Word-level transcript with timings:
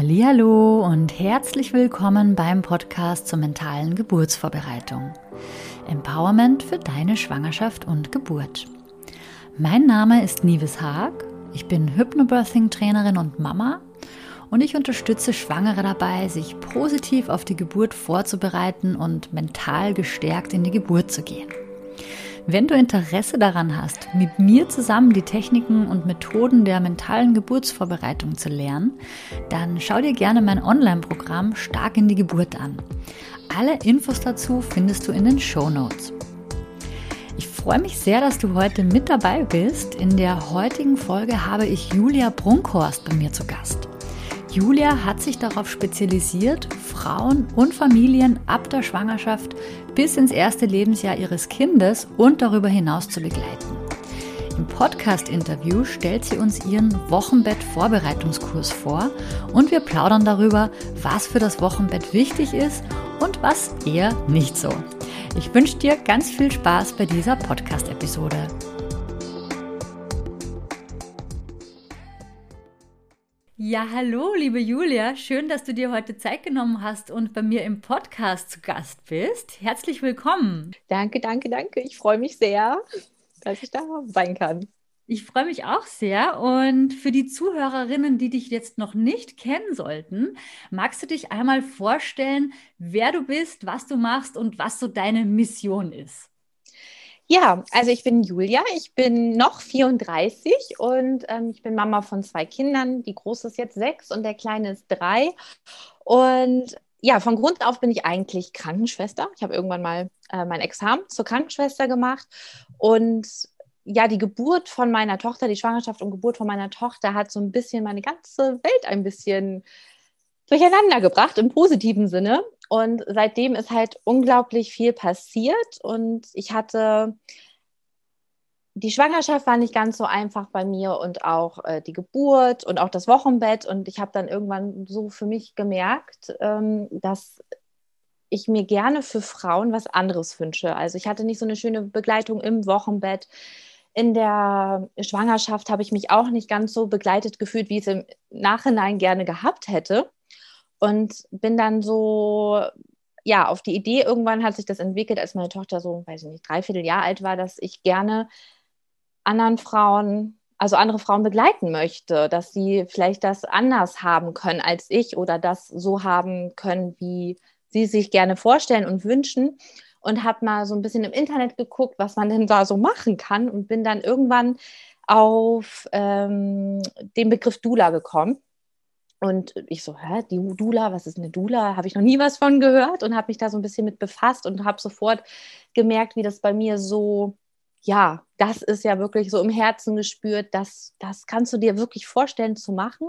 Hallo 0.00 0.86
und 0.86 1.18
herzlich 1.18 1.72
willkommen 1.72 2.36
beim 2.36 2.62
Podcast 2.62 3.26
zur 3.26 3.40
mentalen 3.40 3.96
Geburtsvorbereitung. 3.96 5.12
Empowerment 5.88 6.62
für 6.62 6.78
deine 6.78 7.16
Schwangerschaft 7.16 7.84
und 7.84 8.12
Geburt. 8.12 8.66
Mein 9.58 9.86
Name 9.86 10.22
ist 10.22 10.44
Nives 10.44 10.80
Haag. 10.80 11.24
Ich 11.52 11.66
bin 11.66 11.96
Hypnobirthing 11.96 12.70
Trainerin 12.70 13.16
und 13.16 13.40
Mama 13.40 13.80
und 14.50 14.60
ich 14.60 14.76
unterstütze 14.76 15.32
Schwangere 15.32 15.82
dabei, 15.82 16.28
sich 16.28 16.60
positiv 16.60 17.28
auf 17.28 17.44
die 17.44 17.56
Geburt 17.56 17.92
vorzubereiten 17.92 18.94
und 18.94 19.32
mental 19.32 19.94
gestärkt 19.94 20.52
in 20.52 20.62
die 20.62 20.70
Geburt 20.70 21.10
zu 21.10 21.22
gehen. 21.22 21.48
Wenn 22.50 22.66
du 22.66 22.74
Interesse 22.74 23.36
daran 23.36 23.76
hast, 23.76 24.08
mit 24.14 24.38
mir 24.38 24.70
zusammen 24.70 25.12
die 25.12 25.20
Techniken 25.20 25.86
und 25.86 26.06
Methoden 26.06 26.64
der 26.64 26.80
mentalen 26.80 27.34
Geburtsvorbereitung 27.34 28.38
zu 28.38 28.48
lernen, 28.48 28.92
dann 29.50 29.78
schau 29.78 30.00
dir 30.00 30.14
gerne 30.14 30.40
mein 30.40 30.64
Online-Programm 30.64 31.54
Stark 31.56 31.98
in 31.98 32.08
die 32.08 32.14
Geburt 32.14 32.58
an. 32.58 32.78
Alle 33.54 33.78
Infos 33.84 34.20
dazu 34.20 34.62
findest 34.62 35.06
du 35.06 35.12
in 35.12 35.26
den 35.26 35.38
Show 35.38 35.68
Notes. 35.68 36.14
Ich 37.36 37.46
freue 37.46 37.80
mich 37.80 37.98
sehr, 37.98 38.22
dass 38.22 38.38
du 38.38 38.54
heute 38.54 38.82
mit 38.82 39.10
dabei 39.10 39.44
bist. 39.44 39.94
In 39.96 40.16
der 40.16 40.50
heutigen 40.50 40.96
Folge 40.96 41.44
habe 41.44 41.66
ich 41.66 41.92
Julia 41.92 42.30
Brunkhorst 42.30 43.04
bei 43.04 43.14
mir 43.14 43.30
zu 43.30 43.44
Gast. 43.46 43.90
Julia 44.50 45.04
hat 45.04 45.20
sich 45.20 45.38
darauf 45.38 45.70
spezialisiert, 45.70 46.68
Frauen 46.74 47.46
und 47.54 47.74
Familien 47.74 48.40
ab 48.46 48.70
der 48.70 48.82
Schwangerschaft 48.82 49.54
bis 49.94 50.16
ins 50.16 50.30
erste 50.30 50.64
Lebensjahr 50.64 51.16
ihres 51.16 51.48
Kindes 51.48 52.08
und 52.16 52.40
darüber 52.40 52.68
hinaus 52.68 53.08
zu 53.08 53.20
begleiten. 53.20 53.76
Im 54.56 54.66
Podcast-Interview 54.66 55.84
stellt 55.84 56.24
sie 56.24 56.38
uns 56.38 56.64
ihren 56.66 56.92
Wochenbett-Vorbereitungskurs 57.10 58.72
vor 58.72 59.10
und 59.52 59.70
wir 59.70 59.80
plaudern 59.80 60.24
darüber, 60.24 60.70
was 61.02 61.26
für 61.28 61.38
das 61.38 61.60
Wochenbett 61.60 62.12
wichtig 62.12 62.54
ist 62.54 62.82
und 63.20 63.40
was 63.42 63.74
eher 63.86 64.12
nicht 64.26 64.56
so. 64.56 64.70
Ich 65.36 65.54
wünsche 65.54 65.76
dir 65.76 65.96
ganz 65.96 66.30
viel 66.30 66.50
Spaß 66.50 66.94
bei 66.94 67.06
dieser 67.06 67.36
Podcast-Episode. 67.36 68.48
Ja, 73.60 73.88
hallo, 73.92 74.36
liebe 74.36 74.60
Julia. 74.60 75.16
Schön, 75.16 75.48
dass 75.48 75.64
du 75.64 75.74
dir 75.74 75.90
heute 75.90 76.16
Zeit 76.16 76.44
genommen 76.44 76.80
hast 76.80 77.10
und 77.10 77.32
bei 77.32 77.42
mir 77.42 77.64
im 77.64 77.80
Podcast 77.80 78.52
zu 78.52 78.60
Gast 78.60 79.04
bist. 79.06 79.60
Herzlich 79.60 80.00
willkommen. 80.00 80.76
Danke, 80.86 81.18
danke, 81.18 81.50
danke. 81.50 81.80
Ich 81.80 81.98
freue 81.98 82.18
mich 82.18 82.38
sehr, 82.38 82.80
dass 83.40 83.60
ich 83.60 83.72
da 83.72 83.80
sein 84.06 84.36
kann. 84.36 84.68
Ich 85.08 85.24
freue 85.24 85.46
mich 85.46 85.64
auch 85.64 85.84
sehr. 85.86 86.38
Und 86.38 86.94
für 86.94 87.10
die 87.10 87.26
Zuhörerinnen, 87.26 88.16
die 88.16 88.30
dich 88.30 88.48
jetzt 88.48 88.78
noch 88.78 88.94
nicht 88.94 89.36
kennen 89.36 89.74
sollten, 89.74 90.36
magst 90.70 91.02
du 91.02 91.08
dich 91.08 91.32
einmal 91.32 91.60
vorstellen, 91.60 92.52
wer 92.78 93.10
du 93.10 93.22
bist, 93.26 93.66
was 93.66 93.88
du 93.88 93.96
machst 93.96 94.36
und 94.36 94.60
was 94.60 94.78
so 94.78 94.86
deine 94.86 95.24
Mission 95.24 95.90
ist? 95.90 96.30
Ja, 97.30 97.62
also 97.72 97.90
ich 97.90 98.04
bin 98.04 98.22
Julia, 98.22 98.62
ich 98.74 98.94
bin 98.94 99.36
noch 99.36 99.60
34 99.60 100.78
und 100.78 101.26
ähm, 101.28 101.50
ich 101.50 101.62
bin 101.62 101.74
Mama 101.74 102.00
von 102.00 102.22
zwei 102.22 102.46
Kindern. 102.46 103.02
Die 103.02 103.14
große 103.14 103.48
ist 103.48 103.58
jetzt 103.58 103.74
sechs 103.74 104.10
und 104.10 104.22
der 104.22 104.32
kleine 104.32 104.70
ist 104.70 104.86
drei. 104.88 105.34
Und 106.04 106.76
ja, 107.02 107.20
von 107.20 107.36
Grund 107.36 107.64
auf 107.64 107.80
bin 107.80 107.90
ich 107.90 108.06
eigentlich 108.06 108.54
Krankenschwester. 108.54 109.28
Ich 109.36 109.42
habe 109.42 109.54
irgendwann 109.54 109.82
mal 109.82 110.10
äh, 110.32 110.46
mein 110.46 110.62
Examen 110.62 111.02
zur 111.08 111.26
Krankenschwester 111.26 111.86
gemacht 111.86 112.26
und 112.78 113.28
ja, 113.84 114.08
die 114.08 114.18
Geburt 114.18 114.70
von 114.70 114.90
meiner 114.90 115.18
Tochter, 115.18 115.48
die 115.48 115.56
Schwangerschaft 115.56 116.00
und 116.00 116.10
Geburt 116.10 116.38
von 116.38 116.46
meiner 116.46 116.70
Tochter 116.70 117.12
hat 117.12 117.30
so 117.30 117.40
ein 117.40 117.52
bisschen 117.52 117.84
meine 117.84 118.02
ganze 118.02 118.60
Welt 118.62 118.86
ein 118.86 119.02
bisschen 119.02 119.64
durcheinander 120.48 121.02
gebracht 121.02 121.36
im 121.36 121.50
positiven 121.50 122.08
Sinne. 122.08 122.42
Und 122.68 123.02
seitdem 123.06 123.54
ist 123.54 123.70
halt 123.70 123.98
unglaublich 124.04 124.72
viel 124.72 124.92
passiert 124.92 125.78
und 125.82 126.28
ich 126.34 126.52
hatte 126.52 127.14
die 128.78 128.90
Schwangerschaft 128.90 129.46
war 129.46 129.56
nicht 129.56 129.74
ganz 129.74 129.96
so 129.96 130.04
einfach 130.04 130.46
bei 130.50 130.64
mir 130.64 130.98
und 130.98 131.24
auch 131.24 131.64
äh, 131.64 131.82
die 131.82 131.92
Geburt 131.92 132.64
und 132.64 132.78
auch 132.78 132.88
das 132.88 133.08
Wochenbett. 133.08 133.66
Und 133.66 133.88
ich 133.88 133.98
habe 133.98 134.12
dann 134.12 134.28
irgendwann 134.28 134.86
so 134.86 135.10
für 135.10 135.26
mich 135.26 135.54
gemerkt, 135.56 136.34
ähm, 136.40 136.88
dass 136.90 137.42
ich 138.30 138.46
mir 138.46 138.64
gerne 138.64 139.02
für 139.02 139.20
Frauen 139.20 139.72
was 139.72 139.86
anderes 139.86 140.38
wünsche. 140.38 140.76
Also 140.76 140.96
ich 140.96 141.06
hatte 141.06 141.24
nicht 141.24 141.38
so 141.38 141.46
eine 141.46 141.56
schöne 141.56 141.82
Begleitung 141.82 142.40
im 142.40 142.66
Wochenbett. 142.66 143.28
In 143.94 144.14
der 144.14 144.88
Schwangerschaft 145.00 145.70
habe 145.70 145.82
ich 145.82 145.92
mich 145.92 146.10
auch 146.10 146.30
nicht 146.30 146.48
ganz 146.48 146.72
so 146.72 146.86
begleitet 146.86 147.38
gefühlt, 147.38 147.70
wie 147.70 147.78
ich 147.78 147.86
es 147.86 147.92
im 147.92 148.04
Nachhinein 148.30 148.98
gerne 148.98 149.24
gehabt 149.24 149.66
hätte 149.66 150.10
und 150.78 151.24
bin 151.30 151.56
dann 151.56 151.82
so 151.82 152.62
ja, 153.28 153.46
auf 153.46 153.60
die 153.62 153.74
Idee, 153.74 154.02
irgendwann 154.02 154.42
hat 154.42 154.56
sich 154.56 154.64
das 154.64 154.78
entwickelt, 154.78 155.18
als 155.18 155.34
meine 155.34 155.50
Tochter 155.50 155.80
so, 155.80 156.02
weiß 156.06 156.22
ich 156.22 156.28
nicht, 156.30 156.48
dreiviertel 156.48 156.84
Jahr 156.84 157.02
alt 157.02 157.22
war, 157.22 157.36
dass 157.36 157.58
ich 157.58 157.82
gerne 157.82 158.28
anderen 159.22 159.58
Frauen, 159.58 160.38
also 160.56 160.76
andere 160.76 160.98
Frauen 160.98 161.22
begleiten 161.22 161.70
möchte, 161.70 162.30
dass 162.30 162.52
sie 162.52 162.86
vielleicht 162.88 163.24
das 163.24 163.44
anders 163.44 164.02
haben 164.02 164.32
können 164.32 164.60
als 164.62 164.86
ich 164.88 165.16
oder 165.18 165.38
das 165.38 165.68
so 165.68 166.04
haben 166.04 166.56
können, 166.56 166.96
wie 166.98 167.38
sie 167.68 167.84
sich 167.84 168.10
gerne 168.10 168.36
vorstellen 168.36 168.86
und 168.86 169.04
wünschen. 169.04 169.58
Und 170.00 170.22
habe 170.22 170.44
mal 170.44 170.64
so 170.64 170.74
ein 170.76 170.80
bisschen 170.80 171.04
im 171.04 171.12
Internet 171.12 171.56
geguckt, 171.56 171.96
was 171.98 172.16
man 172.16 172.28
denn 172.30 172.46
da 172.46 172.64
so 172.64 172.76
machen 172.76 173.16
kann 173.16 173.50
und 173.50 173.66
bin 173.66 173.82
dann 173.82 174.00
irgendwann 174.00 174.56
auf 175.06 175.88
ähm, 175.92 176.80
den 177.16 177.28
Begriff 177.28 177.58
Dula 177.58 177.90
gekommen 177.90 178.40
und 179.20 179.54
ich 179.66 179.82
so, 179.82 179.96
hä, 179.98 180.22
die 180.30 180.38
Dula, 180.56 180.92
was 180.92 181.06
ist 181.06 181.18
eine 181.18 181.30
Dula? 181.30 181.76
Habe 181.76 181.88
ich 181.88 181.94
noch 181.94 182.02
nie 182.02 182.18
was 182.18 182.38
von 182.38 182.60
gehört 182.60 183.02
und 183.02 183.16
habe 183.16 183.26
mich 183.28 183.38
da 183.38 183.50
so 183.50 183.58
ein 183.58 183.62
bisschen 183.62 183.84
mit 183.84 183.98
befasst 183.98 184.46
und 184.46 184.64
habe 184.64 184.80
sofort 184.80 185.24
gemerkt, 185.74 186.14
wie 186.14 186.22
das 186.22 186.40
bei 186.40 186.52
mir 186.52 186.78
so, 186.78 187.36
ja, 187.82 188.22
das 188.36 188.62
ist 188.62 188.84
ja 188.84 188.98
wirklich 188.98 189.30
so 189.30 189.42
im 189.42 189.50
Herzen 189.50 189.96
gespürt, 189.96 190.54
das, 190.54 190.94
das 191.00 191.26
kannst 191.26 191.52
du 191.52 191.58
dir 191.58 191.76
wirklich 191.76 192.06
vorstellen 192.06 192.54
zu 192.56 192.72
machen. 192.72 193.08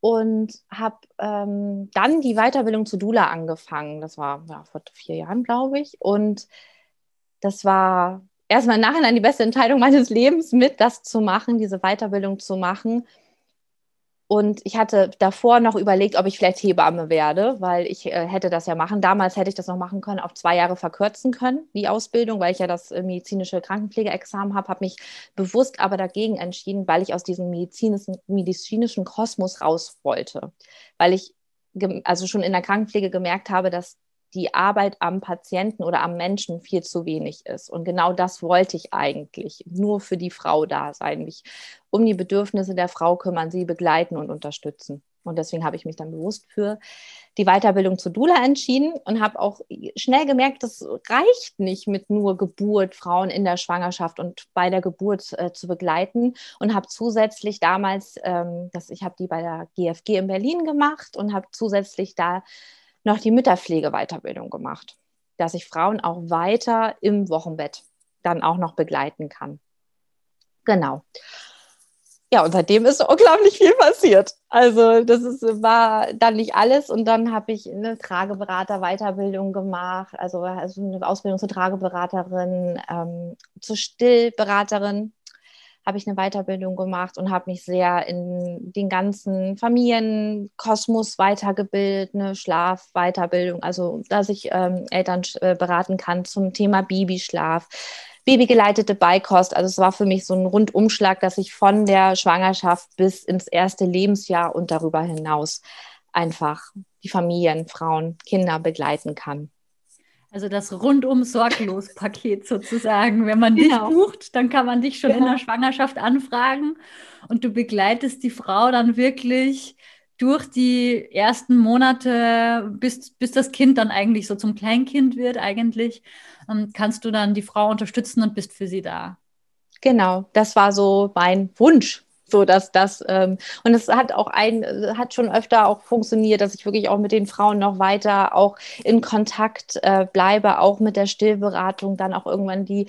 Und 0.00 0.54
habe 0.68 0.96
ähm, 1.20 1.88
dann 1.94 2.20
die 2.20 2.34
Weiterbildung 2.34 2.86
zu 2.86 2.96
Dula 2.96 3.28
angefangen. 3.28 4.00
Das 4.00 4.18
war 4.18 4.44
ja, 4.48 4.64
vor 4.64 4.82
vier 4.94 5.14
Jahren, 5.14 5.44
glaube 5.44 5.78
ich. 5.78 5.96
Und 6.00 6.48
das 7.40 7.64
war 7.64 8.20
erstmal 8.48 8.76
im 8.76 8.82
Nachhinein 8.82 9.14
die 9.14 9.20
beste 9.20 9.44
Entscheidung 9.44 9.78
meines 9.78 10.10
Lebens, 10.10 10.50
mit 10.50 10.80
das 10.80 11.04
zu 11.04 11.20
machen, 11.20 11.58
diese 11.58 11.78
Weiterbildung 11.78 12.40
zu 12.40 12.56
machen 12.56 13.06
und 14.32 14.62
ich 14.64 14.78
hatte 14.78 15.10
davor 15.18 15.60
noch 15.60 15.74
überlegt, 15.74 16.16
ob 16.16 16.24
ich 16.24 16.38
vielleicht 16.38 16.62
Hebamme 16.62 17.10
werde, 17.10 17.56
weil 17.60 17.86
ich 17.86 18.06
äh, 18.06 18.26
hätte 18.26 18.48
das 18.48 18.64
ja 18.64 18.74
machen. 18.74 19.02
Damals 19.02 19.36
hätte 19.36 19.50
ich 19.50 19.54
das 19.54 19.66
noch 19.66 19.76
machen 19.76 20.00
können, 20.00 20.20
auf 20.20 20.32
zwei 20.32 20.56
Jahre 20.56 20.74
verkürzen 20.74 21.32
können, 21.32 21.68
die 21.74 21.86
Ausbildung, 21.86 22.40
weil 22.40 22.50
ich 22.50 22.58
ja 22.58 22.66
das 22.66 22.90
äh, 22.92 23.02
medizinische 23.02 23.60
Krankenpflegeexamen 23.60 24.54
habe, 24.54 24.68
habe 24.68 24.86
mich 24.86 24.96
bewusst 25.36 25.80
aber 25.80 25.98
dagegen 25.98 26.38
entschieden, 26.38 26.88
weil 26.88 27.02
ich 27.02 27.12
aus 27.12 27.24
diesem 27.24 27.50
medizinischen, 27.50 28.16
medizinischen 28.26 29.04
Kosmos 29.04 29.60
raus 29.60 29.98
wollte. 30.02 30.50
Weil 30.96 31.12
ich 31.12 31.34
also 32.04 32.26
schon 32.26 32.42
in 32.42 32.52
der 32.52 32.62
Krankenpflege 32.62 33.10
gemerkt 33.10 33.50
habe, 33.50 33.68
dass 33.68 33.98
die 34.34 34.54
Arbeit 34.54 34.96
am 35.00 35.20
Patienten 35.20 35.84
oder 35.84 36.00
am 36.00 36.16
Menschen 36.16 36.60
viel 36.60 36.82
zu 36.82 37.04
wenig 37.04 37.46
ist. 37.46 37.70
Und 37.70 37.84
genau 37.84 38.12
das 38.12 38.42
wollte 38.42 38.76
ich 38.76 38.92
eigentlich, 38.92 39.64
nur 39.66 40.00
für 40.00 40.16
die 40.16 40.30
Frau 40.30 40.66
da 40.66 40.94
sein, 40.94 41.24
mich 41.24 41.42
um 41.90 42.06
die 42.06 42.14
Bedürfnisse 42.14 42.74
der 42.74 42.88
Frau 42.88 43.16
kümmern, 43.16 43.50
sie 43.50 43.64
begleiten 43.64 44.16
und 44.16 44.30
unterstützen. 44.30 45.02
Und 45.24 45.36
deswegen 45.36 45.64
habe 45.64 45.76
ich 45.76 45.84
mich 45.84 45.96
dann 45.96 46.10
bewusst 46.10 46.46
für 46.50 46.78
die 47.38 47.44
Weiterbildung 47.44 47.98
zu 47.98 48.10
Dula 48.10 48.44
entschieden 48.44 48.92
und 49.04 49.20
habe 49.20 49.38
auch 49.38 49.60
schnell 49.96 50.26
gemerkt, 50.26 50.62
das 50.62 50.84
reicht 51.08 51.58
nicht 51.58 51.86
mit 51.86 52.10
nur 52.10 52.36
Geburt, 52.36 52.94
Frauen 52.94 53.30
in 53.30 53.44
der 53.44 53.56
Schwangerschaft 53.56 54.18
und 54.18 54.46
bei 54.54 54.68
der 54.68 54.80
Geburt 54.80 55.32
äh, 55.38 55.52
zu 55.52 55.68
begleiten 55.68 56.34
und 56.58 56.74
habe 56.74 56.88
zusätzlich 56.88 57.60
damals, 57.60 58.16
ähm, 58.24 58.70
das, 58.72 58.90
ich 58.90 59.02
habe 59.02 59.14
die 59.18 59.28
bei 59.28 59.42
der 59.42 59.68
GFG 59.76 60.16
in 60.16 60.26
Berlin 60.26 60.64
gemacht 60.64 61.16
und 61.16 61.32
habe 61.32 61.46
zusätzlich 61.52 62.14
da 62.14 62.42
noch 63.04 63.18
die 63.18 63.30
Mütterpflege-Weiterbildung 63.30 64.50
gemacht, 64.50 64.96
dass 65.36 65.54
ich 65.54 65.68
Frauen 65.68 66.00
auch 66.00 66.30
weiter 66.30 66.96
im 67.00 67.28
Wochenbett 67.28 67.82
dann 68.22 68.42
auch 68.42 68.56
noch 68.56 68.74
begleiten 68.74 69.28
kann. 69.28 69.60
Genau. 70.64 71.02
Ja, 72.32 72.42
und 72.44 72.52
seitdem 72.52 72.86
ist 72.86 73.06
unglaublich 73.06 73.58
viel 73.58 73.74
passiert. 73.74 74.34
Also 74.48 75.04
das 75.04 75.22
ist, 75.22 75.42
war 75.62 76.14
dann 76.14 76.36
nicht 76.36 76.54
alles 76.54 76.88
und 76.88 77.04
dann 77.04 77.30
habe 77.30 77.52
ich 77.52 77.70
eine 77.70 77.98
Trageberater-Weiterbildung 77.98 79.52
gemacht, 79.52 80.14
also, 80.18 80.40
also 80.40 80.80
eine 80.80 81.06
Ausbildung 81.06 81.38
zur 81.38 81.50
Trageberaterin, 81.50 82.80
ähm, 82.88 83.36
zur 83.60 83.76
Stillberaterin 83.76 85.12
habe 85.84 85.98
ich 85.98 86.06
eine 86.06 86.16
Weiterbildung 86.16 86.76
gemacht 86.76 87.18
und 87.18 87.30
habe 87.30 87.50
mich 87.50 87.64
sehr 87.64 88.06
in 88.06 88.72
den 88.72 88.88
ganzen 88.88 89.56
Familienkosmos 89.56 91.18
weitergebildet, 91.18 92.14
eine 92.14 92.34
Schlafweiterbildung, 92.34 93.62
also 93.62 94.02
dass 94.08 94.28
ich 94.28 94.48
ähm, 94.52 94.86
Eltern 94.90 95.22
äh, 95.40 95.54
beraten 95.54 95.96
kann 95.96 96.24
zum 96.24 96.52
Thema 96.52 96.82
Babyschlaf, 96.82 97.68
babygeleitete 98.24 98.94
Beikost. 98.94 99.56
Also 99.56 99.66
es 99.66 99.78
war 99.78 99.92
für 99.92 100.06
mich 100.06 100.24
so 100.24 100.34
ein 100.34 100.46
Rundumschlag, 100.46 101.20
dass 101.20 101.38
ich 101.38 101.52
von 101.52 101.86
der 101.86 102.14
Schwangerschaft 102.14 102.88
bis 102.96 103.24
ins 103.24 103.48
erste 103.48 103.84
Lebensjahr 103.84 104.54
und 104.54 104.70
darüber 104.70 105.02
hinaus 105.02 105.62
einfach 106.12 106.62
die 107.02 107.08
Familien, 107.08 107.66
Frauen, 107.66 108.18
Kinder 108.24 108.58
begleiten 108.60 109.14
kann. 109.14 109.50
Also 110.32 110.48
das 110.48 110.72
rundum 110.72 111.24
sorglos 111.24 111.94
Paket 111.94 112.46
sozusagen. 112.48 113.26
Wenn 113.26 113.38
man 113.38 113.54
genau. 113.54 113.88
dich 113.88 113.94
bucht, 113.94 114.34
dann 114.34 114.48
kann 114.48 114.64
man 114.64 114.80
dich 114.80 114.98
schon 114.98 115.12
genau. 115.12 115.26
in 115.26 115.32
der 115.32 115.38
Schwangerschaft 115.38 115.98
anfragen 115.98 116.78
und 117.28 117.44
du 117.44 117.50
begleitest 117.50 118.22
die 118.22 118.30
Frau 118.30 118.70
dann 118.70 118.96
wirklich 118.96 119.76
durch 120.16 120.46
die 120.46 121.12
ersten 121.12 121.58
Monate, 121.58 122.70
bis, 122.78 123.10
bis 123.10 123.32
das 123.32 123.52
Kind 123.52 123.76
dann 123.76 123.90
eigentlich 123.90 124.26
so 124.26 124.34
zum 124.34 124.54
Kleinkind 124.54 125.16
wird, 125.16 125.36
eigentlich, 125.36 126.02
ähm, 126.48 126.70
kannst 126.72 127.04
du 127.04 127.10
dann 127.10 127.34
die 127.34 127.42
Frau 127.42 127.68
unterstützen 127.68 128.22
und 128.22 128.34
bist 128.34 128.52
für 128.52 128.68
sie 128.68 128.82
da. 128.82 129.18
Genau, 129.80 130.30
das 130.32 130.56
war 130.56 130.72
so 130.72 131.10
mein 131.14 131.50
Wunsch 131.56 132.04
so 132.32 132.44
dass 132.44 132.72
das 132.72 133.04
ähm, 133.08 133.38
und 133.62 133.74
es 133.74 133.88
hat 133.88 134.12
auch 134.12 134.26
ein 134.26 134.64
hat 134.98 135.14
schon 135.14 135.30
öfter 135.30 135.68
auch 135.68 135.82
funktioniert, 135.82 136.40
dass 136.40 136.54
ich 136.54 136.64
wirklich 136.66 136.88
auch 136.88 136.98
mit 136.98 137.12
den 137.12 137.26
Frauen 137.26 137.58
noch 137.60 137.78
weiter 137.78 138.34
auch 138.34 138.56
in 138.82 139.00
Kontakt 139.00 139.78
äh, 139.82 140.06
bleibe, 140.12 140.58
auch 140.58 140.80
mit 140.80 140.96
der 140.96 141.06
Stillberatung, 141.06 141.96
dann 141.96 142.12
auch 142.14 142.26
irgendwann 142.26 142.64
die 142.64 142.88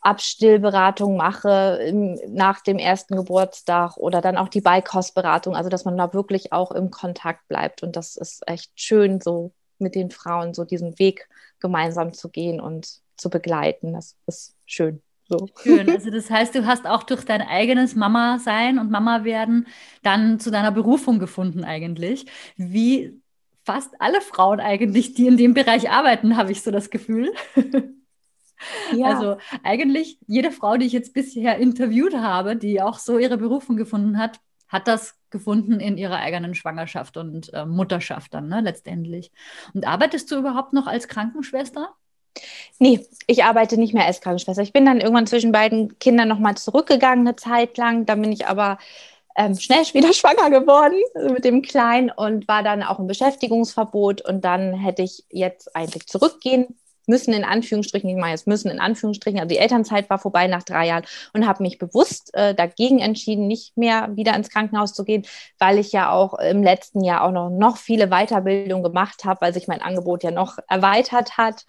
Abstillberatung 0.00 1.16
mache 1.16 1.78
im, 1.86 2.18
nach 2.28 2.60
dem 2.60 2.78
ersten 2.78 3.16
Geburtstag 3.16 3.96
oder 3.96 4.20
dann 4.20 4.36
auch 4.36 4.48
die 4.48 4.60
Beikostberatung, 4.60 5.56
also 5.56 5.70
dass 5.70 5.84
man 5.84 5.96
da 5.96 6.12
wirklich 6.14 6.52
auch 6.52 6.72
im 6.72 6.90
Kontakt 6.90 7.48
bleibt 7.48 7.82
und 7.82 7.96
das 7.96 8.16
ist 8.16 8.42
echt 8.46 8.70
schön, 8.74 9.20
so 9.20 9.52
mit 9.78 9.94
den 9.94 10.10
Frauen 10.10 10.54
so 10.54 10.64
diesen 10.64 10.98
Weg 10.98 11.28
gemeinsam 11.60 12.12
zu 12.14 12.28
gehen 12.28 12.60
und 12.60 13.00
zu 13.16 13.30
begleiten. 13.30 13.92
Das 13.94 14.16
ist 14.26 14.54
schön. 14.66 15.02
So. 15.28 15.48
Schön. 15.62 15.88
Also 15.88 16.10
das 16.10 16.30
heißt, 16.30 16.54
du 16.54 16.66
hast 16.66 16.86
auch 16.86 17.02
durch 17.02 17.24
dein 17.24 17.42
eigenes 17.42 17.94
Mama-Sein 17.94 18.78
und 18.78 18.90
Mama-Werden 18.90 19.66
dann 20.02 20.38
zu 20.38 20.50
deiner 20.50 20.70
Berufung 20.70 21.18
gefunden 21.18 21.64
eigentlich. 21.64 22.26
Wie 22.56 23.20
fast 23.64 23.94
alle 24.00 24.20
Frauen 24.20 24.60
eigentlich, 24.60 25.14
die 25.14 25.26
in 25.26 25.36
dem 25.36 25.54
Bereich 25.54 25.90
arbeiten, 25.90 26.36
habe 26.36 26.52
ich 26.52 26.62
so 26.62 26.70
das 26.70 26.90
Gefühl. 26.90 27.32
Ja. 28.92 29.08
Also 29.08 29.36
eigentlich 29.62 30.18
jede 30.26 30.50
Frau, 30.50 30.76
die 30.76 30.86
ich 30.86 30.92
jetzt 30.92 31.12
bisher 31.12 31.58
interviewt 31.58 32.14
habe, 32.14 32.56
die 32.56 32.80
auch 32.80 32.98
so 32.98 33.18
ihre 33.18 33.36
Berufung 33.36 33.76
gefunden 33.76 34.16
hat, 34.16 34.40
hat 34.68 34.88
das 34.88 35.18
gefunden 35.30 35.80
in 35.80 35.98
ihrer 35.98 36.16
eigenen 36.16 36.54
Schwangerschaft 36.54 37.16
und 37.16 37.52
äh, 37.52 37.66
Mutterschaft 37.66 38.32
dann 38.32 38.48
ne, 38.48 38.60
letztendlich. 38.60 39.32
Und 39.74 39.86
arbeitest 39.86 40.30
du 40.30 40.38
überhaupt 40.38 40.72
noch 40.72 40.86
als 40.86 41.08
Krankenschwester? 41.08 41.94
Nee, 42.78 43.06
ich 43.26 43.44
arbeite 43.44 43.76
nicht 43.76 43.94
mehr 43.94 44.06
als 44.06 44.20
Krankenschwester. 44.20 44.62
Ich 44.62 44.72
bin 44.72 44.84
dann 44.84 45.00
irgendwann 45.00 45.26
zwischen 45.26 45.52
beiden 45.52 45.98
Kindern 45.98 46.28
nochmal 46.28 46.56
zurückgegangen, 46.56 47.26
eine 47.26 47.36
Zeit 47.36 47.76
lang. 47.78 48.06
Dann 48.06 48.20
bin 48.20 48.32
ich 48.32 48.46
aber 48.46 48.78
ähm, 49.36 49.54
schnell 49.58 49.82
wieder 49.94 50.12
schwanger 50.12 50.50
geworden 50.50 51.00
mit 51.32 51.44
dem 51.44 51.62
Kleinen 51.62 52.10
und 52.10 52.48
war 52.48 52.62
dann 52.62 52.82
auch 52.82 52.98
im 52.98 53.06
Beschäftigungsverbot. 53.06 54.22
Und 54.22 54.44
dann 54.44 54.74
hätte 54.74 55.02
ich 55.02 55.24
jetzt 55.30 55.74
eigentlich 55.76 56.06
zurückgehen 56.06 56.76
müssen, 57.06 57.34
in 57.34 57.44
Anführungsstrichen, 57.44 58.08
ich 58.08 58.16
meine 58.16 58.32
jetzt 58.32 58.46
müssen, 58.46 58.70
in 58.70 58.80
Anführungsstrichen, 58.80 59.38
also 59.38 59.48
die 59.48 59.58
Elternzeit 59.58 60.08
war 60.08 60.18
vorbei 60.18 60.46
nach 60.46 60.62
drei 60.62 60.86
Jahren 60.86 61.04
und 61.32 61.46
habe 61.46 61.62
mich 61.62 61.78
bewusst 61.78 62.34
äh, 62.34 62.54
dagegen 62.54 62.98
entschieden, 62.98 63.46
nicht 63.46 63.76
mehr 63.76 64.08
wieder 64.14 64.34
ins 64.34 64.48
Krankenhaus 64.48 64.94
zu 64.94 65.04
gehen, 65.04 65.26
weil 65.58 65.78
ich 65.78 65.92
ja 65.92 66.10
auch 66.10 66.34
im 66.38 66.62
letzten 66.62 67.04
Jahr 67.04 67.22
auch 67.22 67.30
noch, 67.30 67.50
noch 67.50 67.76
viele 67.76 68.08
Weiterbildungen 68.08 68.82
gemacht 68.82 69.24
habe, 69.24 69.42
weil 69.42 69.54
sich 69.54 69.68
mein 69.68 69.82
Angebot 69.82 70.22
ja 70.22 70.30
noch 70.30 70.58
erweitert 70.68 71.36
hat 71.36 71.64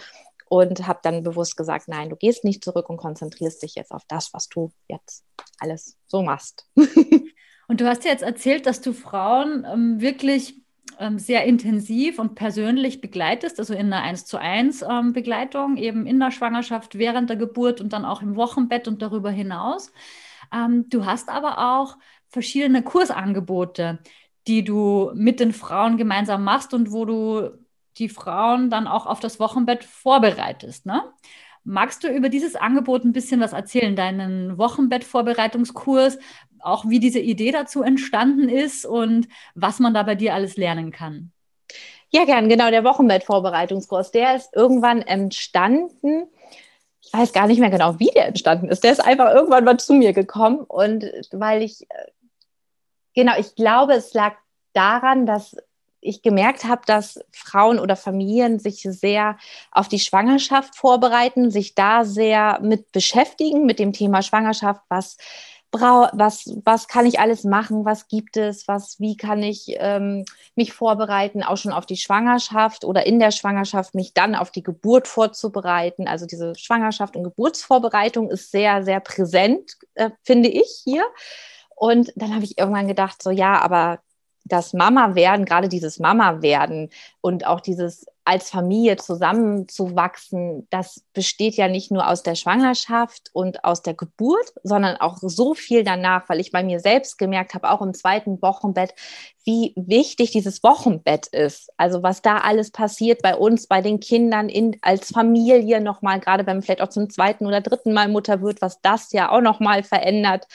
und 0.62 0.88
habe 0.88 1.00
dann 1.04 1.24
bewusst 1.24 1.58
gesagt, 1.58 1.88
nein, 1.88 2.10
du 2.10 2.16
gehst 2.16 2.44
nicht 2.44 2.64
zurück 2.64 2.90
und 2.90 2.98
konzentrierst 2.98 3.64
dich 3.64 3.76
jetzt 3.76 3.92
auf 3.92 4.04
das, 4.08 4.34
was 4.34 4.48
du 4.50 4.72
jetzt 4.88 5.24
alles 5.60 5.98
so 6.08 6.22
machst. 6.22 6.68
und 7.68 7.82
du 7.82 7.88
hast 7.88 8.06
ja 8.06 8.12
jetzt 8.12 8.24
erzählt, 8.24 8.66
dass 8.66 8.82
du 8.82 8.94
Frauen 8.94 9.66
ähm, 9.72 10.02
wirklich 10.02 10.62
ähm, 11.00 11.20
sehr 11.20 11.44
intensiv 11.46 12.20
und 12.20 12.36
persönlich 12.36 13.02
begleitest, 13.02 13.60
also 13.60 13.74
in 13.74 13.92
einer 13.92 14.02
1 14.02 14.26
zu 14.26 14.38
1 14.38 14.84
ähm, 14.84 15.14
Begleitung, 15.14 15.78
eben 15.78 16.06
in 16.06 16.20
der 16.20 16.32
Schwangerschaft, 16.32 16.98
während 16.98 17.30
der 17.30 17.38
Geburt 17.38 17.82
und 17.82 17.94
dann 17.94 18.06
auch 18.06 18.22
im 18.22 18.36
Wochenbett 18.36 18.88
und 18.88 19.02
darüber 19.02 19.32
hinaus. 19.32 19.92
Ähm, 20.54 20.88
du 20.90 21.06
hast 21.06 21.30
aber 21.30 21.76
auch 21.76 21.98
verschiedene 22.30 22.84
Kursangebote, 22.84 24.00
die 24.48 24.64
du 24.64 25.12
mit 25.16 25.40
den 25.40 25.54
Frauen 25.54 25.98
gemeinsam 25.98 26.44
machst 26.44 26.74
und 26.74 26.92
wo 26.92 27.06
du 27.06 27.65
die 27.98 28.10
Frauen 28.10 28.70
dann 28.70 28.88
auch 28.88 29.06
auf 29.06 29.20
das 29.20 29.40
Wochenbett 29.40 29.84
vorbereitest. 29.84 30.86
Ne? 30.86 31.02
Magst 31.64 32.04
du 32.04 32.08
über 32.10 32.30
dieses 32.30 32.56
Angebot 32.56 33.04
ein 33.04 33.14
bisschen 33.14 33.40
was 33.40 33.54
erzählen, 33.54 33.96
deinen 33.96 34.58
Wochenbettvorbereitungskurs, 34.58 36.20
auch 36.60 36.88
wie 36.88 37.00
diese 37.00 37.20
Idee 37.20 37.52
dazu 37.52 37.84
entstanden 37.84 38.50
ist 38.50 38.86
und 38.86 39.28
was 39.54 39.80
man 39.80 39.94
da 39.94 40.04
bei 40.04 40.16
dir 40.16 40.34
alles 40.34 40.58
lernen 40.58 40.92
kann? 40.92 41.32
Ja, 42.12 42.26
gern, 42.26 42.50
genau, 42.50 42.70
der 42.70 42.84
Wochenbettvorbereitungskurs, 42.84 44.12
der 44.12 44.36
ist 44.36 44.56
irgendwann 44.56 45.02
entstanden. 45.02 46.28
Ich 47.02 47.14
weiß 47.14 47.34
gar 47.34 47.48
nicht 47.48 47.60
mehr 47.60 47.70
genau, 47.70 48.00
wie 48.00 48.12
der 48.16 48.28
entstanden 48.28 48.70
ist. 48.70 48.84
Der 48.84 48.92
ist 48.92 49.04
einfach 49.04 49.34
irgendwann 49.34 49.64
mal 49.64 49.78
zu 49.78 49.94
mir 49.94 50.14
gekommen 50.14 50.60
und 50.60 51.06
weil 51.32 51.62
ich, 51.62 51.82
äh, 51.90 52.12
genau, 53.16 53.34
ich 53.38 53.56
glaube, 53.56 53.94
es 53.94 54.14
lag 54.14 54.36
daran, 54.74 55.26
dass 55.26 55.58
ich 56.06 56.22
gemerkt 56.22 56.66
habe, 56.66 56.82
dass 56.86 57.20
Frauen 57.32 57.80
oder 57.80 57.96
Familien 57.96 58.60
sich 58.60 58.82
sehr 58.82 59.38
auf 59.72 59.88
die 59.88 60.00
Schwangerschaft 60.00 60.76
vorbereiten, 60.76 61.52
sich 61.52 61.76
da 61.76 62.06
sehr 62.06 62.60
mit 62.62 62.92
beschäftigen, 62.92 63.66
mit 63.66 63.80
dem 63.80 63.94
Thema 63.94 64.22
Schwangerschaft, 64.22 64.82
was 64.90 65.18
was, 65.82 66.54
was 66.64 66.88
kann 66.88 67.06
ich 67.06 67.20
alles 67.20 67.44
machen, 67.44 67.86
was 67.86 68.08
gibt 68.08 68.38
es, 68.38 68.68
was, 68.68 69.00
wie 69.00 69.18
kann 69.18 69.44
ich 69.44 69.76
ähm, 69.78 70.26
mich 70.56 70.74
vorbereiten, 70.74 71.44
auch 71.44 71.58
schon 71.58 71.72
auf 71.72 71.86
die 71.86 71.98
Schwangerschaft 71.98 72.86
oder 72.86 73.06
in 73.06 73.20
der 73.20 73.32
Schwangerschaft 73.32 73.96
mich 73.96 74.14
dann 74.14 74.36
auf 74.36 74.52
die 74.52 74.64
Geburt 74.64 75.08
vorzubereiten. 75.08 76.08
Also 76.08 76.26
diese 76.26 76.56
Schwangerschaft 76.56 77.16
und 77.16 77.24
Geburtsvorbereitung 77.24 78.30
ist 78.30 78.52
sehr, 78.52 78.84
sehr 78.84 79.00
präsent, 79.00 79.78
äh, 79.96 80.12
finde 80.24 80.50
ich 80.50 80.82
hier. 80.84 81.04
Und 81.76 82.14
dann 82.16 82.34
habe 82.34 82.46
ich 82.46 82.58
irgendwann 82.58 82.88
gedacht, 82.88 83.22
so 83.22 83.32
ja, 83.32 83.60
aber 83.60 84.00
das 84.46 84.74
Mama 84.74 85.16
werden, 85.16 85.46
gerade 85.46 85.70
dieses 85.70 86.00
Mama 86.00 86.42
werden 86.42 86.90
und 87.20 87.48
auch 87.48 87.60
dieses 87.60 88.06
als 88.28 88.50
Familie 88.50 88.98
zusammenzuwachsen, 88.98 90.68
das 90.72 91.04
besteht 91.14 91.56
ja 91.56 91.68
nicht 91.68 91.92
nur 91.92 92.08
aus 92.08 92.24
der 92.24 92.34
Schwangerschaft 92.34 93.30
und 93.34 93.64
aus 93.64 93.84
der 93.84 93.94
Geburt, 93.94 94.52
sondern 94.64 94.98
auch 94.98 95.18
so 95.20 95.54
viel 95.54 95.84
danach, 95.84 96.28
weil 96.28 96.40
ich 96.40 96.52
bei 96.52 96.64
mir 96.64 96.80
selbst 96.80 97.20
gemerkt 97.20 97.54
habe, 97.54 97.70
auch 97.70 97.84
im 97.84 97.94
zweiten 97.94 98.42
Wochenbett, 98.42 98.96
wie 99.44 99.74
wichtig 99.76 100.32
dieses 100.32 100.64
Wochenbett 100.64 101.28
ist. 101.28 101.72
Also 101.78 102.02
was 102.02 102.24
da 102.24 102.38
alles 102.38 102.72
passiert 102.72 103.22
bei 103.22 103.36
uns, 103.36 103.68
bei 103.68 103.82
den 103.82 104.00
Kindern 104.00 104.50
in, 104.50 104.78
als 104.82 105.12
Familie 105.12 105.80
nochmal, 105.80 106.20
gerade 106.20 106.48
wenn 106.48 106.58
man 106.58 106.64
vielleicht 106.64 106.82
auch 106.82 106.90
zum 106.90 107.12
zweiten 107.12 107.46
oder 107.46 107.62
dritten 107.62 107.94
Mal 107.94 108.10
Mutter 108.10 108.42
wird, 108.42 108.60
was 108.60 108.82
das 108.82 109.12
ja 109.12 109.32
auch 109.32 109.42
nochmal 109.42 109.84
verändert. 109.84 110.48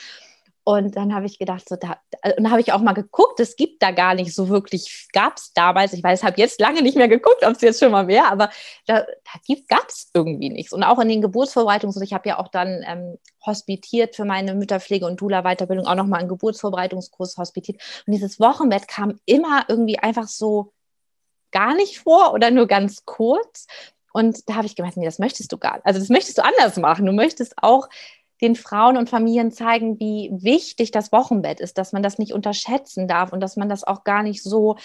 Und 0.63 0.97
dann 0.97 1.15
habe 1.15 1.27
ich 1.27 1.39
gedacht, 1.39 1.69
so 1.69 1.77
da, 1.77 1.97
und 2.37 2.51
habe 2.51 2.61
ich 2.61 2.73
auch 2.73 2.81
mal 2.81 2.93
geguckt, 2.93 3.41
es 3.41 3.57
gibt 3.57 3.83
da 3.83 3.93
gar 3.93 4.15
nicht 4.15 4.35
so 4.35 4.49
wirklich, 4.51 5.09
gab 5.13 5.39
es 5.39 5.53
damals, 5.55 5.95
ich 5.95 6.03
weiß, 6.03 6.23
habe 6.23 6.39
jetzt 6.39 6.61
lange 6.61 6.83
nicht 6.83 6.97
mehr 6.97 7.09
geguckt, 7.09 7.45
ob 7.45 7.53
es 7.53 7.63
jetzt 7.63 7.81
schon 7.81 7.93
mal 7.93 8.05
mehr, 8.05 8.31
aber 8.31 8.51
da, 8.87 9.01
da 9.01 9.55
gab 9.69 9.89
es 9.89 10.11
irgendwie 10.13 10.51
nichts. 10.51 10.73
Und 10.73 10.85
auch 10.85 10.99
in 10.99 11.09
den 11.09 11.23
Geburtsvorbereitungen, 11.23 12.03
ich 12.03 12.13
habe 12.13 12.29
ja 12.29 12.39
auch 12.39 12.49
dann 12.49 12.85
ähm, 12.87 13.19
hospitiert 13.45 14.17
für 14.17 14.27
meine 14.27 14.55
Mütterpflege 14.55 15.07
und 15.07 15.21
Dula-Weiterbildung, 15.21 15.87
auch 15.87 15.95
nochmal 15.95 16.21
einen 16.21 16.29
Geburtsvorbereitungskurs 16.29 17.39
hospitiert. 17.39 17.81
Und 18.07 18.13
dieses 18.13 18.39
Wochenbett 18.39 18.87
kam 18.87 19.19
immer 19.25 19.65
irgendwie 19.69 19.99
einfach 19.99 20.29
so 20.29 20.73
gar 21.53 21.75
nicht 21.75 22.01
vor 22.01 22.33
oder 22.35 22.51
nur 22.51 22.67
ganz 22.67 23.05
kurz. 23.07 23.67
Und 24.13 24.49
da 24.49 24.57
habe 24.57 24.67
ich 24.67 24.77
gemeint, 24.77 24.97
nee, 24.97 25.05
das 25.05 25.19
möchtest 25.19 25.53
du 25.53 25.59
gar 25.59 25.75
nicht. 25.77 25.87
Also 25.87 26.01
das 26.01 26.09
möchtest 26.09 26.39
du 26.39 26.45
anders 26.45 26.77
machen. 26.77 27.07
Du 27.07 27.13
möchtest 27.13 27.55
auch 27.63 27.89
den 28.41 28.57
Frauen 28.57 28.97
und 28.97 29.11
Familien 29.11 29.53
zeigen, 29.53 30.01
wie 30.01 30.31
wichtig 30.33 30.91
das 30.91 31.13
Wochenbett 31.13 31.61
ist, 31.61 31.79
dass 31.79 31.93
man 31.93 32.03
das 32.03 32.19
nicht 32.19 32.33
unterschätzen 32.33 33.07
darf 33.09 33.33
und 33.33 33.41
dass 33.41 33.57
man 33.57 33.69
das 33.69 33.85
auch 33.85 34.05
gar 34.05 34.23
nicht 34.23 34.43
so 34.43 34.77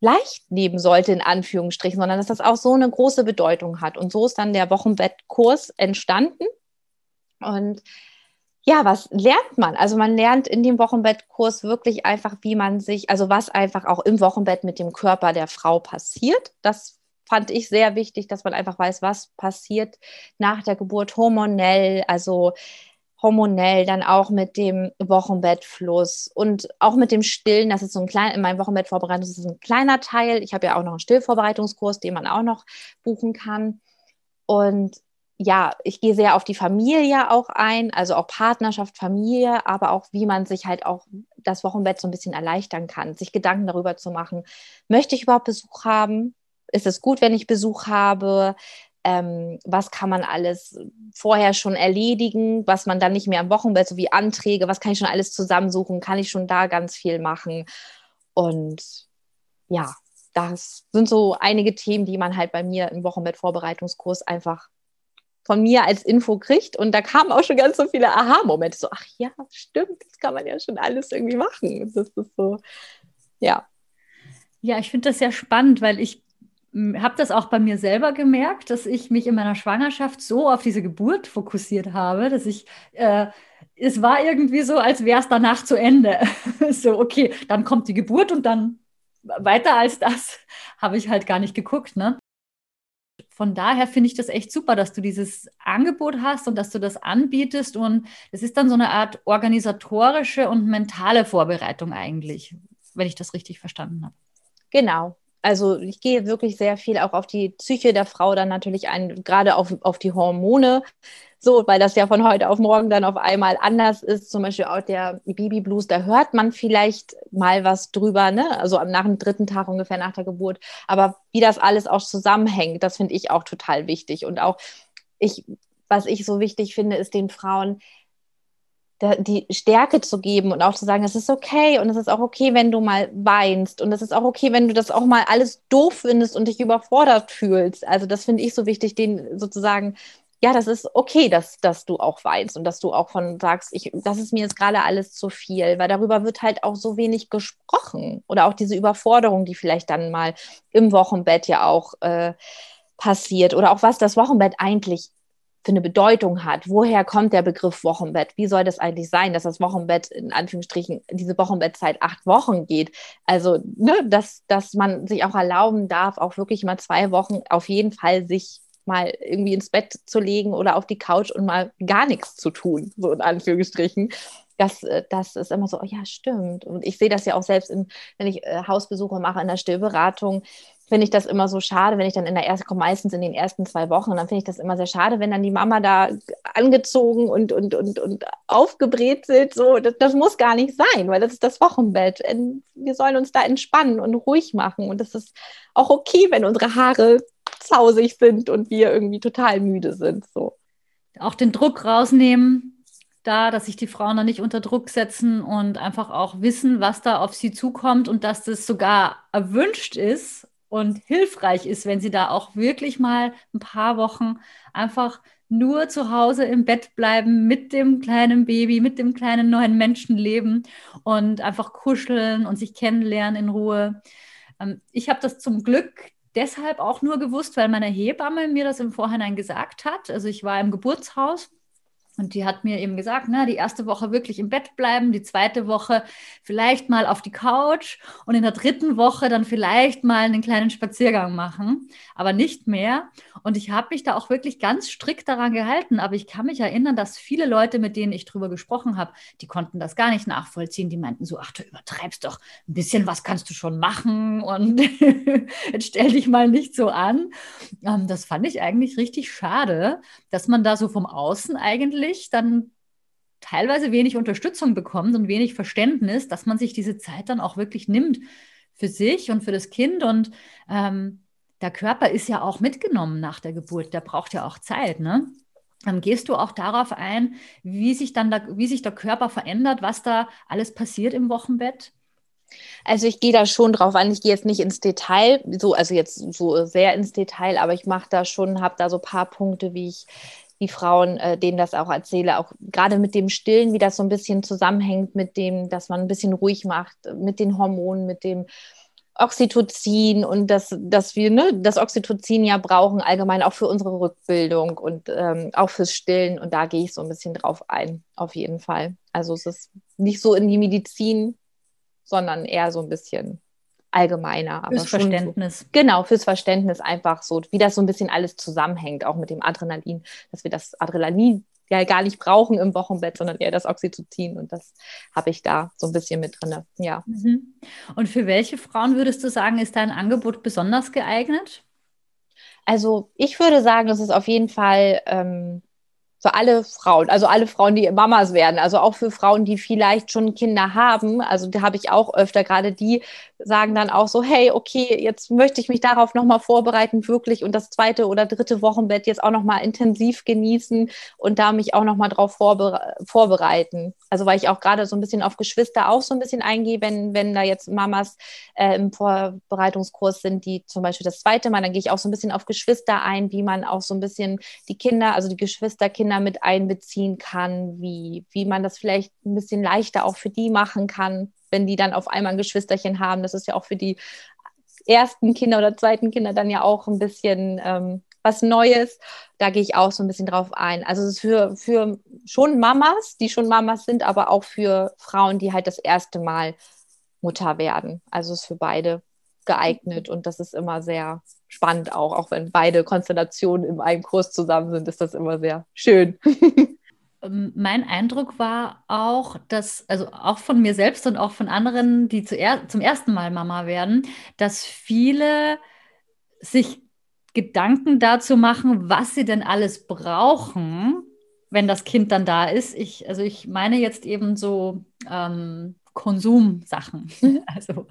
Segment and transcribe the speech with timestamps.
[0.00, 3.98] leicht nehmen sollte, in Anführungsstrichen, sondern dass das auch so eine große Bedeutung hat.
[3.98, 6.44] Und so ist dann der Wochenbettkurs entstanden.
[7.40, 7.82] Und
[8.64, 9.76] ja, was lernt man?
[9.76, 14.00] Also man lernt in dem Wochenbettkurs wirklich einfach, wie man sich, also was einfach auch
[14.00, 16.52] im Wochenbett mit dem Körper der Frau passiert.
[16.62, 16.97] Das
[17.28, 19.98] fand ich sehr wichtig, dass man einfach weiß, was passiert
[20.38, 22.52] nach der Geburt hormonell, also
[23.20, 27.70] hormonell, dann auch mit dem Wochenbettfluss und auch mit dem Stillen.
[27.70, 30.42] Das ist so ein kleiner, in meinem Wochenbettvorbereitung ist ein kleiner Teil.
[30.42, 32.64] Ich habe ja auch noch einen Stillvorbereitungskurs, den man auch noch
[33.02, 33.80] buchen kann.
[34.46, 34.98] Und
[35.38, 40.06] ja, ich gehe sehr auf die Familie auch ein, also auch Partnerschaft, Familie, aber auch
[40.12, 41.06] wie man sich halt auch
[41.36, 44.44] das Wochenbett so ein bisschen erleichtern kann, sich Gedanken darüber zu machen,
[44.88, 46.34] möchte ich überhaupt Besuch haben?
[46.72, 48.56] Ist es gut, wenn ich Besuch habe?
[49.04, 50.78] Ähm, was kann man alles
[51.14, 54.92] vorher schon erledigen, was man dann nicht mehr am Wochenbett, so wie Anträge, was kann
[54.92, 57.64] ich schon alles zusammensuchen, kann ich schon da ganz viel machen.
[58.34, 59.06] Und
[59.68, 59.94] ja,
[60.34, 64.68] das sind so einige Themen, die man halt bei mir im Wochenbett-Vorbereitungskurs einfach
[65.44, 66.76] von mir als Info kriegt.
[66.76, 68.76] Und da kamen auch schon ganz so viele Aha-Momente.
[68.76, 71.90] So, ach ja, stimmt, das kann man ja schon alles irgendwie machen.
[71.94, 72.58] Das ist so,
[73.40, 73.66] ja.
[74.60, 76.22] Ja, ich finde das sehr spannend, weil ich
[76.98, 80.62] habe das auch bei mir selber gemerkt, dass ich mich in meiner Schwangerschaft so auf
[80.62, 83.26] diese Geburt fokussiert habe, dass ich, äh,
[83.74, 86.18] es war irgendwie so, als wäre es danach zu Ende.
[86.70, 88.78] so, okay, dann kommt die Geburt und dann
[89.22, 90.38] weiter als das
[90.78, 91.96] habe ich halt gar nicht geguckt.
[91.96, 92.18] Ne?
[93.38, 96.80] von daher finde ich das echt super, dass du dieses Angebot hast und dass du
[96.80, 97.76] das anbietest.
[97.76, 102.56] Und es ist dann so eine Art organisatorische und mentale Vorbereitung eigentlich,
[102.94, 104.14] wenn ich das richtig verstanden habe.
[104.70, 105.16] Genau.
[105.42, 109.22] Also ich gehe wirklich sehr viel auch auf die Psyche der Frau dann natürlich ein,
[109.24, 110.82] gerade auf, auf die Hormone
[111.40, 114.30] so, weil das ja von heute auf morgen dann auf einmal anders ist.
[114.30, 118.58] Zum Beispiel auch der Baby Blues, da hört man vielleicht mal was drüber, ne?
[118.58, 120.58] Also nach dem dritten Tag ungefähr nach der Geburt.
[120.88, 124.26] Aber wie das alles auch zusammenhängt, das finde ich auch total wichtig.
[124.26, 124.56] Und auch
[125.20, 125.44] ich,
[125.88, 127.80] was ich so wichtig finde, ist den Frauen
[129.18, 132.18] die Stärke zu geben und auch zu sagen, es ist okay und es ist auch
[132.18, 135.24] okay, wenn du mal weinst und es ist auch okay, wenn du das auch mal
[135.28, 137.86] alles doof findest und dich überfordert fühlst.
[137.86, 139.96] Also das finde ich so wichtig, den sozusagen
[140.40, 143.70] ja, das ist okay, dass, dass du auch weinst und dass du auch von sagst,
[143.72, 146.96] ich, das ist mir jetzt gerade alles zu viel, weil darüber wird halt auch so
[146.96, 148.22] wenig gesprochen.
[148.28, 150.34] Oder auch diese Überforderung, die vielleicht dann mal
[150.70, 152.34] im Wochenbett ja auch äh,
[152.96, 153.52] passiert.
[153.54, 155.10] Oder auch was das Wochenbett eigentlich
[155.64, 156.68] für eine Bedeutung hat.
[156.68, 158.32] Woher kommt der Begriff Wochenbett?
[158.36, 162.92] Wie soll das eigentlich sein, dass das Wochenbett in Anführungsstrichen diese Wochenbettzeit acht Wochen geht?
[163.24, 167.68] Also, ne, dass, dass man sich auch erlauben darf, auch wirklich mal zwei Wochen auf
[167.68, 171.72] jeden Fall sich mal irgendwie ins Bett zu legen oder auf die Couch und mal
[171.84, 174.08] gar nichts zu tun, so in Anführungsstrichen.
[174.56, 176.64] Das, äh, das ist immer so, oh ja, stimmt.
[176.64, 179.56] Und ich sehe das ja auch selbst, in, wenn ich äh, Hausbesuche mache in der
[179.56, 180.42] Stillberatung,
[180.88, 183.20] finde ich das immer so schade, wenn ich dann in der ersten, komme meistens in
[183.20, 185.80] den ersten zwei Wochen, dann finde ich das immer sehr schade, wenn dann die Mama
[185.80, 186.08] da
[186.54, 191.34] angezogen und, und, und, und aufgebrezelt, so, das, das muss gar nicht sein, weil das
[191.34, 192.20] ist das Wochenbett.
[192.74, 195.36] Wir sollen uns da entspannen und ruhig machen und das ist
[195.74, 197.18] auch okay, wenn unsere Haare
[197.60, 200.24] zausig sind und wir irgendwie total müde sind.
[200.32, 200.56] So.
[201.18, 202.82] Auch den Druck rausnehmen,
[203.24, 207.02] da, dass sich die Frauen da nicht unter Druck setzen und einfach auch wissen, was
[207.02, 212.10] da auf sie zukommt und dass das sogar erwünscht ist und hilfreich ist, wenn sie
[212.10, 214.36] da auch wirklich mal ein paar Wochen
[214.72, 219.78] einfach nur zu Hause im Bett bleiben mit dem kleinen Baby, mit dem kleinen neuen
[219.78, 220.64] Menschen leben
[221.04, 224.02] und einfach kuscheln und sich kennenlernen in Ruhe.
[224.60, 228.80] Ähm, ich habe das zum Glück deshalb auch nur gewusst, weil meine Hebamme mir das
[228.80, 230.10] im Vorhinein gesagt hat.
[230.10, 231.50] Also ich war im Geburtshaus
[232.18, 235.22] und die hat mir eben gesagt, na, die erste Woche wirklich im Bett bleiben, die
[235.22, 236.02] zweite Woche
[236.42, 240.70] vielleicht mal auf die Couch und in der dritten Woche dann vielleicht mal einen kleinen
[240.70, 243.08] Spaziergang machen, aber nicht mehr.
[243.42, 246.00] Und ich habe mich da auch wirklich ganz strikt daran gehalten.
[246.00, 249.46] Aber ich kann mich erinnern, dass viele Leute, mit denen ich drüber gesprochen habe, die
[249.46, 250.90] konnten das gar nicht nachvollziehen.
[250.90, 254.42] Die meinten so, ach, du übertreibst doch ein bisschen, was kannst du schon machen?
[254.42, 254.80] Und
[255.72, 257.30] jetzt stell dich mal nicht so an.
[257.84, 262.30] Ähm, das fand ich eigentlich richtig schade, dass man da so vom Außen eigentlich natürlich
[262.30, 262.70] dann
[263.40, 267.88] teilweise wenig Unterstützung bekommt und wenig Verständnis, dass man sich diese Zeit dann auch wirklich
[267.88, 268.18] nimmt
[268.74, 270.02] für sich und für das Kind.
[270.02, 270.30] Und
[270.68, 271.22] ähm,
[271.60, 275.00] der Körper ist ja auch mitgenommen nach der Geburt, der braucht ja auch Zeit.
[275.00, 275.26] Ne?
[275.84, 279.82] Dann gehst du auch darauf ein, wie sich dann der, wie sich der Körper verändert,
[279.82, 281.92] was da alles passiert im Wochenbett?
[282.84, 284.10] Also ich gehe da schon drauf an.
[284.10, 287.84] Ich gehe jetzt nicht ins Detail, so also jetzt so sehr ins Detail, aber ich
[287.86, 290.06] mache da schon, habe da so ein paar Punkte, wie ich
[290.60, 294.02] die Frauen, äh, denen das auch erzähle, auch gerade mit dem Stillen, wie das so
[294.02, 298.24] ein bisschen zusammenhängt mit dem, dass man ein bisschen ruhig macht, mit den Hormonen, mit
[298.24, 298.46] dem
[299.18, 304.78] Oxytocin und dass, dass wir ne, das Oxytocin ja brauchen, allgemein auch für unsere Rückbildung
[304.78, 306.38] und ähm, auch fürs Stillen.
[306.38, 308.96] Und da gehe ich so ein bisschen drauf ein, auf jeden Fall.
[309.12, 311.36] Also es ist nicht so in die Medizin,
[312.04, 313.40] sondern eher so ein bisschen
[313.90, 314.64] allgemeiner.
[314.64, 315.60] Aber fürs Verständnis.
[315.60, 319.30] So, genau, fürs Verständnis einfach so, wie das so ein bisschen alles zusammenhängt, auch mit
[319.30, 323.66] dem Adrenalin, dass wir das Adrenalin ja gar nicht brauchen im Wochenbett, sondern eher das
[323.66, 324.72] Oxytocin und das
[325.14, 326.64] habe ich da so ein bisschen mit drin.
[326.78, 327.02] Ja.
[327.06, 327.54] Mhm.
[327.94, 331.64] Und für welche Frauen würdest du sagen, ist dein Angebot besonders geeignet?
[332.64, 335.62] Also ich würde sagen, das ist auf jeden Fall ähm,
[336.20, 340.10] für alle Frauen, also alle Frauen, die Mamas werden, also auch für Frauen, die vielleicht
[340.10, 341.20] schon Kinder haben.
[341.20, 343.02] Also da habe ich auch öfter gerade die
[343.38, 347.52] sagen dann auch so, hey, okay, jetzt möchte ich mich darauf nochmal vorbereiten, wirklich und
[347.52, 352.08] das zweite oder dritte Wochenbett jetzt auch nochmal intensiv genießen und da mich auch nochmal
[352.08, 353.94] drauf vorbere vorbereiten.
[354.10, 356.80] Also weil ich auch gerade so ein bisschen auf Geschwister auch so ein bisschen eingehe,
[356.80, 358.16] wenn, wenn da jetzt Mamas
[358.54, 362.08] äh, im Vorbereitungskurs sind, die zum Beispiel das zweite Mal, dann gehe ich auch so
[362.08, 365.36] ein bisschen auf Geschwister ein, wie man auch so ein bisschen die Kinder, also die
[365.36, 370.50] Geschwisterkinder mit einbeziehen kann, wie, wie man das vielleicht ein bisschen leichter auch für die
[370.50, 373.22] machen kann wenn die dann auf einmal ein Geschwisterchen haben.
[373.22, 373.96] Das ist ja auch für die
[374.86, 378.98] ersten Kinder oder zweiten Kinder dann ja auch ein bisschen ähm, was Neues.
[379.38, 380.84] Da gehe ich auch so ein bisschen drauf ein.
[380.84, 385.38] Also es ist für, für schon Mamas, die schon Mamas sind, aber auch für Frauen,
[385.38, 386.54] die halt das erste Mal
[387.20, 388.02] Mutter werden.
[388.10, 389.02] Also es ist für beide
[389.44, 394.30] geeignet und das ist immer sehr spannend auch, auch wenn beide Konstellationen in einem Kurs
[394.30, 396.18] zusammen sind, ist das immer sehr schön.
[397.22, 402.08] Ähm, mein Eindruck war auch, dass, also auch von mir selbst und auch von anderen,
[402.08, 404.06] die zuer zum ersten Mal Mama werden,
[404.36, 405.58] dass viele
[406.40, 406.80] sich
[407.34, 411.02] Gedanken dazu machen, was sie denn alles brauchen,
[411.50, 412.76] wenn das Kind dann da ist.
[412.76, 417.42] Ich, also ich meine jetzt eben so ähm, Konsumsachen, mhm.
[417.46, 417.86] also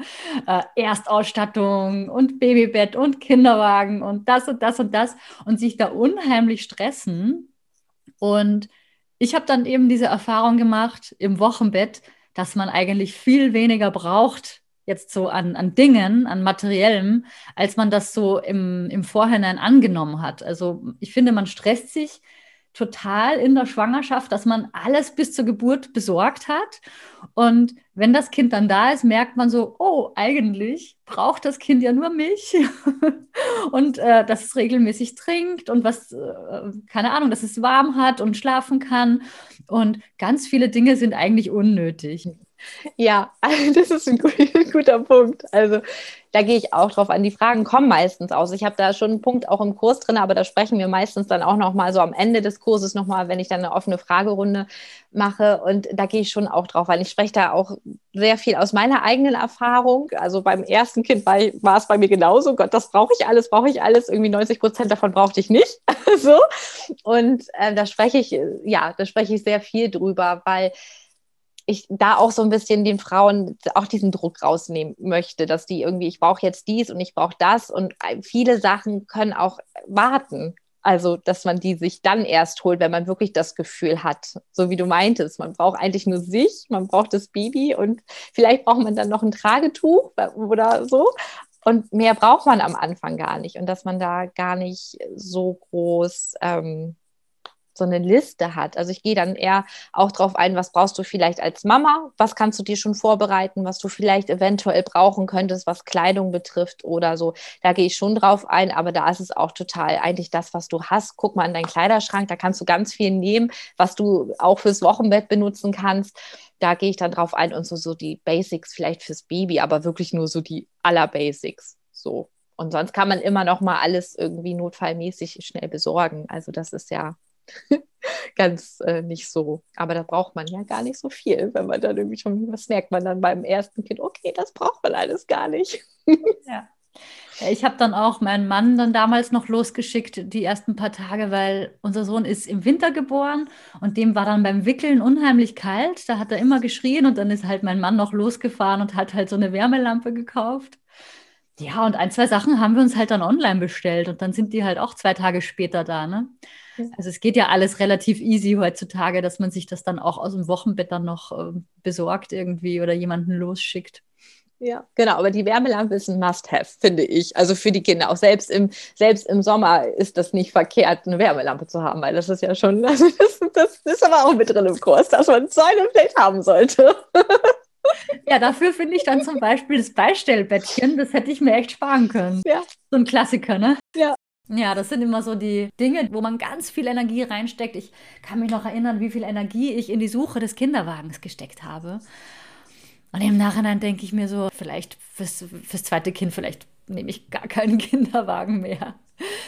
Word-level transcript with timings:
äh, 0.46 0.64
Erstausstattung 0.76 2.10
und 2.10 2.40
Babybett 2.40 2.96
und 2.96 3.20
Kinderwagen 3.20 4.02
und 4.02 4.30
das 4.30 4.48
und 4.48 4.64
das 4.64 4.80
und 4.80 4.94
das 4.94 5.16
und 5.46 5.60
sich 5.60 5.76
da 5.78 5.88
unheimlich 5.88 6.64
stressen 6.64 7.54
und 8.20 8.70
ich 9.20 9.36
habe 9.36 9.46
dann 9.46 9.66
eben 9.66 9.90
diese 9.90 10.06
Erfahrung 10.06 10.58
gemacht 10.58 11.16
im 11.20 11.40
Wochenbett, 11.40 12.02
dass 12.34 12.56
man 12.56 12.70
eigentlich 12.70 13.14
viel 13.14 13.54
weniger 13.54 13.92
braucht, 13.92 14.62
jetzt 14.86 15.12
so 15.12 15.28
an, 15.28 15.56
an 15.56 15.76
Dingen, 15.76 16.28
an 16.28 16.44
Materiellem, 16.44 17.26
als 17.56 17.78
man 17.78 17.90
das 17.90 18.14
so 18.14 18.40
im, 18.40 18.90
im 18.90 19.04
Vorhinein 19.04 19.58
angenommen 19.58 20.22
hat. 20.22 20.44
Also 20.44 20.84
ich 21.00 21.14
finde, 21.14 21.32
man 21.32 21.46
stresst 21.46 21.94
sich 21.94 22.22
total 22.78 23.40
in 23.40 23.56
der 23.56 23.66
Schwangerschaft, 23.66 24.32
dass 24.32 24.46
man 24.46 24.70
alles 24.72 25.16
bis 25.16 25.34
zur 25.34 25.46
Geburt 25.46 25.94
besorgt 25.94 26.48
hat. 26.48 26.82
Und 27.34 27.74
wenn 27.96 28.14
das 28.14 28.30
Kind 28.30 28.54
dann 28.54 28.68
da 28.68 28.92
ist, 28.92 29.04
merkt 29.04 29.36
man 29.36 29.50
so, 29.50 29.76
oh, 29.80 30.12
eigentlich 30.16 30.96
braucht 31.06 31.46
das 31.46 31.58
Kind 31.58 31.82
ja 31.82 31.92
nur 31.92 32.12
Milch 32.12 32.56
und 33.72 33.98
äh, 33.98 34.24
dass 34.26 34.46
es 34.46 34.56
regelmäßig 34.56 35.16
trinkt 35.16 35.72
und 35.72 35.84
was, 35.84 36.12
äh, 36.12 36.72
keine 36.88 37.14
Ahnung, 37.14 37.32
dass 37.32 37.42
es 37.42 37.64
warm 37.64 37.96
hat 37.96 38.22
und 38.22 38.38
schlafen 38.38 38.78
kann. 38.78 39.24
Und 39.68 40.00
ganz 40.20 40.48
viele 40.48 40.70
Dinge 40.70 40.98
sind 40.98 41.16
eigentlich 41.16 41.50
unnötig. 41.50 42.30
Ja, 42.96 43.32
das 43.76 43.92
ist 43.92 44.08
ein 44.08 44.18
guter 44.72 45.00
Punkt. 45.00 45.44
Also 45.54 45.82
da 46.32 46.42
gehe 46.42 46.58
ich 46.58 46.74
auch 46.74 46.92
drauf 46.92 47.10
an. 47.10 47.24
Die 47.24 47.32
Fragen 47.32 47.64
kommen 47.64 47.88
meistens 47.88 48.32
aus. 48.32 48.52
Ich 48.52 48.64
habe 48.64 48.76
da 48.78 48.94
schon 48.94 49.12
einen 49.12 49.22
Punkt 49.22 49.48
auch 49.50 49.62
im 49.62 49.76
Kurs 49.76 50.02
drin, 50.02 50.18
aber 50.18 50.36
da 50.36 50.44
sprechen 50.44 50.78
wir 50.78 50.88
meistens 50.88 51.28
dann 51.28 51.42
auch 51.42 51.56
nochmal 51.56 51.94
so 51.94 52.00
am 52.00 52.14
Ende 52.14 52.42
des 52.42 52.60
Kurses 52.60 52.94
nochmal, 52.94 53.28
wenn 53.28 53.40
ich 53.40 53.48
dann 53.48 53.60
eine 53.64 53.72
offene 53.72 53.98
Fragerunde 53.98 54.68
mache. 55.12 55.62
Und 55.64 55.88
da 55.94 56.06
gehe 56.06 56.22
ich 56.22 56.30
schon 56.30 56.48
auch 56.48 56.68
drauf, 56.68 56.90
weil 56.90 57.02
ich 57.02 57.10
spreche 57.10 57.32
da 57.34 57.52
auch 57.54 57.78
sehr 58.14 58.38
viel 58.38 58.56
aus 58.56 58.74
meiner 58.74 59.04
eigenen 59.04 59.36
Erfahrung. 59.36 60.10
Also 60.16 60.42
beim 60.42 60.64
ersten 60.64 61.02
Kind 61.04 61.26
war, 61.26 61.38
war 61.62 61.78
es 61.78 61.88
bei 61.88 61.98
mir 61.98 62.10
genauso. 62.10 62.56
Gott, 62.56 62.74
das 62.74 62.92
brauche 62.92 63.14
ich 63.18 63.26
alles, 63.26 63.50
brauche 63.50 63.70
ich 63.70 63.82
alles. 63.82 64.10
Irgendwie 64.10 64.30
90 64.30 64.60
Prozent 64.60 64.92
davon 64.92 65.14
brauchte 65.14 65.40
ich 65.40 65.50
nicht. 65.50 65.80
so. 66.18 66.38
Und 67.04 67.46
äh, 67.54 67.74
da 67.74 67.86
spreche 67.86 68.18
ich, 68.18 68.38
ja, 68.64 68.94
da 68.98 69.06
spreche 69.06 69.34
ich 69.34 69.44
sehr 69.44 69.62
viel 69.62 69.90
drüber, 69.90 70.42
weil 70.46 70.72
ich 71.68 71.86
da 71.90 72.16
auch 72.16 72.32
so 72.32 72.42
ein 72.42 72.50
bisschen 72.50 72.86
den 72.86 72.98
Frauen 72.98 73.58
auch 73.76 73.88
diesen 73.88 74.12
Druck 74.12 74.42
rausnehmen 74.42 74.96
möchte, 74.98 75.46
dass 75.46 75.66
die 75.66 75.82
irgendwie, 75.82 76.08
ich 76.08 76.20
brauche 76.20 76.42
jetzt 76.42 76.68
dies 76.68 76.90
und 76.90 77.00
ich 77.00 77.14
brauche 77.14 77.36
das 77.38 77.70
und 77.70 77.94
viele 78.24 78.60
Sachen 78.60 79.06
können 79.06 79.34
auch 79.34 79.60
warten. 79.86 80.56
Also, 80.82 81.18
dass 81.18 81.44
man 81.44 81.60
die 81.60 81.76
sich 81.76 82.02
dann 82.02 82.24
erst 82.24 82.64
holt, 82.64 82.80
wenn 82.80 82.92
man 82.92 83.08
wirklich 83.08 83.34
das 83.34 83.56
Gefühl 83.56 84.04
hat, 84.04 84.36
so 84.54 84.70
wie 84.70 84.78
du 84.78 84.86
meintest, 84.86 85.38
man 85.40 85.52
braucht 85.52 85.78
eigentlich 85.78 86.08
nur 86.08 86.20
sich, 86.20 86.68
man 86.70 86.88
braucht 86.88 87.14
das 87.14 87.28
Baby 87.28 87.76
und 87.76 88.02
vielleicht 88.34 88.64
braucht 88.64 88.82
man 88.82 88.96
dann 88.96 89.10
noch 89.10 89.22
ein 89.22 89.32
Tragetuch 89.32 90.14
oder 90.36 90.88
so. 90.88 91.10
Und 91.66 91.92
mehr 91.92 92.16
braucht 92.16 92.46
man 92.46 92.62
am 92.62 92.76
Anfang 92.76 93.18
gar 93.18 93.40
nicht. 93.40 93.58
Und 93.58 93.66
dass 93.66 93.84
man 93.84 94.00
da 94.00 94.28
gar 94.28 94.56
nicht 94.56 94.98
so 95.14 95.56
groß 95.70 96.36
ähm, 96.42 96.96
so 97.78 97.86
eine 97.86 98.00
Liste 98.00 98.56
hat. 98.56 98.78
Also 98.78 98.92
ich 98.92 99.04
gehe 99.04 99.16
dann 99.16 99.36
eher 99.36 99.66
auch 99.94 100.12
darauf 100.12 100.36
ein, 100.36 100.56
was 100.56 100.72
brauchst 100.72 100.98
du 100.98 101.04
vielleicht 101.04 101.40
als 101.40 101.64
Mama, 101.64 102.12
was 102.18 102.36
kannst 102.36 102.60
du 102.60 102.64
dir 102.64 102.78
schon 102.78 102.96
vorbereiten, 102.96 103.66
was 103.66 103.80
du 103.80 103.88
vielleicht 103.88 104.30
eventuell 104.30 104.84
brauchen 104.84 105.28
könntest, 105.28 105.68
was 105.68 105.86
Kleidung 105.86 106.32
betrifft 106.32 106.84
oder 106.84 107.18
so. 107.18 107.34
Da 107.62 107.74
gehe 107.74 107.86
ich 107.86 107.96
schon 107.96 108.16
drauf 108.16 108.50
ein, 108.50 108.72
aber 108.72 108.92
da 108.92 109.10
ist 109.10 109.20
es 109.20 109.36
auch 109.36 109.52
total 109.52 109.98
eigentlich 110.02 110.30
das, 110.30 110.54
was 110.54 110.68
du 110.68 110.84
hast. 110.84 111.16
Guck 111.18 111.36
mal 111.36 111.46
in 111.46 111.54
deinen 111.54 111.66
Kleiderschrank, 111.66 112.28
da 112.28 112.36
kannst 112.36 112.62
du 112.62 112.66
ganz 112.66 112.94
viel 112.94 113.12
nehmen, 113.12 113.52
was 113.78 113.96
du 113.96 114.34
auch 114.40 114.60
fürs 114.60 114.82
Wochenbett 114.82 115.30
benutzen 115.30 115.72
kannst. 115.72 116.18
Da 116.60 116.74
gehe 116.76 116.90
ich 116.90 116.98
dann 116.98 117.12
drauf 117.12 117.34
ein 117.34 117.54
und 117.54 117.66
so, 117.66 117.76
so 117.76 117.94
die 117.94 118.20
Basics 118.26 118.74
vielleicht 118.74 119.04
fürs 119.04 119.24
Baby, 119.24 119.60
aber 119.60 119.84
wirklich 119.84 120.14
nur 120.14 120.28
so 120.28 120.42
die 120.42 120.68
aller 120.82 121.08
Basics. 121.08 121.78
So. 121.92 122.30
Und 122.56 122.72
sonst 122.72 122.94
kann 122.94 123.08
man 123.08 123.22
immer 123.22 123.44
noch 123.44 123.62
mal 123.62 123.80
alles 123.80 124.16
irgendwie 124.16 124.56
notfallmäßig 124.56 125.40
schnell 125.46 125.70
besorgen. 125.70 126.26
Also 126.28 126.52
das 126.52 126.74
ist 126.74 126.90
ja 126.90 127.16
ganz 128.36 128.80
äh, 128.86 129.02
nicht 129.02 129.30
so. 129.30 129.64
Aber 129.76 129.94
da 129.94 130.04
braucht 130.04 130.36
man 130.36 130.48
ja 130.48 130.64
gar 130.64 130.84
nicht 130.84 131.00
so 131.00 131.10
viel, 131.10 131.52
wenn 131.54 131.68
man 131.68 131.82
dann 131.82 131.98
irgendwie 131.98 132.18
schon, 132.18 132.52
was 132.52 132.70
merkt 132.70 132.92
man 132.92 133.04
dann 133.04 133.22
beim 133.22 133.44
ersten 133.44 133.84
Kind, 133.84 134.00
okay, 134.00 134.34
das 134.36 134.54
braucht 134.54 134.84
man 134.84 134.94
alles 134.96 135.28
gar 135.28 135.48
nicht. 135.48 135.84
ja. 136.46 136.68
Ich 137.52 137.64
habe 137.64 137.78
dann 137.78 137.94
auch 137.94 138.22
meinen 138.22 138.48
Mann 138.48 138.78
dann 138.78 138.94
damals 138.94 139.32
noch 139.32 139.48
losgeschickt, 139.48 140.34
die 140.34 140.44
ersten 140.44 140.76
paar 140.76 140.92
Tage, 140.92 141.30
weil 141.30 141.78
unser 141.82 142.04
Sohn 142.04 142.26
ist 142.26 142.48
im 142.48 142.66
Winter 142.66 142.90
geboren 142.90 143.50
und 143.80 143.98
dem 143.98 144.16
war 144.16 144.26
dann 144.26 144.42
beim 144.42 144.66
Wickeln 144.66 145.02
unheimlich 145.02 145.56
kalt. 145.56 146.10
Da 146.10 146.18
hat 146.18 146.32
er 146.32 146.40
immer 146.40 146.60
geschrien 146.60 147.06
und 147.06 147.18
dann 147.20 147.30
ist 147.30 147.46
halt 147.46 147.62
mein 147.62 147.80
Mann 147.80 147.96
noch 147.96 148.14
losgefahren 148.14 148.82
und 148.82 148.96
hat 148.96 149.14
halt 149.14 149.30
so 149.30 149.36
eine 149.36 149.54
Wärmelampe 149.54 150.14
gekauft. 150.14 150.80
Ja, 151.60 151.86
und 151.86 151.96
ein, 151.96 152.12
zwei 152.12 152.28
Sachen 152.28 152.60
haben 152.60 152.76
wir 152.76 152.82
uns 152.82 152.96
halt 152.96 153.12
dann 153.12 153.22
online 153.24 153.60
bestellt 153.60 154.08
und 154.10 154.22
dann 154.22 154.34
sind 154.34 154.54
die 154.54 154.64
halt 154.64 154.78
auch 154.78 154.94
zwei 154.94 155.14
Tage 155.14 155.42
später 155.42 155.84
da. 155.84 156.06
Ne? 156.08 156.28
Also 156.98 157.10
es 157.10 157.20
geht 157.20 157.36
ja 157.36 157.48
alles 157.48 157.80
relativ 157.80 158.20
easy 158.20 158.54
heutzutage, 158.54 159.22
dass 159.22 159.40
man 159.40 159.52
sich 159.52 159.66
das 159.66 159.84
dann 159.84 160.00
auch 160.00 160.18
aus 160.18 160.34
dem 160.34 160.48
Wochenbett 160.48 160.92
dann 160.92 161.06
noch 161.06 161.32
äh, 161.32 161.60
besorgt 161.84 162.34
irgendwie 162.34 162.82
oder 162.82 162.94
jemanden 162.94 163.32
losschickt. 163.34 164.04
Ja, 164.60 164.88
genau, 164.96 165.14
aber 165.14 165.30
die 165.30 165.46
Wärmelampe 165.46 165.94
ist 165.94 166.10
ein 166.10 166.20
Must-Have, 166.20 166.66
finde 166.80 167.04
ich. 167.04 167.38
Also 167.38 167.54
für 167.54 167.72
die 167.72 167.84
Kinder. 167.84 168.10
Auch 168.10 168.18
selbst 168.18 168.50
im, 168.50 168.72
selbst 168.96 169.28
im 169.28 169.44
Sommer 169.44 169.88
ist 169.88 170.18
das 170.18 170.34
nicht 170.34 170.52
verkehrt, 170.52 171.06
eine 171.06 171.20
Wärmelampe 171.20 171.68
zu 171.68 171.84
haben, 171.84 172.02
weil 172.02 172.16
das 172.16 172.28
ist 172.28 172.42
ja 172.42 172.56
schon, 172.56 172.84
also 172.84 173.06
das, 173.20 173.40
das 173.54 173.82
ist 173.86 174.04
aber 174.04 174.26
auch 174.26 174.34
mit 174.34 174.50
drin 174.50 174.66
im 174.66 174.80
Kurs, 174.80 175.10
dass 175.10 175.28
man 175.28 175.48
so 175.48 175.62
eine 175.62 175.88
vielleicht 175.92 176.18
haben 176.18 176.42
sollte. 176.42 176.96
Ja, 178.28 178.40
dafür 178.40 178.74
finde 178.74 178.96
ich 178.96 179.04
dann 179.04 179.24
zum 179.24 179.40
Beispiel 179.40 179.78
das 179.78 179.94
Beistellbettchen, 179.94 180.98
das 180.98 181.14
hätte 181.14 181.32
ich 181.32 181.40
mir 181.40 181.54
echt 181.54 181.72
sparen 181.72 182.10
können. 182.10 182.42
Ja. 182.46 182.64
So 182.92 182.98
ein 182.98 183.06
Klassiker, 183.06 183.58
ne? 183.58 183.78
Ja. 183.96 184.16
Ja, 184.50 184.76
das 184.76 184.90
sind 184.90 185.02
immer 185.02 185.22
so 185.22 185.36
die 185.36 185.70
Dinge, 185.80 186.08
wo 186.12 186.22
man 186.22 186.38
ganz 186.38 186.70
viel 186.70 186.88
Energie 186.88 187.24
reinsteckt. 187.24 187.76
Ich 187.76 187.92
kann 188.22 188.40
mich 188.40 188.52
noch 188.52 188.66
erinnern, 188.66 189.00
wie 189.00 189.10
viel 189.10 189.24
Energie 189.24 189.74
ich 189.74 189.90
in 189.90 190.00
die 190.00 190.08
Suche 190.08 190.40
des 190.40 190.56
Kinderwagens 190.56 191.20
gesteckt 191.20 191.64
habe. 191.64 192.00
Und 193.12 193.22
im 193.22 193.38
Nachhinein 193.38 193.80
denke 193.80 194.04
ich 194.04 194.14
mir 194.14 194.28
so, 194.28 194.50
vielleicht 194.54 194.98
fürs, 195.14 195.44
fürs 195.64 195.84
zweite 195.84 196.12
Kind, 196.12 196.34
vielleicht 196.34 196.68
nehme 196.88 197.10
ich 197.10 197.30
gar 197.30 197.48
keinen 197.48 197.78
Kinderwagen 197.80 198.62
mehr. 198.62 198.96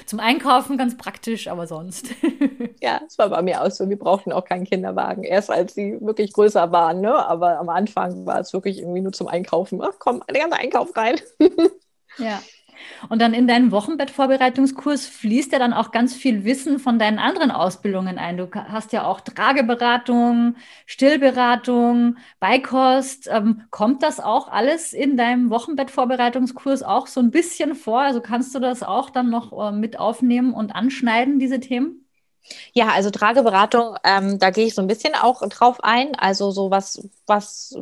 Zum 0.06 0.20
Einkaufen 0.20 0.78
ganz 0.78 0.98
praktisch, 0.98 1.48
aber 1.48 1.68
sonst. 1.68 2.08
ja, 2.82 3.02
es 3.06 3.18
war 3.20 3.30
bei 3.30 3.42
mir 3.44 3.62
auch 3.62 3.70
so. 3.70 3.88
Wir 3.88 4.00
brauchten 4.00 4.32
auch 4.32 4.44
keinen 4.44 4.66
Kinderwagen. 4.66 5.24
Erst 5.24 5.52
als 5.52 5.76
sie 5.76 5.98
wirklich 6.02 6.34
größer 6.34 6.72
waren, 6.72 7.02
ne? 7.02 7.14
Aber 7.14 7.60
am 7.60 7.70
Anfang 7.70 8.26
war 8.26 8.40
es 8.40 8.52
wirklich 8.52 8.80
irgendwie 8.80 9.02
nur 9.02 9.12
zum 9.12 9.28
Einkaufen. 9.28 9.80
Ach 9.84 9.94
komm, 10.00 10.24
der 10.28 10.42
ganze 10.42 10.58
Einkauf 10.58 10.96
rein. 10.98 11.18
ja. 12.18 12.42
Und 13.10 13.22
dann 13.22 13.34
in 13.34 13.48
deinen 13.48 13.72
Wochenbettvorbereitungskurs 13.72 15.06
fließt 15.08 15.52
ja 15.52 15.60
dann 15.60 15.74
auch 15.74 15.92
ganz 15.92 16.16
viel 16.16 16.44
Wissen 16.44 16.80
von 16.80 17.00
deinen 17.00 17.20
anderen 17.20 17.52
Ausbildungen 17.52 18.18
ein. 18.18 18.38
Du 18.38 18.50
hast 18.54 18.94
ja 18.94 19.06
auch 19.06 19.22
Trageberatung, 19.22 20.56
Stillberatung, 20.86 22.18
Beikost. 22.40 23.30
Ähm, 23.32 23.64
kommt 23.70 24.04
das 24.04 24.20
auch 24.20 24.48
alles 24.50 24.94
in 24.94 25.18
deinem 25.18 25.50
Wochenbettvorbereitungskurs 25.50 26.84
auch 26.84 27.08
so 27.08 27.20
ein 27.20 27.32
bisschen 27.32 27.76
vor? 27.76 28.02
Also 28.02 28.22
kannst 28.22 28.54
du 28.56 28.60
das 28.60 28.84
auch 28.84 29.10
dann 29.10 29.30
noch 29.30 29.52
äh, 29.70 29.72
mit 29.72 30.00
aufnehmen 30.00 30.54
und 30.54 30.72
anschneiden, 30.76 31.40
diese 31.40 31.60
Themen? 31.60 32.09
Ja, 32.74 32.90
also 32.90 33.10
Trageberatung, 33.12 33.96
ähm, 34.04 34.40
da 34.40 34.50
gehe 34.50 34.66
ich 34.66 34.76
so 34.76 34.82
ein 34.82 34.88
bisschen 34.88 35.14
auch 35.16 35.48
drauf 35.50 35.84
ein. 35.84 36.16
Also 36.16 36.52
so 36.52 36.72
was, 36.72 37.08
was, 37.28 37.76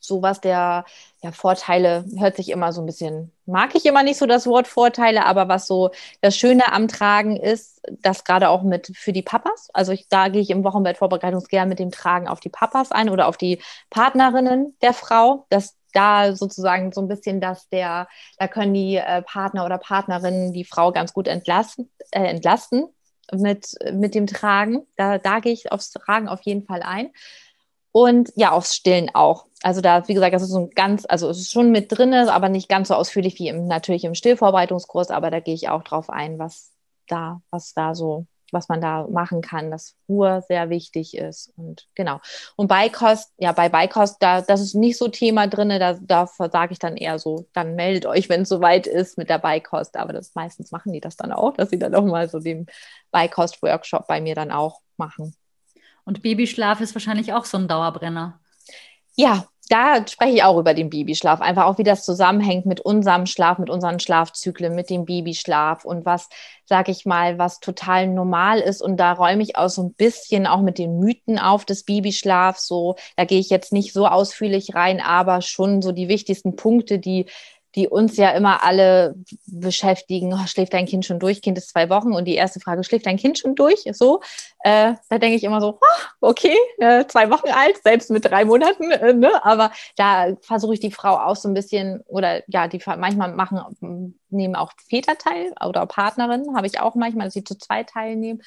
so 0.00 0.22
was 0.22 0.40
der 0.40 0.84
ja, 1.22 1.32
Vorteile 1.32 2.04
hört 2.18 2.36
sich 2.36 2.50
immer 2.50 2.72
so 2.72 2.82
ein 2.82 2.86
bisschen, 2.86 3.32
mag 3.46 3.74
ich 3.74 3.86
immer 3.86 4.02
nicht 4.02 4.18
so 4.18 4.26
das 4.26 4.46
Wort 4.46 4.66
Vorteile, 4.66 5.26
aber 5.26 5.48
was 5.48 5.66
so 5.66 5.90
das 6.20 6.36
Schöne 6.36 6.72
am 6.72 6.88
Tragen 6.88 7.36
ist, 7.36 7.80
das 8.00 8.24
gerade 8.24 8.48
auch 8.48 8.62
mit 8.62 8.92
für 8.96 9.12
die 9.12 9.22
Papas. 9.22 9.68
Also 9.72 9.92
ich, 9.92 10.08
da 10.08 10.28
gehe 10.28 10.42
ich 10.42 10.50
im 10.50 10.64
Wochenbettvorbereitungsgern 10.64 11.68
mit 11.68 11.78
dem 11.78 11.90
Tragen 11.90 12.28
auf 12.28 12.40
die 12.40 12.50
Papas 12.50 12.92
ein 12.92 13.10
oder 13.10 13.28
auf 13.28 13.36
die 13.36 13.60
Partnerinnen 13.90 14.76
der 14.82 14.94
Frau. 14.94 15.46
Das 15.50 15.76
da 15.94 16.34
sozusagen 16.34 16.92
so 16.92 17.00
ein 17.00 17.08
bisschen, 17.08 17.40
dass 17.40 17.68
der, 17.68 18.08
da 18.38 18.48
können 18.48 18.74
die 18.74 18.96
äh, 18.96 19.22
Partner 19.22 19.64
oder 19.64 19.78
Partnerinnen 19.78 20.52
die 20.52 20.64
Frau 20.64 20.92
ganz 20.92 21.12
gut 21.12 21.28
entlasten, 21.28 21.88
äh, 22.10 22.24
entlasten 22.24 22.88
mit, 23.32 23.74
mit 23.92 24.14
dem 24.14 24.26
Tragen. 24.26 24.86
Da, 24.96 25.18
da 25.18 25.40
gehe 25.40 25.52
ich 25.52 25.72
aufs 25.72 25.90
Tragen 25.90 26.28
auf 26.28 26.42
jeden 26.42 26.64
Fall 26.64 26.82
ein. 26.82 27.10
Und 27.92 28.32
ja, 28.34 28.50
aufs 28.50 28.74
Stillen 28.74 29.10
auch. 29.14 29.46
Also 29.62 29.80
da, 29.80 30.08
wie 30.08 30.14
gesagt, 30.14 30.34
das 30.34 30.42
ist 30.42 30.50
so 30.50 30.66
ein 30.66 30.70
ganz, 30.70 31.06
also 31.08 31.30
es 31.30 31.38
ist 31.38 31.52
schon 31.52 31.70
mit 31.70 31.96
drin, 31.96 32.12
aber 32.12 32.48
nicht 32.48 32.68
ganz 32.68 32.88
so 32.88 32.94
ausführlich 32.94 33.38
wie 33.38 33.48
im, 33.48 33.66
natürlich 33.66 34.04
im 34.04 34.14
Stillvorbereitungskurs, 34.14 35.10
aber 35.10 35.30
da 35.30 35.40
gehe 35.40 35.54
ich 35.54 35.68
auch 35.68 35.84
drauf 35.84 36.10
ein, 36.10 36.38
was 36.38 36.72
da, 37.06 37.40
was 37.50 37.72
da 37.72 37.94
so 37.94 38.26
was 38.54 38.68
man 38.68 38.80
da 38.80 39.06
machen 39.10 39.42
kann, 39.42 39.70
dass 39.70 39.96
Ruhe 40.08 40.42
sehr 40.48 40.70
wichtig 40.70 41.16
ist. 41.16 41.52
Und 41.56 41.86
genau. 41.94 42.20
Und 42.56 42.68
Beikost, 42.68 43.32
ja, 43.36 43.52
bei 43.52 43.68
Beikost, 43.68 44.16
da, 44.20 44.40
das 44.40 44.60
ist 44.60 44.74
nicht 44.74 44.96
so 44.96 45.08
Thema 45.08 45.46
drin, 45.46 45.68
da, 45.68 45.98
da 46.00 46.26
sage 46.26 46.72
ich 46.72 46.78
dann 46.78 46.96
eher 46.96 47.18
so, 47.18 47.46
dann 47.52 47.74
meldet 47.74 48.06
euch, 48.06 48.28
wenn 48.28 48.42
es 48.42 48.48
soweit 48.48 48.86
ist 48.86 49.18
mit 49.18 49.28
der 49.28 49.38
Beikost. 49.38 49.96
Aber 49.96 50.12
das 50.12 50.34
meistens 50.34 50.70
machen 50.70 50.92
die 50.92 51.00
das 51.00 51.16
dann 51.16 51.32
auch, 51.32 51.54
dass 51.54 51.70
sie 51.70 51.78
dann 51.78 51.94
auch 51.94 52.04
mal 52.04 52.28
so 52.30 52.38
den 52.38 52.66
Beikost-Workshop 53.10 54.06
bei 54.06 54.20
mir 54.20 54.34
dann 54.34 54.50
auch 54.50 54.80
machen. 54.96 55.34
Und 56.04 56.22
Babyschlaf 56.22 56.80
ist 56.80 56.94
wahrscheinlich 56.94 57.32
auch 57.32 57.44
so 57.44 57.58
ein 57.58 57.68
Dauerbrenner. 57.68 58.40
Ja, 59.16 59.46
da 59.68 60.06
spreche 60.06 60.34
ich 60.34 60.42
auch 60.42 60.58
über 60.58 60.74
den 60.74 60.90
Babyschlaf, 60.90 61.40
einfach 61.40 61.64
auch 61.64 61.78
wie 61.78 61.84
das 61.84 62.04
zusammenhängt 62.04 62.66
mit 62.66 62.80
unserem 62.80 63.26
Schlaf, 63.26 63.58
mit 63.58 63.70
unseren 63.70 63.98
Schlafzyklen, 63.98 64.74
mit 64.74 64.90
dem 64.90 65.06
Babyschlaf 65.06 65.84
und 65.84 66.04
was, 66.04 66.28
sage 66.66 66.92
ich 66.92 67.06
mal, 67.06 67.38
was 67.38 67.60
total 67.60 68.08
normal 68.08 68.60
ist. 68.60 68.82
Und 68.82 68.98
da 68.98 69.12
räume 69.12 69.42
ich 69.42 69.56
auch 69.56 69.68
so 69.68 69.82
ein 69.82 69.94
bisschen 69.94 70.46
auch 70.46 70.60
mit 70.60 70.78
den 70.78 70.98
Mythen 70.98 71.38
auf 71.38 71.64
des 71.64 71.84
Babyschlafs. 71.84 72.66
So, 72.66 72.96
da 73.16 73.24
gehe 73.24 73.40
ich 73.40 73.48
jetzt 73.48 73.72
nicht 73.72 73.92
so 73.92 74.06
ausführlich 74.06 74.74
rein, 74.74 75.00
aber 75.00 75.40
schon 75.40 75.80
so 75.80 75.92
die 75.92 76.08
wichtigsten 76.08 76.56
Punkte, 76.56 76.98
die 76.98 77.26
die 77.74 77.88
uns 77.88 78.16
ja 78.16 78.30
immer 78.30 78.62
alle 78.62 79.14
beschäftigen. 79.46 80.32
Oh, 80.32 80.46
schläft 80.46 80.72
dein 80.72 80.86
Kind 80.86 81.04
schon 81.04 81.18
durch? 81.18 81.42
Kind 81.42 81.58
ist 81.58 81.70
zwei 81.70 81.90
Wochen. 81.90 82.12
Und 82.12 82.26
die 82.26 82.34
erste 82.34 82.60
Frage, 82.60 82.84
schläft 82.84 83.06
dein 83.06 83.16
Kind 83.16 83.38
schon 83.38 83.54
durch? 83.54 83.84
So, 83.92 84.20
äh, 84.60 84.94
da 85.08 85.18
denke 85.18 85.36
ich 85.36 85.44
immer 85.44 85.60
so, 85.60 85.78
oh, 85.80 86.28
okay, 86.28 86.56
äh, 86.78 87.04
zwei 87.06 87.30
Wochen 87.30 87.48
alt, 87.48 87.82
selbst 87.82 88.10
mit 88.10 88.24
drei 88.24 88.44
Monaten. 88.44 88.90
Äh, 88.90 89.12
ne? 89.14 89.44
Aber 89.44 89.72
da 89.96 90.28
versuche 90.40 90.74
ich 90.74 90.80
die 90.80 90.90
Frau 90.90 91.16
auch 91.16 91.36
so 91.36 91.48
ein 91.48 91.54
bisschen, 91.54 92.02
oder 92.06 92.42
ja, 92.48 92.68
die 92.68 92.80
manchmal 92.86 93.32
machen, 93.32 94.16
nehmen 94.34 94.56
auch 94.56 94.72
Väter 94.88 95.16
teil 95.16 95.54
oder 95.64 95.86
Partnerinnen, 95.86 96.56
habe 96.56 96.66
ich 96.66 96.80
auch 96.80 96.94
manchmal, 96.94 97.26
dass 97.26 97.34
sie 97.34 97.44
zu 97.44 97.56
zwei 97.56 97.84
teilnehmen. 97.84 98.42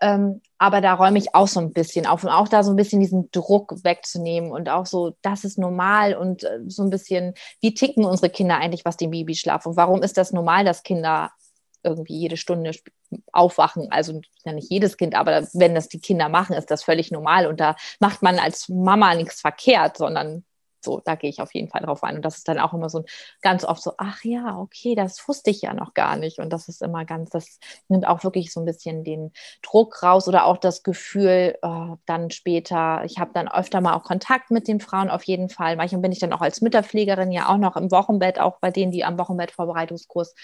Ähm, 0.00 0.40
aber 0.58 0.80
da 0.80 0.94
räume 0.94 1.18
ich 1.18 1.34
auch 1.34 1.46
so 1.48 1.60
ein 1.60 1.72
bisschen 1.72 2.06
auf 2.06 2.24
und 2.24 2.30
auch 2.30 2.48
da 2.48 2.64
so 2.64 2.70
ein 2.70 2.76
bisschen 2.76 3.00
diesen 3.00 3.30
Druck 3.30 3.84
wegzunehmen 3.84 4.50
und 4.50 4.68
auch 4.68 4.86
so, 4.86 5.16
das 5.22 5.44
ist 5.44 5.58
normal 5.58 6.14
und 6.14 6.44
äh, 6.44 6.60
so 6.66 6.82
ein 6.82 6.90
bisschen, 6.90 7.34
wie 7.60 7.74
ticken 7.74 8.04
unsere 8.04 8.30
Kinder 8.30 8.56
eigentlich, 8.56 8.84
was 8.84 8.96
den 8.96 9.10
Babyschlaf 9.10 9.66
und 9.66 9.76
warum 9.76 10.02
ist 10.02 10.16
das 10.16 10.32
normal, 10.32 10.64
dass 10.64 10.82
Kinder 10.82 11.30
irgendwie 11.84 12.16
jede 12.16 12.36
Stunde 12.36 12.72
aufwachen. 13.32 13.90
Also 13.90 14.20
ja 14.44 14.52
nicht 14.52 14.70
jedes 14.70 14.96
Kind, 14.96 15.14
aber 15.14 15.46
wenn 15.52 15.74
das 15.74 15.88
die 15.88 16.00
Kinder 16.00 16.28
machen, 16.28 16.54
ist 16.54 16.70
das 16.70 16.82
völlig 16.82 17.10
normal. 17.10 17.46
Und 17.46 17.60
da 17.60 17.76
macht 18.00 18.22
man 18.22 18.38
als 18.38 18.68
Mama 18.68 19.14
nichts 19.14 19.40
verkehrt, 19.40 19.96
sondern 19.96 20.44
so, 20.84 21.00
da 21.04 21.14
gehe 21.14 21.30
ich 21.30 21.40
auf 21.40 21.54
jeden 21.54 21.68
Fall 21.68 21.82
drauf 21.82 22.02
ein. 22.02 22.16
Und 22.16 22.24
das 22.24 22.38
ist 22.38 22.48
dann 22.48 22.58
auch 22.58 22.72
immer 22.72 22.88
so 22.88 23.04
ganz 23.40 23.64
oft 23.64 23.82
so, 23.82 23.92
ach 23.98 24.22
ja, 24.24 24.58
okay, 24.58 24.94
das 24.94 25.26
wusste 25.28 25.50
ich 25.50 25.62
ja 25.62 25.74
noch 25.74 25.94
gar 25.94 26.16
nicht. 26.16 26.38
Und 26.38 26.50
das 26.52 26.68
ist 26.68 26.82
immer 26.82 27.04
ganz, 27.04 27.30
das 27.30 27.58
nimmt 27.88 28.06
auch 28.06 28.24
wirklich 28.24 28.52
so 28.52 28.60
ein 28.60 28.66
bisschen 28.66 29.04
den 29.04 29.32
Druck 29.62 30.02
raus 30.02 30.28
oder 30.28 30.46
auch 30.46 30.58
das 30.58 30.82
Gefühl, 30.82 31.58
oh, 31.62 31.96
dann 32.06 32.30
später, 32.30 33.04
ich 33.04 33.18
habe 33.18 33.32
dann 33.34 33.48
öfter 33.48 33.80
mal 33.80 33.94
auch 33.94 34.04
Kontakt 34.04 34.50
mit 34.50 34.68
den 34.68 34.80
Frauen 34.80 35.10
auf 35.10 35.24
jeden 35.24 35.48
Fall. 35.48 35.76
Manchmal 35.76 36.02
bin 36.02 36.12
ich 36.12 36.18
dann 36.18 36.32
auch 36.32 36.40
als 36.40 36.60
Mütterpflegerin 36.60 37.32
ja 37.32 37.48
auch 37.48 37.58
noch 37.58 37.76
im 37.76 37.90
Wochenbett, 37.90 38.38
auch 38.38 38.58
bei 38.60 38.70
denen, 38.70 38.92
die 38.92 39.04
am 39.04 39.18
Wochenbettvorbereitungskurs 39.18 40.34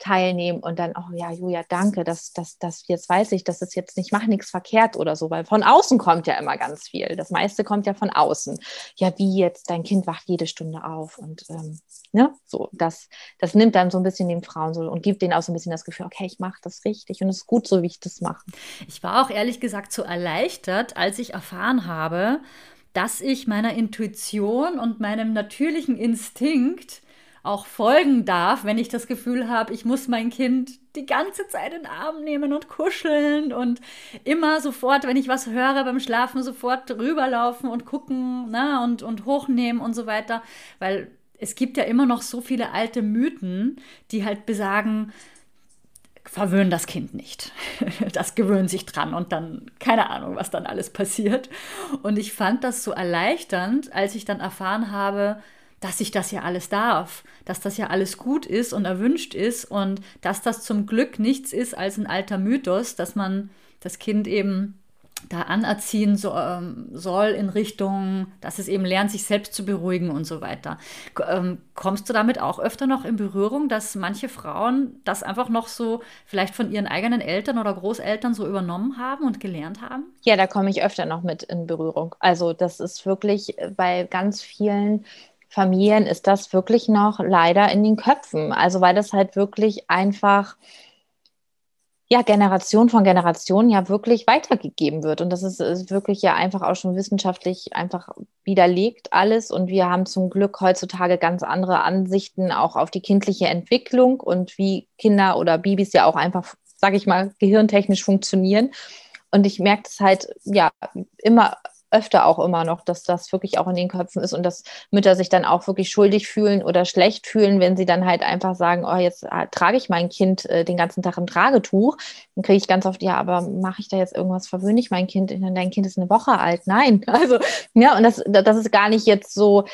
teilnehmen 0.00 0.60
und 0.60 0.78
dann, 0.78 0.94
oh 0.96 1.14
ja, 1.14 1.30
Julia, 1.30 1.62
danke, 1.68 2.02
dass 2.02 2.32
das, 2.32 2.58
das, 2.58 2.84
jetzt 2.88 3.08
weiß 3.08 3.32
ich, 3.32 3.44
dass 3.44 3.62
es 3.62 3.74
jetzt 3.74 3.96
nicht, 3.96 4.12
mach 4.12 4.26
nichts 4.26 4.50
verkehrt 4.50 4.96
oder 4.96 5.14
so, 5.14 5.30
weil 5.30 5.44
von 5.44 5.62
außen 5.62 5.98
kommt 5.98 6.26
ja 6.26 6.34
immer 6.34 6.56
ganz 6.56 6.88
viel. 6.88 7.14
Das 7.16 7.30
meiste 7.30 7.62
kommt 7.62 7.86
ja 7.86 7.94
von 7.94 8.10
außen. 8.10 8.58
Ja, 8.96 9.12
wie 9.18 9.38
jetzt, 9.38 9.70
dein 9.70 9.82
Kind 9.82 10.06
wacht 10.06 10.24
jede 10.26 10.46
Stunde 10.46 10.84
auf 10.84 11.18
und 11.18 11.44
ähm, 11.50 11.78
ne, 12.12 12.34
so, 12.46 12.68
das, 12.72 13.08
das 13.38 13.54
nimmt 13.54 13.74
dann 13.74 13.90
so 13.90 13.98
ein 13.98 14.02
bisschen 14.02 14.28
den 14.28 14.42
Frauen 14.42 14.74
so 14.74 14.80
und 14.90 15.02
gibt 15.02 15.22
denen 15.22 15.34
auch 15.34 15.42
so 15.42 15.52
ein 15.52 15.54
bisschen 15.54 15.72
das 15.72 15.84
Gefühl, 15.84 16.06
okay, 16.06 16.24
ich 16.24 16.38
mache 16.38 16.58
das 16.62 16.84
richtig 16.84 17.20
und 17.20 17.28
es 17.28 17.38
ist 17.38 17.46
gut 17.46 17.68
so, 17.68 17.82
wie 17.82 17.86
ich 17.86 18.00
das 18.00 18.20
mache. 18.20 18.44
Ich 18.88 19.02
war 19.02 19.24
auch 19.24 19.30
ehrlich 19.30 19.60
gesagt 19.60 19.92
so 19.92 20.02
erleichtert, 20.02 20.96
als 20.96 21.18
ich 21.18 21.34
erfahren 21.34 21.86
habe, 21.86 22.40
dass 22.94 23.20
ich 23.20 23.46
meiner 23.46 23.74
Intuition 23.74 24.78
und 24.78 24.98
meinem 24.98 25.32
natürlichen 25.32 25.96
Instinkt 25.96 27.02
auch 27.42 27.66
folgen 27.66 28.24
darf, 28.24 28.64
wenn 28.64 28.78
ich 28.78 28.88
das 28.88 29.06
Gefühl 29.06 29.48
habe, 29.48 29.72
ich 29.72 29.84
muss 29.84 30.08
mein 30.08 30.30
Kind 30.30 30.72
die 30.94 31.06
ganze 31.06 31.48
Zeit 31.48 31.72
in 31.72 31.82
den 31.82 31.90
Arm 31.90 32.22
nehmen 32.22 32.52
und 32.52 32.68
kuscheln 32.68 33.52
und 33.52 33.80
immer 34.24 34.60
sofort, 34.60 35.06
wenn 35.06 35.16
ich 35.16 35.28
was 35.28 35.46
höre 35.46 35.84
beim 35.84 36.00
Schlafen, 36.00 36.42
sofort 36.42 36.90
rüberlaufen 36.90 37.70
und 37.70 37.86
gucken 37.86 38.50
ne, 38.50 38.80
und, 38.84 39.02
und 39.02 39.24
hochnehmen 39.24 39.80
und 39.80 39.94
so 39.94 40.06
weiter. 40.06 40.42
Weil 40.78 41.10
es 41.38 41.54
gibt 41.54 41.76
ja 41.76 41.84
immer 41.84 42.06
noch 42.06 42.22
so 42.22 42.40
viele 42.40 42.72
alte 42.72 43.00
Mythen, 43.00 43.76
die 44.10 44.24
halt 44.24 44.44
besagen, 44.44 45.12
verwöhnen 46.24 46.70
das 46.70 46.86
Kind 46.86 47.14
nicht. 47.14 47.52
Das 48.12 48.34
gewöhnt 48.34 48.68
sich 48.68 48.86
dran 48.86 49.14
und 49.14 49.32
dann 49.32 49.70
keine 49.78 50.10
Ahnung, 50.10 50.36
was 50.36 50.50
dann 50.50 50.66
alles 50.66 50.90
passiert. 50.90 51.48
Und 52.02 52.18
ich 52.18 52.32
fand 52.32 52.64
das 52.64 52.84
so 52.84 52.92
erleichternd, 52.92 53.92
als 53.94 54.14
ich 54.14 54.24
dann 54.24 54.40
erfahren 54.40 54.90
habe, 54.90 55.42
dass 55.80 56.00
ich 56.00 56.10
das 56.10 56.30
ja 56.30 56.42
alles 56.42 56.68
darf, 56.68 57.24
dass 57.44 57.60
das 57.60 57.76
ja 57.76 57.88
alles 57.88 58.18
gut 58.18 58.46
ist 58.46 58.72
und 58.72 58.84
erwünscht 58.84 59.34
ist 59.34 59.64
und 59.64 60.00
dass 60.20 60.42
das 60.42 60.62
zum 60.62 60.86
Glück 60.86 61.18
nichts 61.18 61.52
ist 61.52 61.76
als 61.76 61.98
ein 61.98 62.06
alter 62.06 62.38
Mythos, 62.38 62.96
dass 62.96 63.14
man 63.16 63.50
das 63.80 63.98
Kind 63.98 64.26
eben 64.26 64.80
da 65.28 65.42
anerziehen 65.42 66.16
so, 66.16 66.34
ähm, 66.34 66.88
soll 66.92 67.28
in 67.28 67.48
Richtung, 67.48 68.28
dass 68.40 68.58
es 68.58 68.68
eben 68.68 68.84
lernt, 68.84 69.10
sich 69.10 69.24
selbst 69.24 69.52
zu 69.52 69.64
beruhigen 69.64 70.10
und 70.10 70.24
so 70.24 70.40
weiter. 70.40 70.78
Ähm, 71.28 71.58
kommst 71.74 72.08
du 72.08 72.12
damit 72.12 72.40
auch 72.40 72.58
öfter 72.58 72.86
noch 72.86 73.04
in 73.04 73.16
Berührung, 73.16 73.68
dass 73.68 73.94
manche 73.94 74.28
Frauen 74.28 75.00
das 75.04 75.22
einfach 75.22 75.48
noch 75.48 75.68
so 75.68 76.00
vielleicht 76.24 76.54
von 76.54 76.72
ihren 76.72 76.86
eigenen 76.86 77.20
Eltern 77.20 77.58
oder 77.58 77.74
Großeltern 77.74 78.34
so 78.34 78.46
übernommen 78.46 78.96
haben 78.96 79.26
und 79.26 79.40
gelernt 79.40 79.82
haben? 79.82 80.04
Ja, 80.22 80.36
da 80.36 80.46
komme 80.46 80.70
ich 80.70 80.82
öfter 80.82 81.04
noch 81.04 81.22
mit 81.22 81.42
in 81.42 81.66
Berührung. 81.66 82.14
Also 82.18 82.52
das 82.52 82.80
ist 82.80 83.04
wirklich 83.04 83.56
bei 83.76 84.04
ganz 84.04 84.42
vielen 84.42 85.04
Familien 85.50 86.06
ist 86.06 86.26
das 86.28 86.52
wirklich 86.52 86.88
noch 86.88 87.18
leider 87.18 87.70
in 87.70 87.82
den 87.82 87.96
Köpfen. 87.96 88.52
Also 88.52 88.80
weil 88.80 88.94
das 88.94 89.12
halt 89.12 89.36
wirklich 89.36 89.90
einfach 89.90 90.56
ja, 92.12 92.22
Generation 92.22 92.88
von 92.88 93.04
Generation 93.04 93.70
ja 93.70 93.88
wirklich 93.88 94.26
weitergegeben 94.26 95.04
wird. 95.04 95.20
Und 95.20 95.30
das 95.30 95.44
ist, 95.44 95.60
ist, 95.60 95.92
wirklich 95.92 96.22
ja 96.22 96.34
einfach 96.34 96.62
auch 96.62 96.74
schon 96.74 96.96
wissenschaftlich 96.96 97.72
einfach 97.72 98.08
widerlegt 98.42 99.12
alles. 99.12 99.52
Und 99.52 99.68
wir 99.68 99.88
haben 99.88 100.06
zum 100.06 100.28
Glück 100.28 100.60
heutzutage 100.60 101.18
ganz 101.18 101.44
andere 101.44 101.82
Ansichten 101.82 102.50
auch 102.50 102.74
auf 102.74 102.90
die 102.90 103.00
kindliche 103.00 103.46
Entwicklung 103.46 104.18
und 104.18 104.58
wie 104.58 104.88
Kinder 104.98 105.36
oder 105.38 105.56
Babys 105.56 105.92
ja 105.92 106.04
auch 106.04 106.16
einfach, 106.16 106.54
sage 106.76 106.96
ich 106.96 107.06
mal, 107.06 107.32
gehirntechnisch 107.38 108.02
funktionieren. 108.02 108.72
Und 109.30 109.46
ich 109.46 109.60
merke 109.60 109.84
es 109.86 110.00
halt 110.00 110.28
ja 110.44 110.70
immer 111.18 111.58
öfter 111.90 112.26
auch 112.26 112.38
immer 112.38 112.64
noch, 112.64 112.82
dass 112.82 113.02
das 113.02 113.32
wirklich 113.32 113.58
auch 113.58 113.68
in 113.68 113.74
den 113.74 113.88
Köpfen 113.88 114.22
ist 114.22 114.32
und 114.32 114.42
dass 114.42 114.64
Mütter 114.90 115.16
sich 115.16 115.28
dann 115.28 115.44
auch 115.44 115.66
wirklich 115.66 115.90
schuldig 115.90 116.28
fühlen 116.28 116.62
oder 116.62 116.84
schlecht 116.84 117.26
fühlen, 117.26 117.60
wenn 117.60 117.76
sie 117.76 117.86
dann 117.86 118.06
halt 118.06 118.22
einfach 118.22 118.54
sagen, 118.54 118.84
oh, 118.84 118.96
jetzt 118.96 119.24
äh, 119.24 119.46
trage 119.50 119.76
ich 119.76 119.88
mein 119.88 120.08
Kind 120.08 120.46
äh, 120.46 120.64
den 120.64 120.76
ganzen 120.76 121.02
Tag 121.02 121.18
im 121.18 121.26
Tragetuch. 121.26 121.96
Dann 122.34 122.42
kriege 122.42 122.56
ich 122.56 122.68
ganz 122.68 122.86
oft, 122.86 123.02
ja, 123.02 123.16
aber 123.16 123.42
mache 123.42 123.80
ich 123.80 123.88
da 123.88 123.96
jetzt 123.96 124.16
irgendwas, 124.16 124.48
verwöhne 124.48 124.80
ich 124.80 124.90
mein 124.90 125.06
Kind? 125.06 125.30
Dein 125.30 125.70
Kind 125.70 125.86
ist 125.86 125.98
eine 125.98 126.10
Woche 126.10 126.38
alt. 126.38 126.62
Nein. 126.66 127.04
Also, 127.20 127.38
ja, 127.74 127.96
und 127.98 128.02
das, 128.02 128.22
das 128.26 128.56
ist 128.56 128.72
gar 128.72 128.88
nicht 128.88 129.06
jetzt 129.06 129.34
so, 129.34 129.64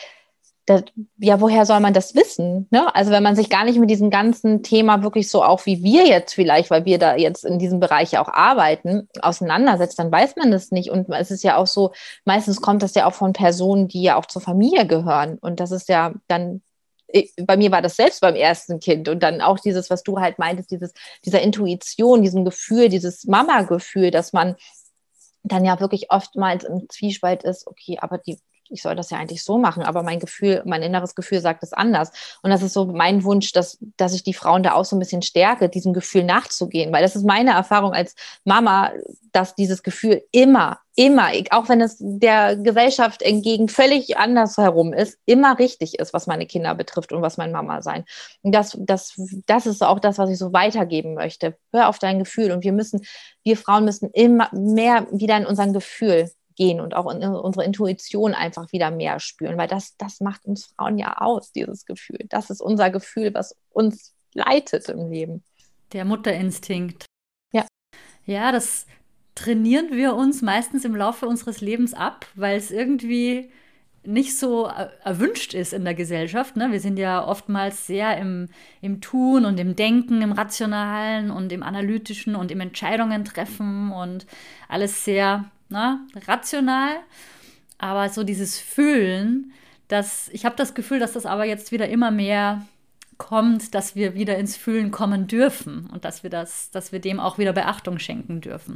das, 0.67 0.83
ja, 1.19 1.41
woher 1.41 1.65
soll 1.65 1.79
man 1.79 1.95
das 1.95 2.17
wissen? 2.17 2.67
Ne? 2.71 2.93
Also 2.95 3.13
wenn 3.13 3.23
man 3.23 3.37
sich 3.37 3.49
gar 3.49 3.65
nicht 3.65 3.79
mit 3.79 3.89
diesem 3.89 4.11
ganzen 4.11 4.65
Thema 4.65 5.03
wirklich 5.03 5.31
so 5.31 5.45
auch 5.45 5.65
wie 5.65 5.85
wir 5.85 6.07
jetzt 6.07 6.35
vielleicht, 6.35 6.71
weil 6.71 6.85
wir 6.85 6.99
da 6.99 7.15
jetzt 7.17 7.45
in 7.45 7.61
diesem 7.61 7.79
Bereich 7.79 8.19
auch 8.19 8.29
arbeiten, 8.29 9.09
auseinandersetzt, 9.23 9.99
dann 9.99 10.11
weiß 10.11 10.35
man 10.37 10.51
das 10.51 10.73
nicht. 10.73 10.91
Und 10.91 11.09
es 11.11 11.31
ist 11.31 11.45
ja 11.45 11.57
auch 11.57 11.69
so, 11.69 11.93
meistens 12.25 12.61
kommt 12.61 12.83
das 12.83 12.95
ja 12.95 13.07
auch 13.07 13.15
von 13.15 13.33
Personen, 13.33 13.87
die 13.87 14.03
ja 14.03 14.17
auch 14.17 14.27
zur 14.27 14.43
Familie 14.43 14.87
gehören. 14.87 15.39
Und 15.39 15.61
das 15.61 15.71
ist 15.71 15.89
ja 15.89 16.13
dann 16.27 16.63
bei 17.45 17.57
mir 17.57 17.71
war 17.71 17.83
das 17.83 17.97
selbst 17.97 18.21
beim 18.21 18.35
ersten 18.35 18.81
Kind 18.81 19.09
und 19.09 19.23
dann 19.23 19.41
auch 19.41 19.61
dieses, 19.61 19.91
was 19.91 20.03
du 20.03 20.19
halt 20.19 20.39
meintest, 20.39 20.73
dieses, 20.73 20.93
dieser 21.25 21.41
Intuition, 21.41 22.23
diesem 22.23 22.45
Gefühl, 22.45 22.89
dieses 22.89 23.25
Mama-Gefühl, 23.25 24.11
dass 24.11 24.33
man 24.33 24.57
dann 25.45 25.65
ja 25.65 25.79
wirklich 25.79 26.11
oftmals 26.11 26.65
im 26.65 26.89
Zwiespalt 26.89 27.45
ist, 27.45 27.67
okay, 27.69 27.99
aber 28.01 28.19
die, 28.19 28.39
ich 28.71 28.83
soll 28.83 28.97
das 28.97 29.11
ja 29.11 29.19
eigentlich 29.19 29.45
so 29.45 29.59
machen, 29.59 29.83
aber 29.83 30.03
mein 30.03 30.21
Gefühl, 30.21 30.63
mein 30.65 30.83
inneres 30.83 31.15
Gefühl 31.15 31.41
sagt 31.41 31.63
es 31.63 31.73
anders. 31.73 32.11
Und 32.43 32.51
das 32.51 32.63
ist 32.63 32.73
so 32.73 32.87
mein 32.87 33.25
Wunsch, 33.25 33.53
dass, 33.53 33.79
dass 33.97 34.15
ich 34.15 34.23
die 34.23 34.35
Frauen 34.35 34.63
da 34.63 34.75
auch 34.75 34.85
so 34.85 34.97
ein 34.97 34.99
bisschen 34.99 35.23
stärke, 35.23 35.69
diesem 35.69 35.93
Gefühl 35.93 36.25
nachzugehen, 36.25 36.93
weil 36.93 37.03
das 37.03 37.17
ist 37.17 37.25
meine 37.25 37.53
Erfahrung 37.53 37.93
als 37.93 38.15
Mama, 38.45 38.93
dass 39.33 39.55
dieses 39.55 39.83
Gefühl 39.83 40.23
immer, 40.33 40.79
immer, 40.95 41.31
auch 41.51 41.69
wenn 41.69 41.83
es 41.83 41.97
der 42.01 42.57
Gesellschaft 42.57 43.21
entgegen 43.21 43.69
völlig 43.69 44.17
anders 44.17 44.57
herum 44.57 44.95
ist, 44.95 45.19
immer 45.27 45.59
richtig 45.59 45.99
ist, 45.99 46.15
was 46.15 46.27
meine 46.27 46.47
Kinder 46.47 46.75
betrifft 46.75 47.13
und 47.13 47.21
was 47.21 47.37
mein 47.37 47.53
Mama 47.53 47.83
sein. 47.83 48.05
Und 48.43 48.53
das, 48.53 48.77
das, 48.81 49.15
das 49.47 49.67
ist 49.67 49.83
auch 49.83 50.01
das, 50.01 50.17
was 50.19 50.31
ich 50.31 50.39
so 50.39 50.53
weitergeben 50.55 51.15
möchte. 51.15 51.57
Hör 51.73 51.89
auf 51.89 51.99
dein 51.99 52.19
Gefühl. 52.19 52.51
Und 52.51 52.65
wir 52.65 52.73
müssen, 52.73 53.03
wir 53.45 53.59
Frauen 53.59 53.85
müssen 53.85 54.11
immer 54.13 54.49
mehr 54.53 55.07
wieder 55.13 55.37
in 55.37 55.45
unser 55.47 55.67
Gefühl 55.67 56.31
gehen 56.57 56.81
und 56.81 56.95
auch 56.95 57.11
in 57.13 57.23
unsere 57.23 57.65
Intuition 57.65 58.35
einfach 58.35 58.73
wieder 58.73 58.91
mehr 58.91 59.21
spüren, 59.21 59.57
weil 59.59 59.69
das, 59.69 59.97
das 59.99 60.21
macht 60.21 60.45
uns 60.47 60.67
Frauen 60.67 60.99
ja 60.99 61.19
aus, 61.19 61.53
dieses 61.53 61.85
Gefühl. 61.85 62.21
Das 62.29 62.51
ist 62.51 62.61
unser 62.61 62.91
Gefühl, 62.91 63.33
was 63.35 63.57
uns 63.71 64.15
leitet 64.35 64.89
im 64.89 65.11
Leben. 65.11 65.45
Der 65.93 66.05
Mutterinstinkt. 66.05 67.07
Ja. 67.53 67.67
Ja, 68.25 68.51
das 68.53 68.87
trainieren 69.35 69.91
wir 69.93 70.15
uns 70.15 70.43
meistens 70.43 70.85
im 70.85 70.97
Laufe 70.97 71.27
unseres 71.27 71.61
Lebens 71.61 71.95
ab, 71.95 72.27
weil 72.35 72.57
es 72.57 72.71
irgendwie 72.71 73.51
nicht 74.07 74.39
so 74.39 74.71
erwünscht 75.05 75.53
ist 75.53 75.73
in 75.73 75.85
der 75.85 75.95
Gesellschaft. 75.95 76.57
Ne? 76.57 76.71
Wir 76.71 76.81
sind 76.81 76.97
ja 76.99 77.27
oftmals 77.27 77.87
sehr 77.87 78.17
im, 78.19 78.49
im 78.81 79.01
Tun 79.01 79.45
und 79.45 79.59
im 79.59 79.75
Denken, 79.75 80.23
im 80.23 80.33
Rationalen 80.33 81.31
und 81.31 81.53
im 81.53 81.63
Analytischen 81.63 82.37
und 82.37 82.51
im 82.51 82.61
Entscheidungen 82.61 83.25
treffen 83.25 83.93
und 83.93 84.27
alles 84.69 85.05
sehr 85.05 85.51
ne, 85.69 86.01
rational, 86.27 86.97
aber 87.79 88.09
so 88.09 88.25
dieses 88.25 88.59
Fühlen, 88.59 89.53
das, 89.89 90.29
ich 90.33 90.45
habe 90.45 90.57
das 90.57 90.75
Gefühl, 90.75 90.99
dass 90.99 91.13
das 91.13 91.27
aber 91.27 91.45
jetzt 91.45 91.73
wieder 91.73 91.89
immer 91.89 92.11
mehr 92.11 92.67
kommt, 93.19 93.75
dass 93.75 93.97
wir 93.97 94.15
wieder 94.15 94.37
ins 94.37 94.57
Fühlen 94.57 94.91
kommen 94.91 95.27
dürfen 95.27 95.89
und 95.93 96.05
dass 96.05 96.23
wir 96.23 96.31
das, 96.31 96.71
dass 96.71 96.93
wir 96.93 97.01
dem 97.01 97.19
auch 97.19 97.39
wieder 97.39 97.53
Beachtung 97.53 97.99
schenken 97.99 98.41
dürfen. 98.41 98.75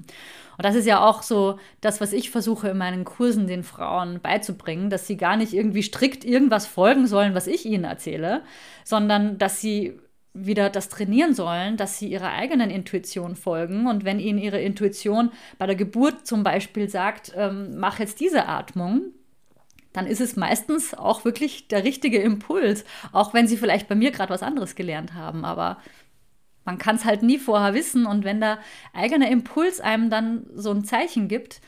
Und 0.57 0.64
das 0.64 0.74
ist 0.74 0.87
ja 0.87 1.05
auch 1.05 1.22
so 1.22 1.59
das, 1.81 2.00
was 2.00 2.12
ich 2.12 2.31
versuche 2.31 2.68
in 2.68 2.79
meinen 2.79 3.05
Kursen 3.05 3.46
den 3.46 3.64
Frauen 3.64 4.20
beizubringen, 4.20 4.88
dass 4.88 5.07
sie 5.07 5.16
gar 5.16 5.37
nicht 5.37 5.53
irgendwie 5.53 5.83
strikt 5.83 6.24
irgendwas 6.24 6.66
folgen 6.66 7.07
sollen, 7.07 7.35
was 7.35 7.46
ich 7.46 7.66
ihnen 7.66 7.85
erzähle, 7.85 8.42
sondern 8.85 9.37
dass 9.37 9.61
sie 9.61 9.98
wieder 10.32 10.70
das 10.70 10.88
trainieren 10.88 11.34
sollen, 11.34 11.76
dass 11.76 11.98
sie 11.98 12.08
ihrer 12.08 12.30
eigenen 12.30 12.70
Intuition 12.70 13.34
folgen. 13.36 13.86
Und 13.86 14.04
wenn 14.04 14.20
ihnen 14.20 14.38
ihre 14.38 14.60
Intuition 14.60 15.30
bei 15.58 15.66
der 15.66 15.76
Geburt 15.76 16.26
zum 16.26 16.42
Beispiel 16.42 16.88
sagt, 16.88 17.32
ähm, 17.36 17.78
mach 17.78 17.98
jetzt 17.98 18.20
diese 18.20 18.46
Atmung, 18.46 19.12
dann 19.92 20.06
ist 20.06 20.20
es 20.20 20.36
meistens 20.36 20.94
auch 20.94 21.24
wirklich 21.24 21.66
der 21.66 21.82
richtige 21.82 22.18
Impuls, 22.18 22.84
auch 23.12 23.34
wenn 23.34 23.48
sie 23.48 23.56
vielleicht 23.56 23.88
bei 23.88 23.96
mir 23.96 24.12
gerade 24.12 24.32
was 24.32 24.42
anderes 24.42 24.76
gelernt 24.76 25.14
haben. 25.14 25.44
Aber 25.44 25.78
man 26.64 26.78
kann 26.78 26.94
es 26.94 27.04
halt 27.04 27.22
nie 27.22 27.38
vorher 27.38 27.74
wissen. 27.74 28.06
Und 28.06 28.24
wenn 28.24 28.40
der 28.40 28.58
eigene 28.92 29.30
Impuls 29.30 29.80
einem 29.80 30.10
dann 30.10 30.46
so 30.54 30.70
ein 30.70 30.84
Zeichen 30.84 31.26
gibt, 31.26 31.60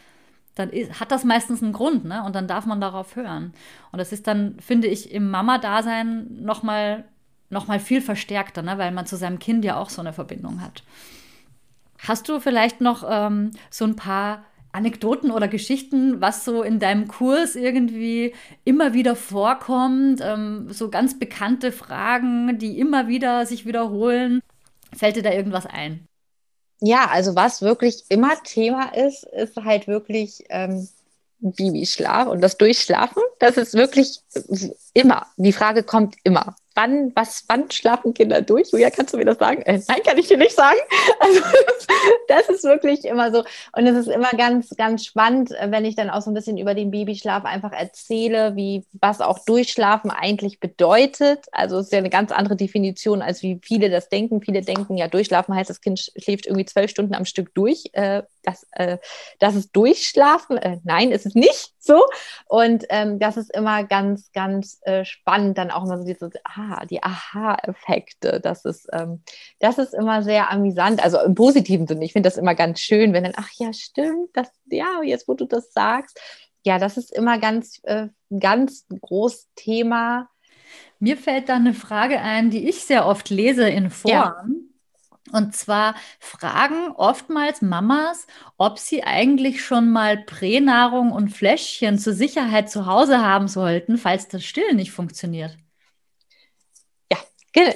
dann 0.55 0.71
ist, 0.71 1.01
hat 1.01 1.11
das 1.11 1.25
meistens 1.25 1.63
einen 1.63 1.73
Grund, 1.73 2.05
ne? 2.05 2.23
Und 2.25 2.37
dann 2.37 2.47
darf 2.47 2.67
man 2.67 2.81
darauf 2.81 3.17
hören. 3.17 3.55
Und 3.91 3.99
das 3.99 4.13
ist 4.13 4.27
dann, 4.27 4.61
finde 4.61 4.87
ich, 4.87 5.11
im 5.11 5.31
Mama-Dasein 5.31 6.43
nochmal 6.43 7.05
noch 7.53 7.69
mal 7.69 7.79
viel 7.79 8.01
verstärkter, 8.01 8.63
ne? 8.63 8.79
weil 8.79 8.91
man 8.91 9.07
zu 9.07 9.17
seinem 9.17 9.39
Kind 9.39 9.65
ja 9.65 9.77
auch 9.77 9.91
so 9.91 10.01
eine 10.01 10.13
Verbindung 10.13 10.61
hat. 10.61 10.83
Hast 11.99 12.29
du 12.29 12.41
vielleicht 12.41 12.81
noch 12.81 13.05
ähm, 13.09 13.53
so 13.71 13.85
ein 13.85 13.95
paar 13.95 14.45
Anekdoten 14.73 15.31
oder 15.31 15.49
Geschichten, 15.49 16.21
was 16.21 16.45
so 16.45 16.63
in 16.63 16.81
deinem 16.81 17.07
Kurs 17.07 17.55
irgendwie 17.55 18.35
immer 18.65 18.95
wieder 18.95 19.15
vorkommt, 19.15 20.21
ähm, 20.23 20.69
so 20.71 20.89
ganz 20.89 21.19
bekannte 21.19 21.73
Fragen, 21.73 22.59
die 22.59 22.79
immer 22.79 23.07
wieder 23.07 23.45
sich 23.45 23.67
wiederholen. 23.67 24.41
Fällt 24.97 25.17
dir 25.17 25.23
da 25.23 25.31
irgendwas 25.31 25.67
ein? 25.67 26.07
Ja, 26.81 27.07
also 27.11 27.37
was 27.37 27.63
wirklich 27.63 28.05
immer 28.09 28.43
Thema 28.43 28.95
ist, 28.95 29.25
ist 29.25 29.57
halt 29.57 29.87
wirklich 29.87 30.45
ähm, 30.49 30.89
Babyschlaf 31.39 32.27
und 32.27 32.41
das 32.41 32.57
Durchschlafen. 32.57 33.23
Das 33.39 33.57
ist 33.57 33.75
wirklich 33.75 34.21
immer. 34.95 35.27
Die 35.37 35.53
Frage 35.53 35.83
kommt 35.83 36.17
immer 36.25 36.57
wann, 36.75 37.13
was, 37.15 37.45
wann 37.49 37.71
schlafen 37.71 38.15
Kinder 38.15 38.43
durch? 38.43 38.71
Julia, 38.73 38.91
kannst 38.91 39.13
du 39.13 39.19
mir 39.19 39.25
das 39.25 39.39
sagen? 39.39 39.63
Äh, 39.63 39.81
nein, 39.89 40.03
kann 40.05 40.19
ich 40.19 40.29
dir 40.29 40.39
nicht 40.39 40.55
sagen. 40.55 40.79
Also 41.21 41.41
das 42.27 42.49
ist 42.49 42.65
wirklich 42.65 43.05
immer 43.05 43.31
so. 43.33 43.45
Und 43.77 43.87
es 43.87 43.97
ist 43.97 44.09
immer 44.09 44.31
ganz, 44.31 44.71
ganz 44.71 45.05
spannend, 45.05 45.53
äh, 45.53 45.71
wenn 45.71 45.85
ich 45.85 45.95
dann 45.95 46.11
auch 46.11 46.21
so 46.21 46.31
ein 46.31 46.35
bisschen 46.35 46.59
über 46.59 46.75
den 46.75 46.91
Babyschlaf 46.91 47.45
einfach 47.45 47.73
erzähle, 47.73 48.57
wie, 48.57 48.85
was 49.01 49.21
auch 49.21 49.39
Durchschlafen 49.45 50.11
eigentlich 50.11 50.59
bedeutet. 50.59 51.47
Also 51.53 51.79
es 51.79 51.87
ist 51.87 51.93
ja 51.93 51.99
eine 51.99 52.11
ganz 52.11 52.33
andere 52.33 52.57
Definition, 52.57 53.23
als 53.23 53.43
wie 53.43 53.61
viele 53.63 53.89
das 53.89 54.09
denken. 54.09 54.43
Viele 54.43 54.63
denken 54.63 54.97
ja, 54.97 55.07
Durchschlafen 55.07 55.55
heißt, 55.55 55.71
das 55.71 55.81
Kind 55.81 56.13
schläft 56.17 56.47
irgendwie 56.47 56.65
zwölf 56.65 56.91
Stunden 56.91 57.15
am 57.15 57.25
Stück 57.25 57.55
durch. 57.55 57.91
Äh, 57.93 58.23
das, 58.43 58.67
äh, 58.73 58.99
das 59.39 59.55
ist 59.55 59.71
Durchschlafen. 59.77 60.57
Äh, 60.57 60.79
nein, 60.83 61.13
ist 61.13 61.27
es 61.27 61.35
nicht 61.35 61.73
so. 61.83 62.05
Und 62.47 62.85
ähm, 62.91 63.19
das 63.19 63.37
ist 63.37 63.55
immer 63.55 63.85
ganz, 63.85 64.31
ganz 64.33 64.79
äh, 64.83 65.05
spannend, 65.05 65.59
dann 65.59 65.71
auch 65.71 65.85
immer 65.85 65.99
so 65.99 66.05
diese, 66.05 66.31
ah, 66.45 66.87
die 66.87 67.03
Aha-Effekte. 67.03 68.41
Das 68.41 68.65
ist, 68.65 68.89
ähm, 68.93 69.23
das 69.59 69.79
ist 69.79 69.93
immer 69.93 70.23
sehr 70.23 70.51
amüsant, 70.51 71.03
also 71.03 71.21
im 71.21 71.35
positiven 71.35 71.87
Sinne. 71.87 72.05
Ich 72.05 72.13
finde 72.13 72.29
das 72.29 72.39
immer 72.39 72.55
ganz 72.55 72.81
schön, 72.81 73.13
wenn 73.13 73.25
dann, 73.25 73.35
ach 73.37 73.51
ja, 73.57 73.73
stimmt, 73.73 74.31
das, 74.35 74.49
ja, 74.67 75.03
jetzt 75.03 75.27
wo 75.27 75.35
du 75.35 75.45
das 75.45 75.73
sagst. 75.73 76.21
Ja, 76.65 76.79
das 76.79 76.97
ist 76.97 77.13
immer 77.13 77.39
ganz, 77.39 77.81
äh, 77.83 78.07
ganz 78.39 78.87
groß 78.89 79.49
Thema. 79.57 80.29
Mir 81.01 81.17
fällt 81.17 81.49
da 81.49 81.57
eine 81.57 81.75
Frage 81.75 82.21
ein, 82.21 82.51
die 82.51 82.69
ich 82.69 82.85
sehr 82.85 83.07
oft 83.07 83.29
lese 83.31 83.69
in 83.69 83.91
Foren. 83.91 84.13
Ja 84.13 84.45
und 85.33 85.57
zwar 85.57 85.95
fragen 86.21 86.93
oftmals 86.95 87.63
Mamas, 87.63 88.27
ob 88.59 88.79
sie 88.79 89.03
eigentlich 89.03 89.65
schon 89.65 89.91
mal 89.91 90.19
Pränahrung 90.19 91.13
und 91.13 91.31
Fläschchen 91.31 91.99
zur 91.99 92.13
Sicherheit 92.13 92.71
zu 92.71 92.87
Hause 92.87 93.21
haben 93.23 93.49
sollten, 93.49 93.99
falls 93.99 94.29
das 94.29 94.45
Stillen 94.45 94.77
nicht 94.77 94.93
funktioniert. 94.93 95.57
Ja, 97.11 97.19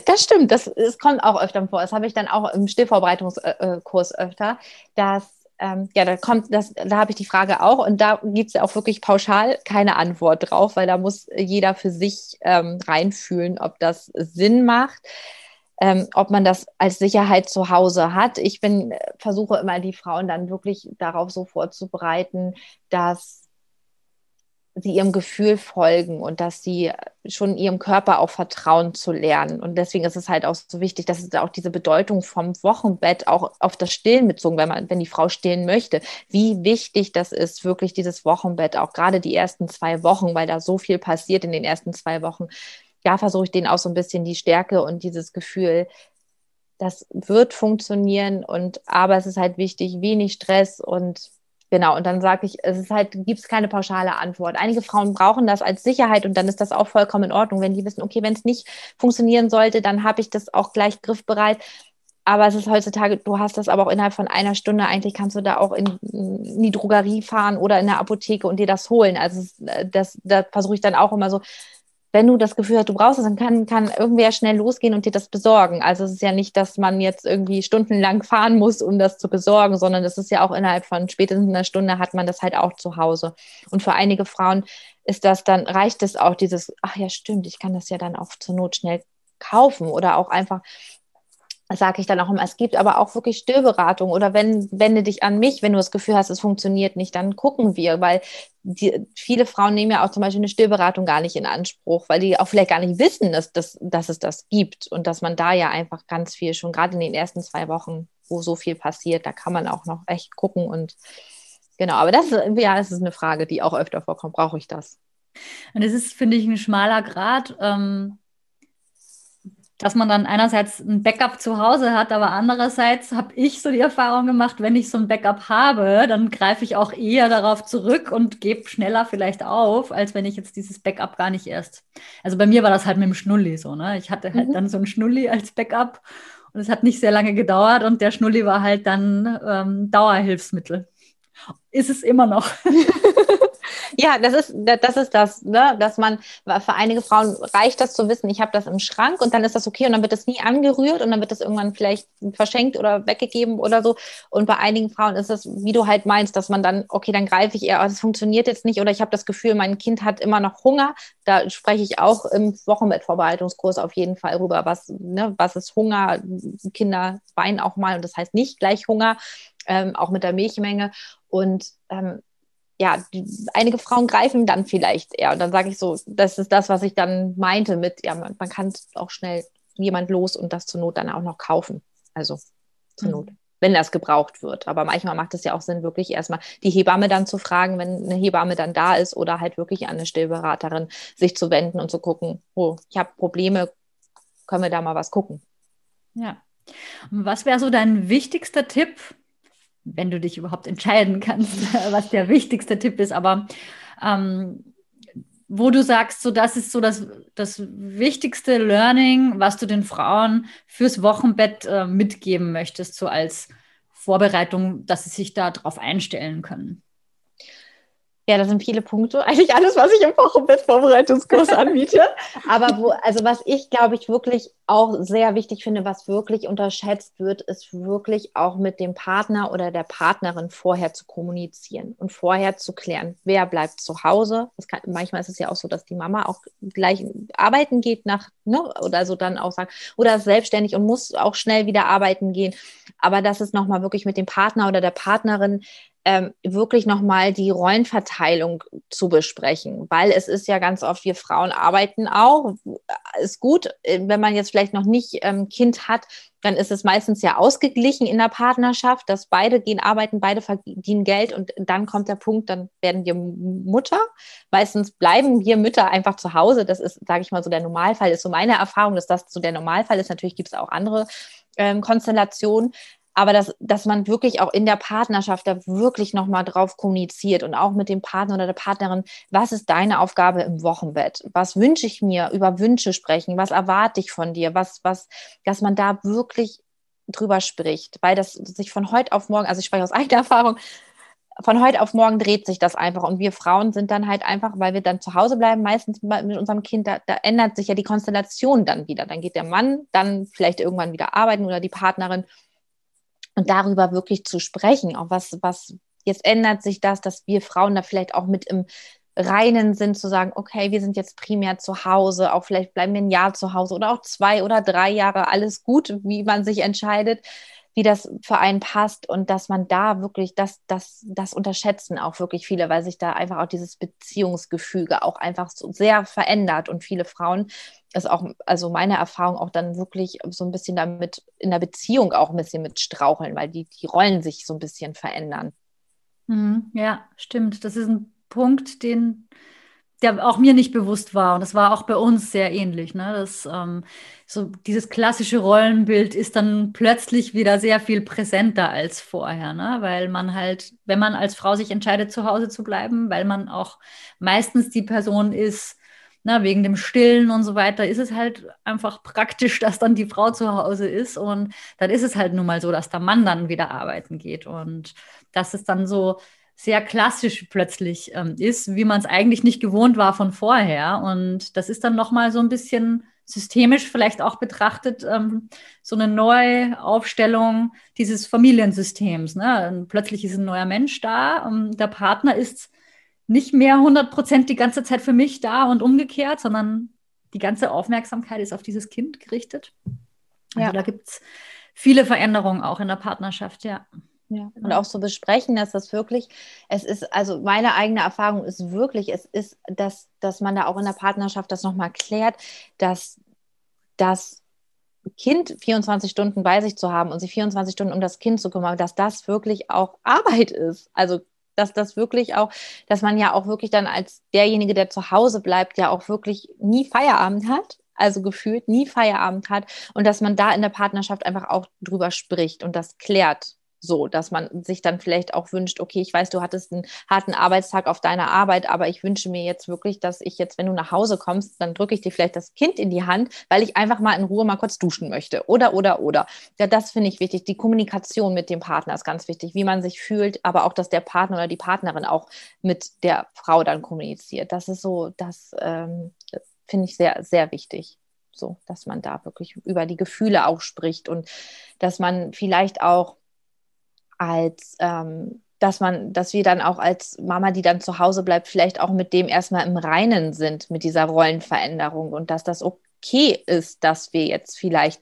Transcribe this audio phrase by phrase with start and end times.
[0.06, 0.50] das stimmt.
[0.50, 1.80] Das, das kommt auch öfter vor.
[1.80, 4.58] Das habe ich dann auch im Stillvorbereitungskurs öfter,
[4.94, 8.48] dass ähm, ja, da kommt das, da habe ich die Frage auch und da gibt
[8.48, 12.78] es ja auch wirklich pauschal keine Antwort drauf, weil da muss jeder für sich ähm,
[12.86, 15.00] reinfühlen, ob das Sinn macht
[15.80, 18.38] ähm, ob man das als Sicherheit zu Hause hat.
[18.38, 22.54] Ich bin, äh, versuche immer die Frauen dann wirklich darauf so vorzubereiten,
[22.88, 23.46] dass
[24.78, 26.92] sie ihrem Gefühl folgen und dass sie
[27.26, 29.60] schon ihrem Körper auch vertrauen zu lernen.
[29.60, 33.26] Und deswegen ist es halt auch so wichtig, dass es auch diese Bedeutung vom Wochenbett
[33.26, 37.32] auch auf das Stillen bezogen, wenn man, wenn die Frau stillen möchte, wie wichtig das
[37.32, 41.44] ist, wirklich dieses Wochenbett, auch gerade die ersten zwei Wochen, weil da so viel passiert
[41.44, 42.48] in den ersten zwei Wochen,
[43.06, 45.86] da versuche ich denen auch so ein bisschen die Stärke und dieses Gefühl,
[46.78, 51.30] das wird funktionieren und aber es ist halt wichtig, wenig Stress und
[51.70, 54.56] genau, und dann sage ich, es ist halt, gibt es keine pauschale Antwort.
[54.58, 57.74] Einige Frauen brauchen das als Sicherheit und dann ist das auch vollkommen in Ordnung, wenn
[57.74, 58.66] die wissen, okay, wenn es nicht
[58.98, 61.58] funktionieren sollte, dann habe ich das auch gleich griffbereit.
[62.24, 65.36] Aber es ist heutzutage, du hast das aber auch innerhalb von einer Stunde, eigentlich kannst
[65.36, 68.90] du da auch in, in die Drogerie fahren oder in der Apotheke und dir das
[68.90, 69.16] holen.
[69.16, 69.46] Also
[69.86, 71.40] das, das versuche ich dann auch immer so,
[72.16, 75.04] wenn du das Gefühl hast, du brauchst es, dann kann, kann irgendwer schnell losgehen und
[75.04, 75.82] dir das besorgen.
[75.82, 79.28] Also es ist ja nicht, dass man jetzt irgendwie stundenlang fahren muss, um das zu
[79.28, 82.56] besorgen, sondern das ist ja auch innerhalb von spätestens einer Stunde hat man das halt
[82.56, 83.34] auch zu Hause.
[83.70, 84.64] Und für einige Frauen
[85.04, 88.16] ist das dann, reicht es auch dieses, ach ja, stimmt, ich kann das ja dann
[88.16, 89.02] auch zur Not schnell
[89.38, 90.62] kaufen oder auch einfach
[91.74, 95.22] sage ich dann auch immer, es gibt aber auch wirklich Stillberatung oder wenn, wende dich
[95.24, 98.20] an mich, wenn du das Gefühl hast, es funktioniert nicht, dann gucken wir, weil
[98.62, 102.20] die, viele Frauen nehmen ja auch zum Beispiel eine Stillberatung gar nicht in Anspruch, weil
[102.20, 105.34] die auch vielleicht gar nicht wissen, dass, dass, dass es das gibt und dass man
[105.34, 108.76] da ja einfach ganz viel schon, gerade in den ersten zwei Wochen, wo so viel
[108.76, 110.94] passiert, da kann man auch noch echt gucken und
[111.78, 114.98] genau, aber das, ja, das ist eine Frage, die auch öfter vorkommt, brauche ich das?
[115.74, 117.56] Und es ist, finde ich, ein schmaler Grad.
[117.60, 118.18] Ähm
[119.78, 123.80] dass man dann einerseits ein Backup zu Hause hat, aber andererseits habe ich so die
[123.80, 128.10] Erfahrung gemacht, wenn ich so ein Backup habe, dann greife ich auch eher darauf zurück
[128.10, 131.84] und gebe schneller vielleicht auf, als wenn ich jetzt dieses Backup gar nicht erst.
[132.22, 133.98] Also bei mir war das halt mit dem Schnulli so, ne?
[133.98, 134.52] Ich hatte halt mhm.
[134.54, 136.00] dann so ein Schnulli als Backup
[136.54, 140.88] und es hat nicht sehr lange gedauert und der Schnulli war halt dann ähm, Dauerhilfsmittel.
[141.70, 142.50] Ist es immer noch.
[143.96, 145.76] Ja, das ist das, ist das ne?
[145.78, 149.34] dass man, für einige Frauen reicht das zu wissen, ich habe das im Schrank und
[149.34, 151.74] dann ist das okay und dann wird das nie angerührt und dann wird das irgendwann
[151.74, 153.96] vielleicht verschenkt oder weggegeben oder so.
[154.30, 157.26] Und bei einigen Frauen ist es, wie du halt meinst, dass man dann, okay, dann
[157.26, 160.20] greife ich eher, das funktioniert jetzt nicht oder ich habe das Gefühl, mein Kind hat
[160.20, 160.94] immer noch Hunger.
[161.24, 166.20] Da spreche ich auch im Wochenbettvorbereitungskurs auf jeden Fall rüber, was, ne, was ist Hunger?
[166.74, 169.16] Kinder weinen auch mal und das heißt nicht gleich Hunger.
[169.68, 170.92] Ähm, auch mit der Milchmenge.
[171.28, 172.22] Und ähm,
[172.78, 175.32] ja, die, einige Frauen greifen dann vielleicht eher.
[175.32, 178.36] Und dann sage ich so, das ist das, was ich dann meinte mit, ja, man,
[178.38, 181.82] man kann auch schnell jemand los und das zur Not dann auch noch kaufen.
[182.14, 182.38] Also
[182.96, 183.12] zur mhm.
[183.12, 183.28] Not,
[183.60, 184.68] wenn das gebraucht wird.
[184.68, 188.04] Aber manchmal macht es ja auch Sinn, wirklich erstmal die Hebamme dann zu fragen, wenn
[188.04, 191.90] eine Hebamme dann da ist oder halt wirklich an eine Stillberaterin sich zu wenden und
[191.90, 193.72] zu gucken, oh, ich habe Probleme,
[194.46, 195.40] können wir da mal was gucken.
[196.14, 196.42] Ja.
[197.10, 198.98] Und was wäre so dein wichtigster Tipp,
[199.86, 203.12] wenn du dich überhaupt entscheiden kannst, was der wichtigste Tipp ist.
[203.12, 203.46] Aber
[204.02, 204.64] ähm,
[205.48, 210.46] wo du sagst, so das ist so das, das wichtigste Learning, was du den Frauen
[210.66, 213.48] fürs Wochenbett äh, mitgeben möchtest, so als
[213.92, 216.82] Vorbereitung, dass sie sich darauf einstellen können.
[218.28, 219.24] Ja, das sind viele Punkte.
[219.26, 222.00] Eigentlich alles, was ich im Wochenbettvorbereitungskurs anbiete.
[222.48, 227.20] Aber wo, also was ich, glaube ich, wirklich auch sehr wichtig finde, was wirklich unterschätzt
[227.20, 232.56] wird, ist wirklich auch mit dem Partner oder der Partnerin vorher zu kommunizieren und vorher
[232.56, 234.50] zu klären, wer bleibt zu Hause.
[234.66, 237.04] Kann, manchmal ist es ja auch so, dass die Mama auch gleich
[237.36, 241.36] arbeiten geht nach, ne, oder so dann auch sagt, oder ist selbstständig und muss auch
[241.36, 242.54] schnell wieder arbeiten gehen.
[242.98, 245.62] Aber das ist nochmal wirklich mit dem Partner oder der Partnerin
[246.06, 251.50] ähm, wirklich nochmal die Rollenverteilung zu besprechen, weil es ist ja ganz oft, wir Frauen
[251.50, 252.54] arbeiten auch,
[253.20, 256.06] ist gut, äh, wenn man jetzt vielleicht noch nicht ähm, Kind hat,
[256.42, 261.02] dann ist es meistens ja ausgeglichen in der Partnerschaft, dass beide gehen arbeiten, beide verdienen
[261.02, 263.98] Geld und dann kommt der Punkt, dann werden wir Mutter.
[264.52, 266.64] Meistens bleiben wir Mütter einfach zu Hause.
[266.64, 269.40] Das ist, sage ich mal, so der Normalfall, ist so meine Erfahrung, dass das so
[269.40, 270.08] der Normalfall ist.
[270.08, 271.08] Natürlich gibt es auch andere
[271.56, 272.72] ähm, Konstellationen
[273.16, 277.54] aber dass, dass man wirklich auch in der Partnerschaft da wirklich nochmal drauf kommuniziert und
[277.54, 281.24] auch mit dem Partner oder der Partnerin, was ist deine Aufgabe im Wochenbett?
[281.32, 282.30] Was wünsche ich mir?
[282.32, 283.38] Über Wünsche sprechen.
[283.38, 284.54] Was erwarte ich von dir?
[284.54, 285.08] Was, was,
[285.44, 286.60] dass man da wirklich
[287.08, 290.58] drüber spricht, weil das sich von heute auf morgen, also ich spreche aus eigener Erfahrung,
[291.42, 294.52] von heute auf morgen dreht sich das einfach und wir Frauen sind dann halt einfach,
[294.56, 297.74] weil wir dann zu Hause bleiben, meistens mit unserem Kind, da, da, ändert sich ja
[297.74, 299.06] die Konstellation dann wieder.
[299.06, 302.24] Dann geht der Mann dann vielleicht irgendwann wieder arbeiten oder die Partnerin
[303.36, 307.74] und darüber wirklich zu sprechen, auch was, was jetzt ändert sich das, dass wir Frauen
[307.74, 308.66] da vielleicht auch mit im
[309.16, 313.00] Reinen sind, zu sagen, okay, wir sind jetzt primär zu Hause, auch vielleicht bleiben wir
[313.00, 316.58] ein Jahr zu Hause oder auch zwei oder drei Jahre, alles gut, wie man sich
[316.58, 317.24] entscheidet
[317.76, 322.18] wie das für einen passt und dass man da wirklich, das, das, das unterschätzen auch
[322.18, 326.82] wirklich viele, weil sich da einfach auch dieses Beziehungsgefüge auch einfach so sehr verändert und
[326.82, 327.48] viele Frauen
[327.92, 332.14] ist auch, also meine Erfahrung auch dann wirklich so ein bisschen damit in der Beziehung
[332.14, 335.52] auch ein bisschen mit straucheln, weil die, die Rollen sich so ein bisschen verändern.
[336.28, 337.62] Mhm, ja, stimmt.
[337.62, 339.28] Das ist ein Punkt, den
[340.02, 341.34] der auch mir nicht bewusst war.
[341.34, 342.94] Und das war auch bei uns sehr ähnlich.
[342.94, 343.14] Ne?
[343.14, 343.84] Das, ähm,
[344.26, 349.78] so dieses klassische Rollenbild ist dann plötzlich wieder sehr viel präsenter als vorher, ne?
[349.80, 353.48] weil man halt, wenn man als Frau sich entscheidet, zu Hause zu bleiben, weil man
[353.48, 353.78] auch
[354.18, 355.78] meistens die Person ist,
[356.26, 359.94] na, ne, wegen dem Stillen und so weiter, ist es halt einfach praktisch, dass dann
[359.94, 361.16] die Frau zu Hause ist.
[361.16, 364.46] Und dann ist es halt nun mal so, dass der Mann dann wieder arbeiten geht.
[364.46, 364.94] Und
[365.32, 366.18] das ist dann so,
[366.56, 371.02] sehr klassisch plötzlich ähm, ist, wie man es eigentlich nicht gewohnt war von vorher.
[371.04, 375.50] Und das ist dann nochmal so ein bisschen systemisch vielleicht auch betrachtet, ähm,
[375.82, 379.36] so eine Neuaufstellung dieses Familiensystems.
[379.36, 379.84] Ne?
[379.88, 382.70] plötzlich ist ein neuer Mensch da, ähm, der Partner ist
[383.26, 386.90] nicht mehr 100 Prozent die ganze Zeit für mich da und umgekehrt, sondern
[387.34, 389.74] die ganze Aufmerksamkeit ist auf dieses Kind gerichtet.
[390.54, 390.72] Also ja.
[390.72, 391.20] da gibt es
[391.74, 393.86] viele Veränderungen auch in der Partnerschaft, ja.
[394.28, 396.28] Ja, und auch so besprechen, dass das wirklich,
[396.68, 400.76] es ist, also meine eigene Erfahrung ist wirklich, es ist, dass, dass man da auch
[400.78, 402.34] in der Partnerschaft das nochmal klärt,
[402.78, 403.20] dass
[403.96, 404.42] das
[405.16, 408.50] Kind 24 Stunden bei sich zu haben und sich 24 Stunden um das Kind zu
[408.50, 410.90] kümmern, dass das wirklich auch Arbeit ist.
[410.92, 411.20] Also
[411.54, 412.50] dass das wirklich auch,
[412.86, 416.48] dass man ja auch wirklich dann als derjenige, der zu Hause bleibt, ja auch wirklich
[416.58, 421.24] nie Feierabend hat, also gefühlt nie Feierabend hat und dass man da in der Partnerschaft
[421.24, 425.80] einfach auch drüber spricht und das klärt so, dass man sich dann vielleicht auch wünscht,
[425.80, 429.44] okay, ich weiß, du hattest einen harten Arbeitstag auf deiner Arbeit, aber ich wünsche mir
[429.44, 432.36] jetzt wirklich, dass ich jetzt, wenn du nach Hause kommst, dann drücke ich dir vielleicht
[432.36, 435.48] das Kind in die Hand, weil ich einfach mal in Ruhe mal kurz duschen möchte.
[435.48, 436.26] Oder, oder, oder.
[436.58, 437.44] Ja, das finde ich wichtig.
[437.44, 440.88] Die Kommunikation mit dem Partner ist ganz wichtig, wie man sich fühlt, aber auch, dass
[440.88, 442.28] der Partner oder die Partnerin auch
[442.62, 444.52] mit der Frau dann kommuniziert.
[444.52, 446.12] Das ist so, das ähm,
[446.66, 447.98] finde ich sehr, sehr wichtig
[448.38, 451.28] so, dass man da wirklich über die Gefühle auch spricht und
[451.78, 453.16] dass man vielleicht auch
[454.18, 458.48] als ähm, dass man, dass wir dann auch als Mama, die dann zu Hause bleibt,
[458.48, 463.42] vielleicht auch mit dem erstmal im Reinen sind, mit dieser Rollenveränderung und dass das okay
[463.46, 465.00] ist, dass wir jetzt vielleicht,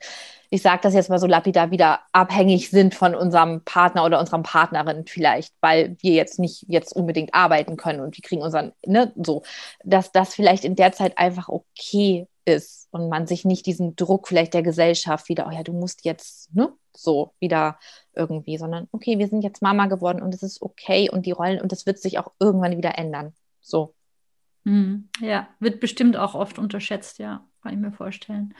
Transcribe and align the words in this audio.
ich 0.50 0.62
sage 0.62 0.80
das 0.82 0.94
jetzt 0.94 1.10
mal 1.10 1.18
so 1.18 1.26
lapidar, 1.26 1.70
wieder 1.70 2.00
abhängig 2.12 2.70
sind 2.70 2.94
von 2.94 3.14
unserem 3.14 3.62
Partner 3.64 4.04
oder 4.04 4.20
unserer 4.20 4.42
Partnerin 4.42 5.06
vielleicht, 5.06 5.52
weil 5.60 5.96
wir 6.00 6.12
jetzt 6.12 6.38
nicht 6.38 6.64
jetzt 6.68 6.94
unbedingt 6.94 7.34
arbeiten 7.34 7.76
können 7.76 8.00
und 8.00 8.16
wir 8.16 8.22
kriegen 8.22 8.42
unseren, 8.42 8.72
ne, 8.86 9.12
so, 9.16 9.42
dass 9.82 10.12
das 10.12 10.34
vielleicht 10.34 10.64
in 10.64 10.76
der 10.76 10.92
Zeit 10.92 11.18
einfach 11.18 11.48
okay 11.48 12.28
ist 12.44 12.88
und 12.90 13.08
man 13.08 13.26
sich 13.26 13.44
nicht 13.44 13.66
diesen 13.66 13.96
Druck 13.96 14.28
vielleicht 14.28 14.54
der 14.54 14.62
Gesellschaft 14.62 15.28
wieder, 15.28 15.46
oh 15.48 15.50
ja, 15.50 15.62
du 15.62 15.72
musst 15.72 16.04
jetzt, 16.04 16.54
ne, 16.54 16.72
so 16.92 17.32
wieder 17.40 17.78
irgendwie, 18.16 18.58
sondern 18.58 18.88
okay, 18.92 19.18
wir 19.18 19.28
sind 19.28 19.42
jetzt 19.42 19.62
Mama 19.62 19.86
geworden 19.86 20.22
und 20.22 20.34
es 20.34 20.42
ist 20.42 20.62
okay 20.62 21.10
und 21.10 21.26
die 21.26 21.32
Rollen 21.32 21.60
und 21.60 21.72
es 21.72 21.86
wird 21.86 21.98
sich 21.98 22.18
auch 22.18 22.32
irgendwann 22.38 22.76
wieder 22.76 22.98
ändern. 22.98 23.34
So. 23.60 23.94
Mhm. 24.64 25.08
Ja, 25.20 25.48
wird 25.60 25.80
bestimmt 25.80 26.16
auch 26.16 26.34
oft 26.34 26.58
unterschätzt, 26.58 27.18
ja, 27.18 27.44
kann 27.62 27.74
ich 27.74 27.78
mir 27.78 27.92
vorstellen. 27.92 28.54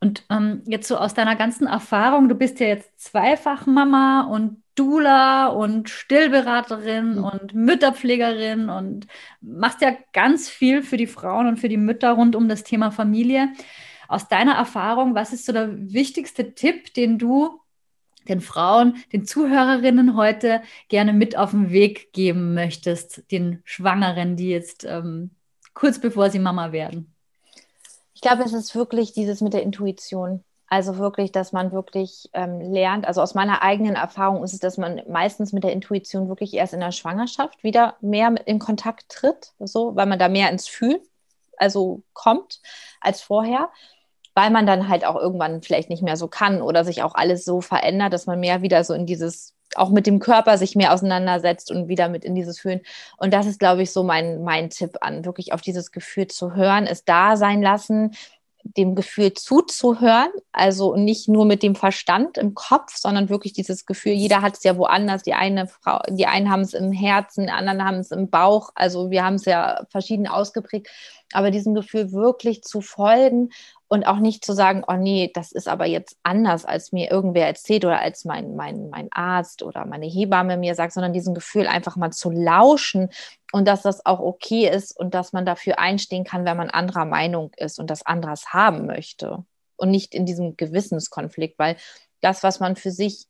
Und 0.00 0.24
ähm, 0.30 0.62
jetzt 0.66 0.88
so 0.88 0.96
aus 0.96 1.14
deiner 1.14 1.36
ganzen 1.36 1.66
Erfahrung, 1.66 2.28
du 2.28 2.34
bist 2.34 2.60
ja 2.60 2.66
jetzt 2.66 2.98
zweifach 2.98 3.66
Mama 3.66 4.22
und 4.22 4.62
Dula 4.74 5.48
und 5.48 5.88
Stillberaterin 5.90 7.16
mhm. 7.16 7.24
und 7.24 7.54
Mütterpflegerin 7.54 8.68
und 8.70 9.06
machst 9.40 9.82
ja 9.82 9.92
ganz 10.12 10.48
viel 10.48 10.82
für 10.82 10.96
die 10.96 11.06
Frauen 11.06 11.46
und 11.46 11.58
für 11.58 11.68
die 11.68 11.76
Mütter 11.76 12.12
rund 12.12 12.34
um 12.34 12.48
das 12.48 12.64
Thema 12.64 12.90
Familie. 12.90 13.52
Aus 14.08 14.28
deiner 14.28 14.54
Erfahrung, 14.54 15.14
was 15.14 15.32
ist 15.32 15.46
so 15.46 15.52
der 15.52 15.70
wichtigste 15.92 16.54
Tipp, 16.54 16.92
den 16.94 17.18
du 17.18 17.60
den 18.28 18.40
Frauen, 18.40 18.96
den 19.12 19.24
Zuhörerinnen 19.24 20.16
heute 20.16 20.62
gerne 20.88 21.12
mit 21.12 21.36
auf 21.36 21.50
den 21.50 21.70
Weg 21.70 22.12
geben 22.12 22.54
möchtest, 22.54 23.30
den 23.30 23.60
Schwangeren, 23.64 24.36
die 24.36 24.48
jetzt 24.48 24.84
ähm, 24.84 25.30
kurz 25.74 26.00
bevor 26.00 26.30
sie 26.30 26.38
Mama 26.38 26.72
werden? 26.72 27.14
Ich 28.14 28.20
glaube, 28.20 28.42
es 28.42 28.52
ist 28.52 28.74
wirklich 28.74 29.12
dieses 29.12 29.40
mit 29.40 29.52
der 29.52 29.62
Intuition. 29.62 30.42
Also 30.66 30.96
wirklich, 30.96 31.30
dass 31.30 31.52
man 31.52 31.72
wirklich 31.72 32.30
ähm, 32.32 32.60
lernt. 32.60 33.06
Also 33.06 33.20
aus 33.20 33.34
meiner 33.34 33.62
eigenen 33.62 33.96
Erfahrung 33.96 34.42
ist 34.42 34.54
es, 34.54 34.60
dass 34.60 34.78
man 34.78 35.02
meistens 35.08 35.52
mit 35.52 35.62
der 35.62 35.72
Intuition 35.72 36.28
wirklich 36.28 36.54
erst 36.54 36.72
in 36.72 36.80
der 36.80 36.90
Schwangerschaft 36.90 37.62
wieder 37.62 37.96
mehr 38.00 38.34
in 38.46 38.58
Kontakt 38.58 39.08
tritt, 39.08 39.52
so, 39.58 39.94
weil 39.94 40.06
man 40.06 40.18
da 40.18 40.28
mehr 40.28 40.50
ins 40.50 40.66
Fühlen 40.66 41.00
also 41.58 42.02
kommt 42.12 42.60
als 43.00 43.20
vorher 43.20 43.70
weil 44.34 44.50
man 44.50 44.66
dann 44.66 44.88
halt 44.88 45.04
auch 45.04 45.16
irgendwann 45.16 45.62
vielleicht 45.62 45.90
nicht 45.90 46.02
mehr 46.02 46.16
so 46.16 46.28
kann 46.28 46.60
oder 46.60 46.84
sich 46.84 47.02
auch 47.02 47.14
alles 47.14 47.44
so 47.44 47.60
verändert, 47.60 48.12
dass 48.12 48.26
man 48.26 48.40
mehr 48.40 48.62
wieder 48.62 48.82
so 48.84 48.92
in 48.92 49.06
dieses, 49.06 49.54
auch 49.76 49.90
mit 49.90 50.06
dem 50.06 50.18
Körper 50.18 50.58
sich 50.58 50.74
mehr 50.74 50.92
auseinandersetzt 50.92 51.70
und 51.70 51.88
wieder 51.88 52.08
mit 52.08 52.24
in 52.24 52.34
dieses 52.34 52.58
Fühlen. 52.58 52.80
Und 53.16 53.32
das 53.32 53.46
ist, 53.46 53.60
glaube 53.60 53.82
ich, 53.82 53.92
so 53.92 54.02
mein, 54.02 54.42
mein 54.42 54.70
Tipp 54.70 54.98
an, 55.00 55.24
wirklich 55.24 55.52
auf 55.52 55.60
dieses 55.60 55.92
Gefühl 55.92 56.26
zu 56.26 56.54
hören, 56.54 56.86
es 56.86 57.04
da 57.04 57.36
sein 57.36 57.62
lassen, 57.62 58.12
dem 58.64 58.94
Gefühl 58.94 59.34
zuzuhören, 59.34 60.30
also 60.52 60.96
nicht 60.96 61.28
nur 61.28 61.44
mit 61.44 61.62
dem 61.62 61.74
Verstand 61.74 62.38
im 62.38 62.54
Kopf, 62.54 62.96
sondern 62.96 63.28
wirklich 63.28 63.52
dieses 63.52 63.84
Gefühl, 63.84 64.12
jeder 64.12 64.40
hat 64.40 64.56
es 64.56 64.64
ja 64.64 64.76
woanders, 64.78 65.22
die 65.22 65.34
eine 65.34 65.66
Frau, 65.66 66.00
die 66.08 66.26
einen 66.26 66.50
haben 66.50 66.62
es 66.62 66.72
im 66.72 66.90
Herzen, 66.90 67.44
die 67.46 67.52
anderen 67.52 67.84
haben 67.84 67.98
es 67.98 68.10
im 68.10 68.30
Bauch, 68.30 68.70
also 68.74 69.10
wir 69.10 69.22
haben 69.22 69.34
es 69.34 69.44
ja 69.44 69.84
verschieden 69.90 70.26
ausgeprägt, 70.26 70.88
aber 71.32 71.50
diesem 71.50 71.74
Gefühl 71.74 72.12
wirklich 72.12 72.62
zu 72.62 72.80
folgen 72.80 73.50
und 73.94 74.08
auch 74.08 74.18
nicht 74.18 74.44
zu 74.44 74.54
sagen, 74.54 74.82
oh 74.88 74.94
nee, 74.94 75.30
das 75.32 75.52
ist 75.52 75.68
aber 75.68 75.86
jetzt 75.86 76.16
anders, 76.24 76.64
als 76.64 76.90
mir 76.90 77.12
irgendwer 77.12 77.46
erzählt 77.46 77.84
oder 77.84 78.00
als 78.00 78.24
mein, 78.24 78.56
mein, 78.56 78.90
mein 78.90 79.06
Arzt 79.12 79.62
oder 79.62 79.86
meine 79.86 80.06
Hebamme 80.06 80.56
mir 80.56 80.74
sagt, 80.74 80.94
sondern 80.94 81.12
diesem 81.12 81.32
Gefühl 81.32 81.68
einfach 81.68 81.94
mal 81.94 82.10
zu 82.10 82.32
lauschen 82.32 83.10
und 83.52 83.68
dass 83.68 83.82
das 83.82 84.04
auch 84.04 84.18
okay 84.18 84.68
ist 84.68 84.98
und 84.98 85.14
dass 85.14 85.32
man 85.32 85.46
dafür 85.46 85.78
einstehen 85.78 86.24
kann, 86.24 86.44
wenn 86.44 86.56
man 86.56 86.70
anderer 86.70 87.04
Meinung 87.04 87.52
ist 87.56 87.78
und 87.78 87.88
das 87.88 88.04
anderes 88.04 88.52
haben 88.52 88.86
möchte 88.86 89.44
und 89.76 89.92
nicht 89.92 90.12
in 90.12 90.26
diesem 90.26 90.56
Gewissenskonflikt, 90.56 91.56
weil 91.60 91.76
das, 92.20 92.42
was 92.42 92.58
man 92.58 92.74
für 92.74 92.90
sich 92.90 93.28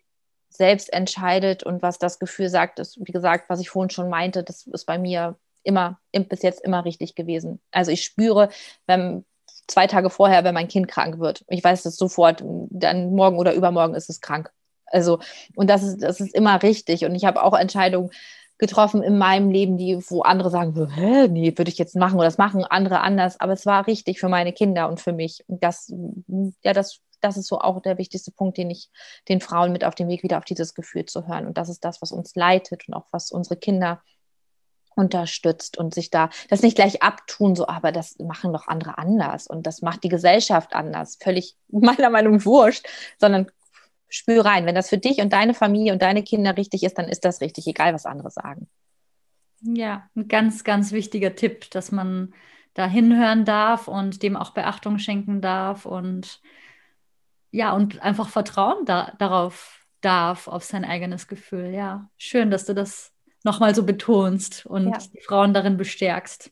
selbst 0.49 0.91
entscheidet 0.95 1.63
und 1.63 1.83
was 1.83 1.99
das 1.99 2.19
Gefühl 2.19 2.49
sagt, 2.49 2.79
ist, 2.79 2.99
wie 3.05 3.13
gesagt, 3.13 3.51
was 3.51 3.61
ich 3.61 3.69
vorhin 3.69 3.91
schon 3.91 4.09
meinte, 4.09 4.43
das 4.43 4.67
ist 4.67 4.87
bei 4.87 4.97
mir 4.97 5.37
immer, 5.63 6.01
bis 6.11 6.41
jetzt 6.41 6.65
immer 6.65 6.87
richtig 6.87 7.15
gewesen. 7.15 7.61
Also 7.71 7.91
ich 7.91 8.03
spüre, 8.03 8.49
wenn 8.87 9.27
zwei 9.67 9.87
Tage 9.87 10.11
vorher, 10.11 10.45
wenn 10.45 10.55
mein 10.55 10.69
Kind 10.69 10.89
krank 10.89 11.19
wird. 11.19 11.45
Ich 11.49 11.63
weiß 11.63 11.83
das 11.83 11.97
sofort, 11.97 12.43
dann 12.71 13.15
morgen 13.15 13.39
oder 13.39 13.55
übermorgen 13.55 13.95
ist 13.95 14.11
es 14.11 14.21
krank. 14.21 14.51
Also, 14.87 15.19
und 15.57 15.69
das 15.69 15.83
ist, 15.83 16.03
das 16.03 16.21
ist 16.21 16.35
immer 16.35 16.63
richtig. 16.63 17.05
Und 17.05 17.15
ich 17.15 17.25
habe 17.25 17.43
auch 17.43 17.55
Entscheidungen 17.55 18.11
getroffen 18.59 19.03
in 19.03 19.19
meinem 19.19 19.51
Leben, 19.51 19.77
die, 19.77 19.99
wo 20.09 20.23
andere 20.23 20.51
sagen, 20.51 20.89
hä, 20.95 21.29
nee, 21.29 21.53
würde 21.57 21.71
ich 21.71 21.79
jetzt 21.79 21.97
machen 21.97 22.17
oder 22.17 22.27
das 22.27 22.39
machen 22.39 22.65
andere 22.65 23.01
anders. 23.01 23.41
Aber 23.41 23.53
es 23.53 23.67
war 23.67 23.87
richtig 23.87 24.21
für 24.21 24.29
meine 24.29 24.53
Kinder 24.53 24.89
und 24.89 25.01
für 25.01 25.13
mich. 25.13 25.45
Das, 25.49 25.93
ja, 26.63 26.73
das, 26.73 27.01
das 27.21 27.37
ist 27.37 27.49
so 27.49 27.59
auch 27.59 27.81
der 27.83 27.99
wichtigste 27.99 28.31
Punkt, 28.31 28.57
den 28.59 28.71
ich 28.71 28.91
den 29.29 29.41
Frauen 29.41 29.73
mit 29.73 29.85
auf 29.85 29.95
dem 29.95 30.09
Weg 30.09 30.23
wieder 30.23 30.39
auf 30.39 30.45
dieses 30.45 30.75
Gefühl 30.75 31.07
zu 31.07 31.27
hören. 31.27 31.47
Und 31.47 31.59
das 31.59 31.69
ist 31.69 31.85
das, 31.85 32.01
was 32.01 32.13
uns 32.13 32.35
leitet 32.37 32.87
und 32.87 32.95
auch 32.95 33.07
was 33.11 33.33
unsere 33.33 33.57
Kinder 33.57 34.01
unterstützt 34.97 35.79
und 35.79 35.95
sich 35.95 36.11
da 36.11 36.31
das 36.49 36.63
nicht 36.63 36.77
gleich 36.77 37.03
abtun, 37.03 37.57
so, 37.57 37.67
aber 37.69 37.93
das 37.93 38.19
machen 38.19 38.53
doch 38.53 38.69
andere 38.69 38.99
anders 38.99 39.47
und 39.47 39.67
das 39.67 39.83
macht 39.83 40.05
die 40.05 40.09
Gesellschaft 40.09 40.75
anders. 40.75 41.19
Völlig 41.23 41.57
meiner 41.69 42.11
Meinung 42.11 42.37
nach 42.37 42.45
wurscht, 42.45 42.87
sondern 43.19 43.51
spür 44.09 44.45
rein. 44.45 44.67
Wenn 44.67 44.75
das 44.75 44.89
für 44.89 44.99
dich 44.99 45.19
und 45.19 45.33
deine 45.33 45.55
Familie 45.55 45.93
und 45.93 46.03
deine 46.03 46.23
Kinder 46.23 46.57
richtig 46.57 46.85
ist, 46.85 46.99
dann 46.99 47.09
ist 47.09 47.25
das 47.25 47.41
richtig, 47.41 47.67
egal 47.67 47.95
was 47.95 48.07
andere 48.07 48.31
sagen. 48.31 48.69
Ja, 49.61 50.09
ein 50.15 50.29
ganz, 50.29 50.63
ganz 50.63 50.93
wichtiger 50.93 51.35
Tipp, 51.35 51.71
dass 51.71 51.91
man 51.91 52.35
da 52.75 52.87
hinhören 52.87 53.45
darf 53.45 53.89
und 53.89 54.23
dem 54.23 54.37
auch 54.37 54.51
Beachtung 54.51 54.99
schenken 54.99 55.41
darf 55.41 55.87
und 55.87 56.41
ja, 57.51 57.73
und 57.73 58.03
einfach 58.03 58.29
Vertrauen 58.29 58.85
da, 58.85 59.15
darauf 59.19 59.87
darf, 60.01 60.49
auf 60.49 60.65
sein 60.65 60.85
eigenes 60.85 61.29
Gefühl. 61.29 61.73
Ja, 61.73 62.11
schön, 62.19 62.51
dass 62.51 62.67
du 62.67 62.75
das 62.75 63.14
nochmal 63.45 63.75
so 63.75 63.85
betonst 63.85 64.67
und 64.67 64.89
ja. 64.89 64.99
die 65.15 65.21
Frauen 65.21 65.55
darin 65.55 65.77
bestärkst. 65.77 66.51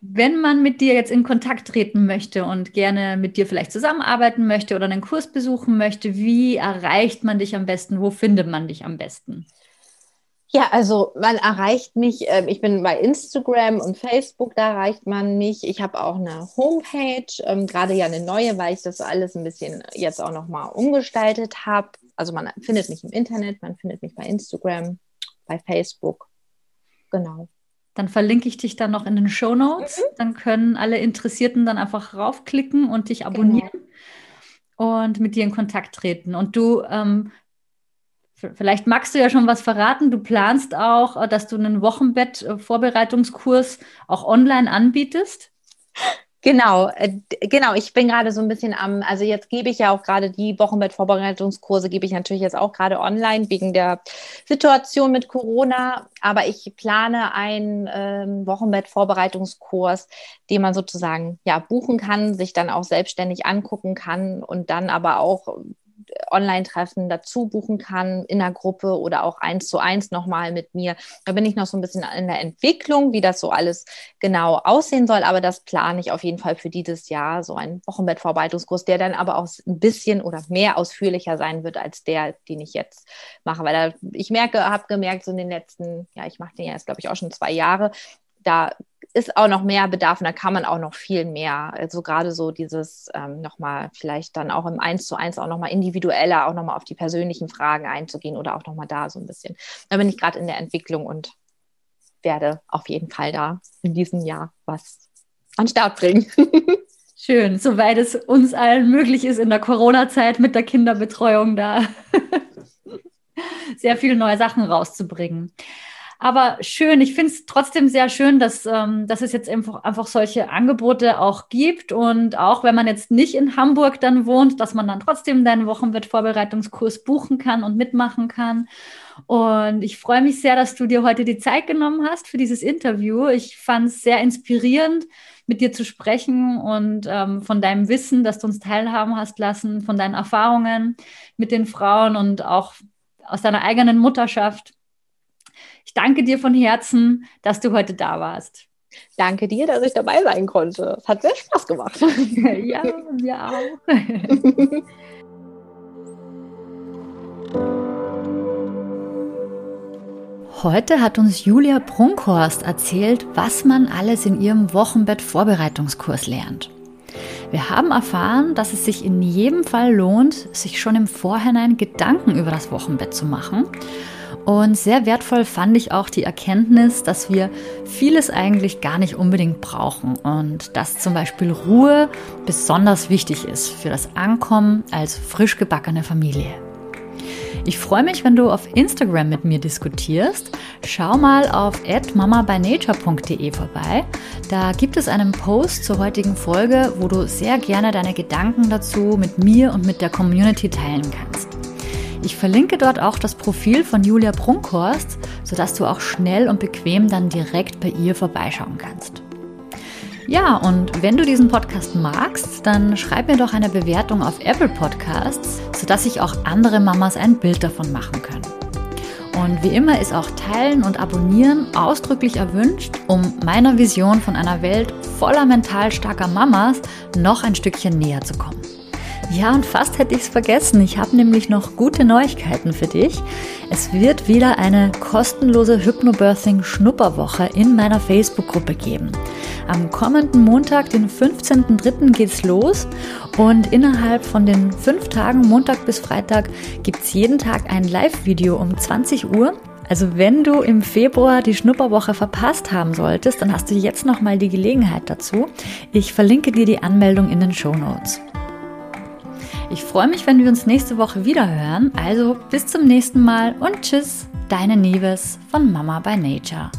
Wenn 0.00 0.40
man 0.40 0.62
mit 0.62 0.80
dir 0.80 0.94
jetzt 0.94 1.12
in 1.12 1.22
Kontakt 1.22 1.68
treten 1.68 2.06
möchte 2.06 2.44
und 2.44 2.72
gerne 2.72 3.16
mit 3.16 3.36
dir 3.36 3.46
vielleicht 3.46 3.70
zusammenarbeiten 3.70 4.48
möchte 4.48 4.74
oder 4.74 4.86
einen 4.86 5.00
Kurs 5.00 5.30
besuchen 5.30 5.78
möchte, 5.78 6.16
wie 6.16 6.56
erreicht 6.56 7.22
man 7.22 7.38
dich 7.38 7.54
am 7.54 7.66
besten? 7.66 8.00
Wo 8.00 8.10
findet 8.10 8.48
man 8.48 8.66
dich 8.66 8.84
am 8.84 8.98
besten? 8.98 9.46
Ja, 10.54 10.68
also 10.70 11.12
man 11.18 11.36
erreicht 11.36 11.96
mich, 11.96 12.28
äh, 12.28 12.44
ich 12.46 12.60
bin 12.60 12.82
bei 12.82 12.98
Instagram 12.98 13.80
und 13.80 13.96
Facebook, 13.96 14.54
da 14.54 14.72
erreicht 14.72 15.06
man 15.06 15.38
mich. 15.38 15.64
Ich 15.64 15.80
habe 15.80 16.02
auch 16.02 16.16
eine 16.16 16.46
Homepage, 16.58 17.32
ähm, 17.44 17.66
gerade 17.66 17.94
ja 17.94 18.04
eine 18.04 18.20
neue, 18.20 18.58
weil 18.58 18.74
ich 18.74 18.82
das 18.82 19.00
alles 19.00 19.34
ein 19.34 19.44
bisschen 19.44 19.82
jetzt 19.94 20.20
auch 20.20 20.30
nochmal 20.30 20.70
umgestaltet 20.72 21.64
habe. 21.64 21.92
Also 22.16 22.34
man 22.34 22.50
findet 22.60 22.90
mich 22.90 23.02
im 23.02 23.10
Internet, 23.10 23.62
man 23.62 23.76
findet 23.76 24.02
mich 24.02 24.14
bei 24.14 24.24
Instagram, 24.24 24.98
bei 25.46 25.58
Facebook. 25.58 26.28
Genau. 27.12 27.48
Dann 27.94 28.08
verlinke 28.08 28.48
ich 28.48 28.56
dich 28.56 28.74
dann 28.74 28.90
noch 28.90 29.06
in 29.06 29.14
den 29.14 29.28
Show 29.28 29.54
Notes. 29.54 29.98
Mhm. 29.98 30.14
Dann 30.16 30.34
können 30.34 30.76
alle 30.76 30.98
Interessierten 30.98 31.64
dann 31.64 31.78
einfach 31.78 32.14
raufklicken 32.14 32.88
und 32.88 33.10
dich 33.10 33.26
abonnieren 33.26 33.70
genau. 33.70 35.04
und 35.04 35.20
mit 35.20 35.36
dir 35.36 35.44
in 35.44 35.52
Kontakt 35.52 35.94
treten. 35.94 36.34
Und 36.34 36.56
du 36.56 36.82
ähm, 36.88 37.30
Vielleicht 38.54 38.88
magst 38.88 39.14
du 39.14 39.20
ja 39.20 39.30
schon 39.30 39.46
was 39.46 39.62
verraten. 39.62 40.10
Du 40.10 40.18
planst 40.18 40.74
auch, 40.74 41.16
äh, 41.16 41.28
dass 41.28 41.46
du 41.46 41.56
einen 41.56 41.80
Wochenbett-Vorbereitungskurs 41.80 43.78
auch 44.08 44.24
online 44.24 44.68
anbietest. 44.70 45.52
Genau, 46.44 46.88
äh, 46.96 47.20
genau. 47.42 47.74
Ich 47.74 47.92
bin 47.92 48.08
gerade 48.08 48.32
so 48.32 48.40
ein 48.40 48.48
bisschen 48.48 48.74
am, 48.74 49.02
also 49.02 49.22
jetzt 49.22 49.48
gebe 49.48 49.70
ich 49.70 49.78
ja 49.78 49.92
auch 49.92 50.02
gerade 50.02 50.30
die 50.30 50.58
Wochenbett-Vorbereitungskurse, 50.58 51.88
gebe 51.88 52.04
ich 52.04 52.10
natürlich 52.10 52.42
jetzt 52.42 52.56
auch 52.56 52.72
gerade 52.72 52.98
online 52.98 53.48
wegen 53.48 53.72
der 53.72 54.00
Situation 54.48 55.12
mit 55.12 55.28
Corona. 55.28 56.08
Aber 56.20 56.46
ich 56.48 56.72
plane 56.76 57.32
einen 57.32 57.88
ähm, 57.92 58.44
Wochenbett-Vorbereitungskurs, 58.46 60.08
den 60.50 60.62
man 60.62 60.74
sozusagen 60.74 61.38
ja 61.44 61.60
buchen 61.60 61.96
kann, 61.96 62.34
sich 62.34 62.52
dann 62.52 62.70
auch 62.70 62.84
selbstständig 62.84 63.46
angucken 63.46 63.94
kann 63.94 64.42
und 64.42 64.68
dann 64.70 64.90
aber 64.90 65.20
auch 65.20 65.46
Online-Treffen 66.30 67.08
dazu 67.08 67.48
buchen 67.48 67.78
kann 67.78 68.24
in 68.24 68.38
der 68.38 68.52
Gruppe 68.52 68.98
oder 68.98 69.24
auch 69.24 69.38
eins 69.38 69.68
zu 69.68 69.78
eins 69.78 70.10
nochmal 70.10 70.52
mit 70.52 70.74
mir. 70.74 70.96
Da 71.24 71.32
bin 71.32 71.46
ich 71.46 71.54
noch 71.54 71.66
so 71.66 71.76
ein 71.76 71.80
bisschen 71.80 72.04
in 72.16 72.26
der 72.26 72.40
Entwicklung, 72.40 73.12
wie 73.12 73.20
das 73.20 73.40
so 73.40 73.50
alles 73.50 73.84
genau 74.18 74.56
aussehen 74.56 75.06
soll, 75.06 75.22
aber 75.22 75.40
das 75.40 75.60
plane 75.60 76.00
ich 76.00 76.12
auf 76.12 76.24
jeden 76.24 76.38
Fall 76.38 76.56
für 76.56 76.70
dieses 76.70 77.08
Jahr, 77.08 77.44
so 77.44 77.54
ein 77.54 77.82
Wochenbettvorbereitungskurs, 77.86 78.84
der 78.84 78.98
dann 78.98 79.14
aber 79.14 79.36
auch 79.36 79.48
ein 79.66 79.78
bisschen 79.78 80.22
oder 80.22 80.42
mehr 80.48 80.78
ausführlicher 80.78 81.36
sein 81.36 81.64
wird 81.64 81.76
als 81.76 82.04
der, 82.04 82.34
den 82.48 82.60
ich 82.60 82.72
jetzt 82.74 83.08
mache, 83.44 83.64
weil 83.64 83.90
da, 83.90 83.96
ich 84.12 84.30
merke, 84.30 84.64
habe 84.64 84.84
gemerkt, 84.88 85.24
so 85.24 85.30
in 85.30 85.36
den 85.36 85.50
letzten, 85.50 86.08
ja, 86.14 86.26
ich 86.26 86.38
mache 86.38 86.54
den 86.56 86.66
ja 86.66 86.72
jetzt, 86.72 86.86
glaube 86.86 87.00
ich, 87.00 87.08
auch 87.08 87.16
schon 87.16 87.30
zwei 87.30 87.50
Jahre, 87.50 87.90
da 88.44 88.70
ist 89.14 89.36
auch 89.36 89.48
noch 89.48 89.62
mehr 89.62 89.88
Bedarf 89.88 90.20
und 90.20 90.24
da 90.24 90.32
kann 90.32 90.54
man 90.54 90.64
auch 90.64 90.78
noch 90.78 90.94
viel 90.94 91.24
mehr. 91.24 91.74
Also 91.74 92.02
gerade 92.02 92.32
so 92.32 92.50
dieses 92.50 93.08
ähm, 93.14 93.40
nochmal 93.42 93.90
vielleicht 93.92 94.36
dann 94.36 94.50
auch 94.50 94.64
im 94.66 94.80
Eins 94.80 95.06
zu 95.06 95.16
eins 95.16 95.38
auch 95.38 95.48
nochmal 95.48 95.70
individueller, 95.70 96.46
auch 96.46 96.54
nochmal 96.54 96.76
auf 96.76 96.84
die 96.84 96.94
persönlichen 96.94 97.48
Fragen 97.48 97.86
einzugehen 97.86 98.36
oder 98.36 98.56
auch 98.56 98.64
nochmal 98.64 98.86
da 98.86 99.10
so 99.10 99.20
ein 99.20 99.26
bisschen. 99.26 99.56
Da 99.90 99.98
bin 99.98 100.08
ich 100.08 100.18
gerade 100.18 100.38
in 100.38 100.46
der 100.46 100.56
Entwicklung 100.56 101.04
und 101.04 101.32
werde 102.22 102.60
auf 102.68 102.88
jeden 102.88 103.10
Fall 103.10 103.32
da 103.32 103.60
in 103.82 103.94
diesem 103.94 104.24
Jahr 104.24 104.52
was 104.64 105.10
an 105.56 105.66
den 105.66 105.70
Start 105.70 105.96
bringen. 105.96 106.26
Schön, 107.16 107.58
soweit 107.58 107.98
es 107.98 108.14
uns 108.14 108.54
allen 108.54 108.90
möglich 108.90 109.24
ist 109.24 109.38
in 109.38 109.50
der 109.50 109.60
Corona-Zeit 109.60 110.38
mit 110.38 110.54
der 110.54 110.64
Kinderbetreuung 110.64 111.54
da 111.54 111.82
sehr 113.76 113.96
viele 113.96 114.16
neue 114.16 114.38
Sachen 114.38 114.64
rauszubringen. 114.64 115.52
Aber 116.22 116.58
schön, 116.60 117.00
ich 117.00 117.16
finde 117.16 117.32
es 117.32 117.46
trotzdem 117.46 117.88
sehr 117.88 118.08
schön, 118.08 118.38
dass, 118.38 118.64
ähm, 118.64 119.08
dass 119.08 119.22
es 119.22 119.32
jetzt 119.32 119.48
einfach, 119.48 119.82
einfach 119.82 120.06
solche 120.06 120.50
Angebote 120.50 121.18
auch 121.18 121.48
gibt. 121.48 121.90
Und 121.90 122.38
auch 122.38 122.62
wenn 122.62 122.76
man 122.76 122.86
jetzt 122.86 123.10
nicht 123.10 123.34
in 123.34 123.56
Hamburg 123.56 124.00
dann 124.00 124.24
wohnt, 124.24 124.60
dass 124.60 124.72
man 124.72 124.86
dann 124.86 125.00
trotzdem 125.00 125.44
deinen 125.44 125.66
Wochenwirt-Vorbereitungskurs 125.66 127.02
buchen 127.02 127.38
kann 127.38 127.64
und 127.64 127.76
mitmachen 127.76 128.28
kann. 128.28 128.68
Und 129.26 129.82
ich 129.82 129.98
freue 129.98 130.22
mich 130.22 130.40
sehr, 130.40 130.54
dass 130.54 130.76
du 130.76 130.86
dir 130.86 131.02
heute 131.02 131.24
die 131.24 131.38
Zeit 131.38 131.66
genommen 131.66 132.06
hast 132.08 132.28
für 132.28 132.36
dieses 132.36 132.62
Interview. 132.62 133.26
Ich 133.26 133.56
fand 133.56 133.88
es 133.88 134.02
sehr 134.02 134.20
inspirierend, 134.20 135.06
mit 135.48 135.60
dir 135.60 135.72
zu 135.72 135.84
sprechen 135.84 136.56
und 136.56 137.08
ähm, 137.10 137.42
von 137.42 137.60
deinem 137.60 137.88
Wissen, 137.88 138.22
dass 138.22 138.38
du 138.38 138.46
uns 138.46 138.60
teilhaben 138.60 139.16
hast 139.16 139.40
lassen, 139.40 139.80
von 139.82 139.98
deinen 139.98 140.14
Erfahrungen 140.14 140.96
mit 141.36 141.50
den 141.50 141.66
Frauen 141.66 142.14
und 142.14 142.44
auch 142.44 142.74
aus 143.26 143.42
deiner 143.42 143.62
eigenen 143.62 143.98
Mutterschaft. 143.98 144.74
Ich 145.84 145.94
danke 145.94 146.24
dir 146.24 146.38
von 146.38 146.54
Herzen, 146.54 147.24
dass 147.42 147.60
du 147.60 147.72
heute 147.72 147.94
da 147.94 148.20
warst. 148.20 148.66
Danke 149.16 149.48
dir, 149.48 149.66
dass 149.66 149.82
ich 149.82 149.94
dabei 149.94 150.22
sein 150.22 150.46
konnte. 150.46 150.96
Es 150.98 151.08
hat 151.08 151.22
sehr 151.22 151.34
Spaß 151.34 151.66
gemacht. 151.66 152.00
ja, 152.62 152.82
mir 153.20 153.46
auch. 153.46 153.62
Heute 160.62 161.00
hat 161.00 161.18
uns 161.18 161.44
Julia 161.44 161.80
Brunkhorst 161.80 162.62
erzählt, 162.62 163.26
was 163.34 163.64
man 163.64 163.88
alles 163.88 164.26
in 164.26 164.40
ihrem 164.40 164.72
Wochenbett-Vorbereitungskurs 164.72 166.28
lernt. 166.28 166.70
Wir 167.50 167.68
haben 167.68 167.90
erfahren, 167.90 168.54
dass 168.54 168.72
es 168.72 168.84
sich 168.84 169.04
in 169.04 169.22
jedem 169.22 169.64
Fall 169.64 169.92
lohnt, 169.92 170.34
sich 170.56 170.80
schon 170.80 170.94
im 170.94 171.08
Vorhinein 171.08 171.78
Gedanken 171.78 172.38
über 172.38 172.52
das 172.52 172.70
Wochenbett 172.70 173.12
zu 173.12 173.26
machen 173.26 173.66
und 174.44 174.76
sehr 174.76 175.06
wertvoll 175.06 175.44
fand 175.44 175.76
ich 175.76 175.92
auch 175.92 176.10
die 176.10 176.24
Erkenntnis, 176.24 177.02
dass 177.02 177.30
wir 177.30 177.50
vieles 177.84 178.28
eigentlich 178.28 178.80
gar 178.80 178.98
nicht 178.98 179.14
unbedingt 179.14 179.60
brauchen 179.60 180.16
und 180.16 180.76
dass 180.76 180.98
zum 180.98 181.14
Beispiel 181.14 181.52
Ruhe 181.52 182.08
besonders 182.44 183.08
wichtig 183.08 183.44
ist 183.44 183.70
für 183.70 183.88
das 183.88 184.08
Ankommen 184.16 184.82
als 184.90 185.16
frisch 185.16 185.56
gebackene 185.58 186.02
Familie. 186.02 186.54
Ich 187.64 187.78
freue 187.78 188.02
mich, 188.02 188.24
wenn 188.24 188.34
du 188.34 188.50
auf 188.50 188.66
Instagram 188.74 189.28
mit 189.28 189.44
mir 189.44 189.60
diskutierst. 189.60 190.50
Schau 190.84 191.16
mal 191.16 191.48
auf 191.48 191.80
mamabynature.de 192.14 193.52
vorbei. 193.52 194.04
Da 194.48 194.72
gibt 194.72 194.96
es 194.96 195.06
einen 195.06 195.30
Post 195.30 195.84
zur 195.84 195.98
heutigen 195.98 196.34
Folge, 196.34 196.92
wo 196.98 197.06
du 197.06 197.28
sehr 197.28 197.58
gerne 197.58 197.92
deine 197.92 198.14
Gedanken 198.14 198.68
dazu 198.68 199.16
mit 199.16 199.38
mir 199.38 199.72
und 199.72 199.86
mit 199.86 200.00
der 200.00 200.10
Community 200.10 200.68
teilen 200.68 201.08
kannst. 201.10 201.61
Ich 202.24 202.36
verlinke 202.36 202.78
dort 202.78 203.00
auch 203.00 203.18
das 203.18 203.34
Profil 203.34 203.84
von 203.84 204.04
Julia 204.04 204.30
Brunkhorst, 204.30 205.18
sodass 205.42 205.74
du 205.74 205.86
auch 205.86 206.00
schnell 206.00 206.48
und 206.48 206.60
bequem 206.60 207.08
dann 207.08 207.28
direkt 207.28 207.80
bei 207.80 207.88
ihr 207.88 208.14
vorbeischauen 208.14 208.78
kannst. 208.78 209.22
Ja, 210.28 210.56
und 210.56 211.02
wenn 211.02 211.16
du 211.16 211.24
diesen 211.24 211.48
Podcast 211.48 211.96
magst, 211.96 212.64
dann 212.64 212.96
schreib 212.96 213.26
mir 213.26 213.36
doch 213.36 213.52
eine 213.52 213.68
Bewertung 213.68 214.22
auf 214.22 214.38
Apple 214.44 214.68
Podcasts, 214.68 215.60
sodass 215.76 216.04
sich 216.04 216.20
auch 216.20 216.44
andere 216.44 216.78
Mamas 216.78 217.16
ein 217.16 217.38
Bild 217.38 217.64
davon 217.64 217.90
machen 217.90 218.22
können. 218.22 218.46
Und 219.42 219.62
wie 219.64 219.74
immer 219.74 220.00
ist 220.00 220.14
auch 220.14 220.30
Teilen 220.30 220.84
und 220.84 221.00
Abonnieren 221.00 221.74
ausdrücklich 221.74 222.36
erwünscht, 222.36 223.00
um 223.08 223.34
meiner 223.44 223.78
Vision 223.78 224.20
von 224.20 224.36
einer 224.36 224.62
Welt 224.62 224.94
voller 225.18 225.44
mental 225.44 225.90
starker 225.90 226.28
Mamas 226.28 226.80
noch 227.16 227.42
ein 227.42 227.56
Stückchen 227.56 227.98
näher 227.98 228.20
zu 228.20 228.34
kommen. 228.34 228.60
Ja, 229.32 229.54
und 229.54 229.64
fast 229.64 229.98
hätte 229.98 230.14
ich 230.14 230.20
es 230.20 230.28
vergessen. 230.28 230.82
Ich 230.82 230.98
habe 230.98 231.16
nämlich 231.16 231.48
noch 231.48 231.74
gute 231.74 232.04
Neuigkeiten 232.04 232.74
für 232.74 232.86
dich. 232.86 233.22
Es 233.70 233.90
wird 233.94 234.28
wieder 234.28 234.58
eine 234.58 234.92
kostenlose 235.00 235.82
Hypnobirthing 235.82 236.62
Schnupperwoche 236.62 237.48
in 237.54 237.74
meiner 237.74 237.98
Facebook-Gruppe 237.98 238.74
geben. 238.74 239.10
Am 239.68 239.90
kommenden 239.90 240.44
Montag, 240.44 240.90
den 240.90 241.08
15.03. 241.08 242.12
geht's 242.12 242.42
los 242.42 242.86
und 243.38 243.72
innerhalb 243.72 244.22
von 244.22 244.44
den 244.44 244.70
fünf 244.70 245.08
Tagen, 245.08 245.40
Montag 245.40 245.86
bis 245.86 245.98
Freitag, 245.98 246.50
gibt's 246.82 247.14
jeden 247.14 247.38
Tag 247.38 247.72
ein 247.72 247.84
Live-Video 247.84 248.56
um 248.56 248.76
20 248.76 249.34
Uhr. 249.34 249.54
Also 249.88 250.18
wenn 250.18 250.44
du 250.44 250.60
im 250.60 250.82
Februar 250.82 251.40
die 251.40 251.54
Schnupperwoche 251.54 252.12
verpasst 252.12 252.70
haben 252.70 252.92
solltest, 252.92 253.40
dann 253.40 253.52
hast 253.52 253.70
du 253.70 253.74
jetzt 253.74 254.04
noch 254.04 254.20
mal 254.20 254.36
die 254.36 254.50
Gelegenheit 254.50 255.08
dazu. 255.08 255.46
Ich 255.90 256.12
verlinke 256.12 256.52
dir 256.52 256.66
die 256.66 256.82
Anmeldung 256.82 257.30
in 257.30 257.40
den 257.40 257.54
Show 257.54 257.74
Notes. 257.74 258.20
Ich 259.72 259.82
freue 259.82 260.06
mich, 260.06 260.26
wenn 260.26 260.38
wir 260.38 260.48
uns 260.48 260.66
nächste 260.66 260.98
Woche 260.98 261.24
wieder 261.24 261.48
hören. 261.48 261.92
Also 261.96 262.36
bis 262.50 262.66
zum 262.66 262.84
nächsten 262.84 263.20
Mal 263.22 263.54
und 263.58 263.80
tschüss, 263.80 264.26
deine 264.50 264.76
Nieves 264.76 265.38
von 265.50 265.72
Mama 265.72 265.98
by 265.98 266.14
Nature. 266.14 266.70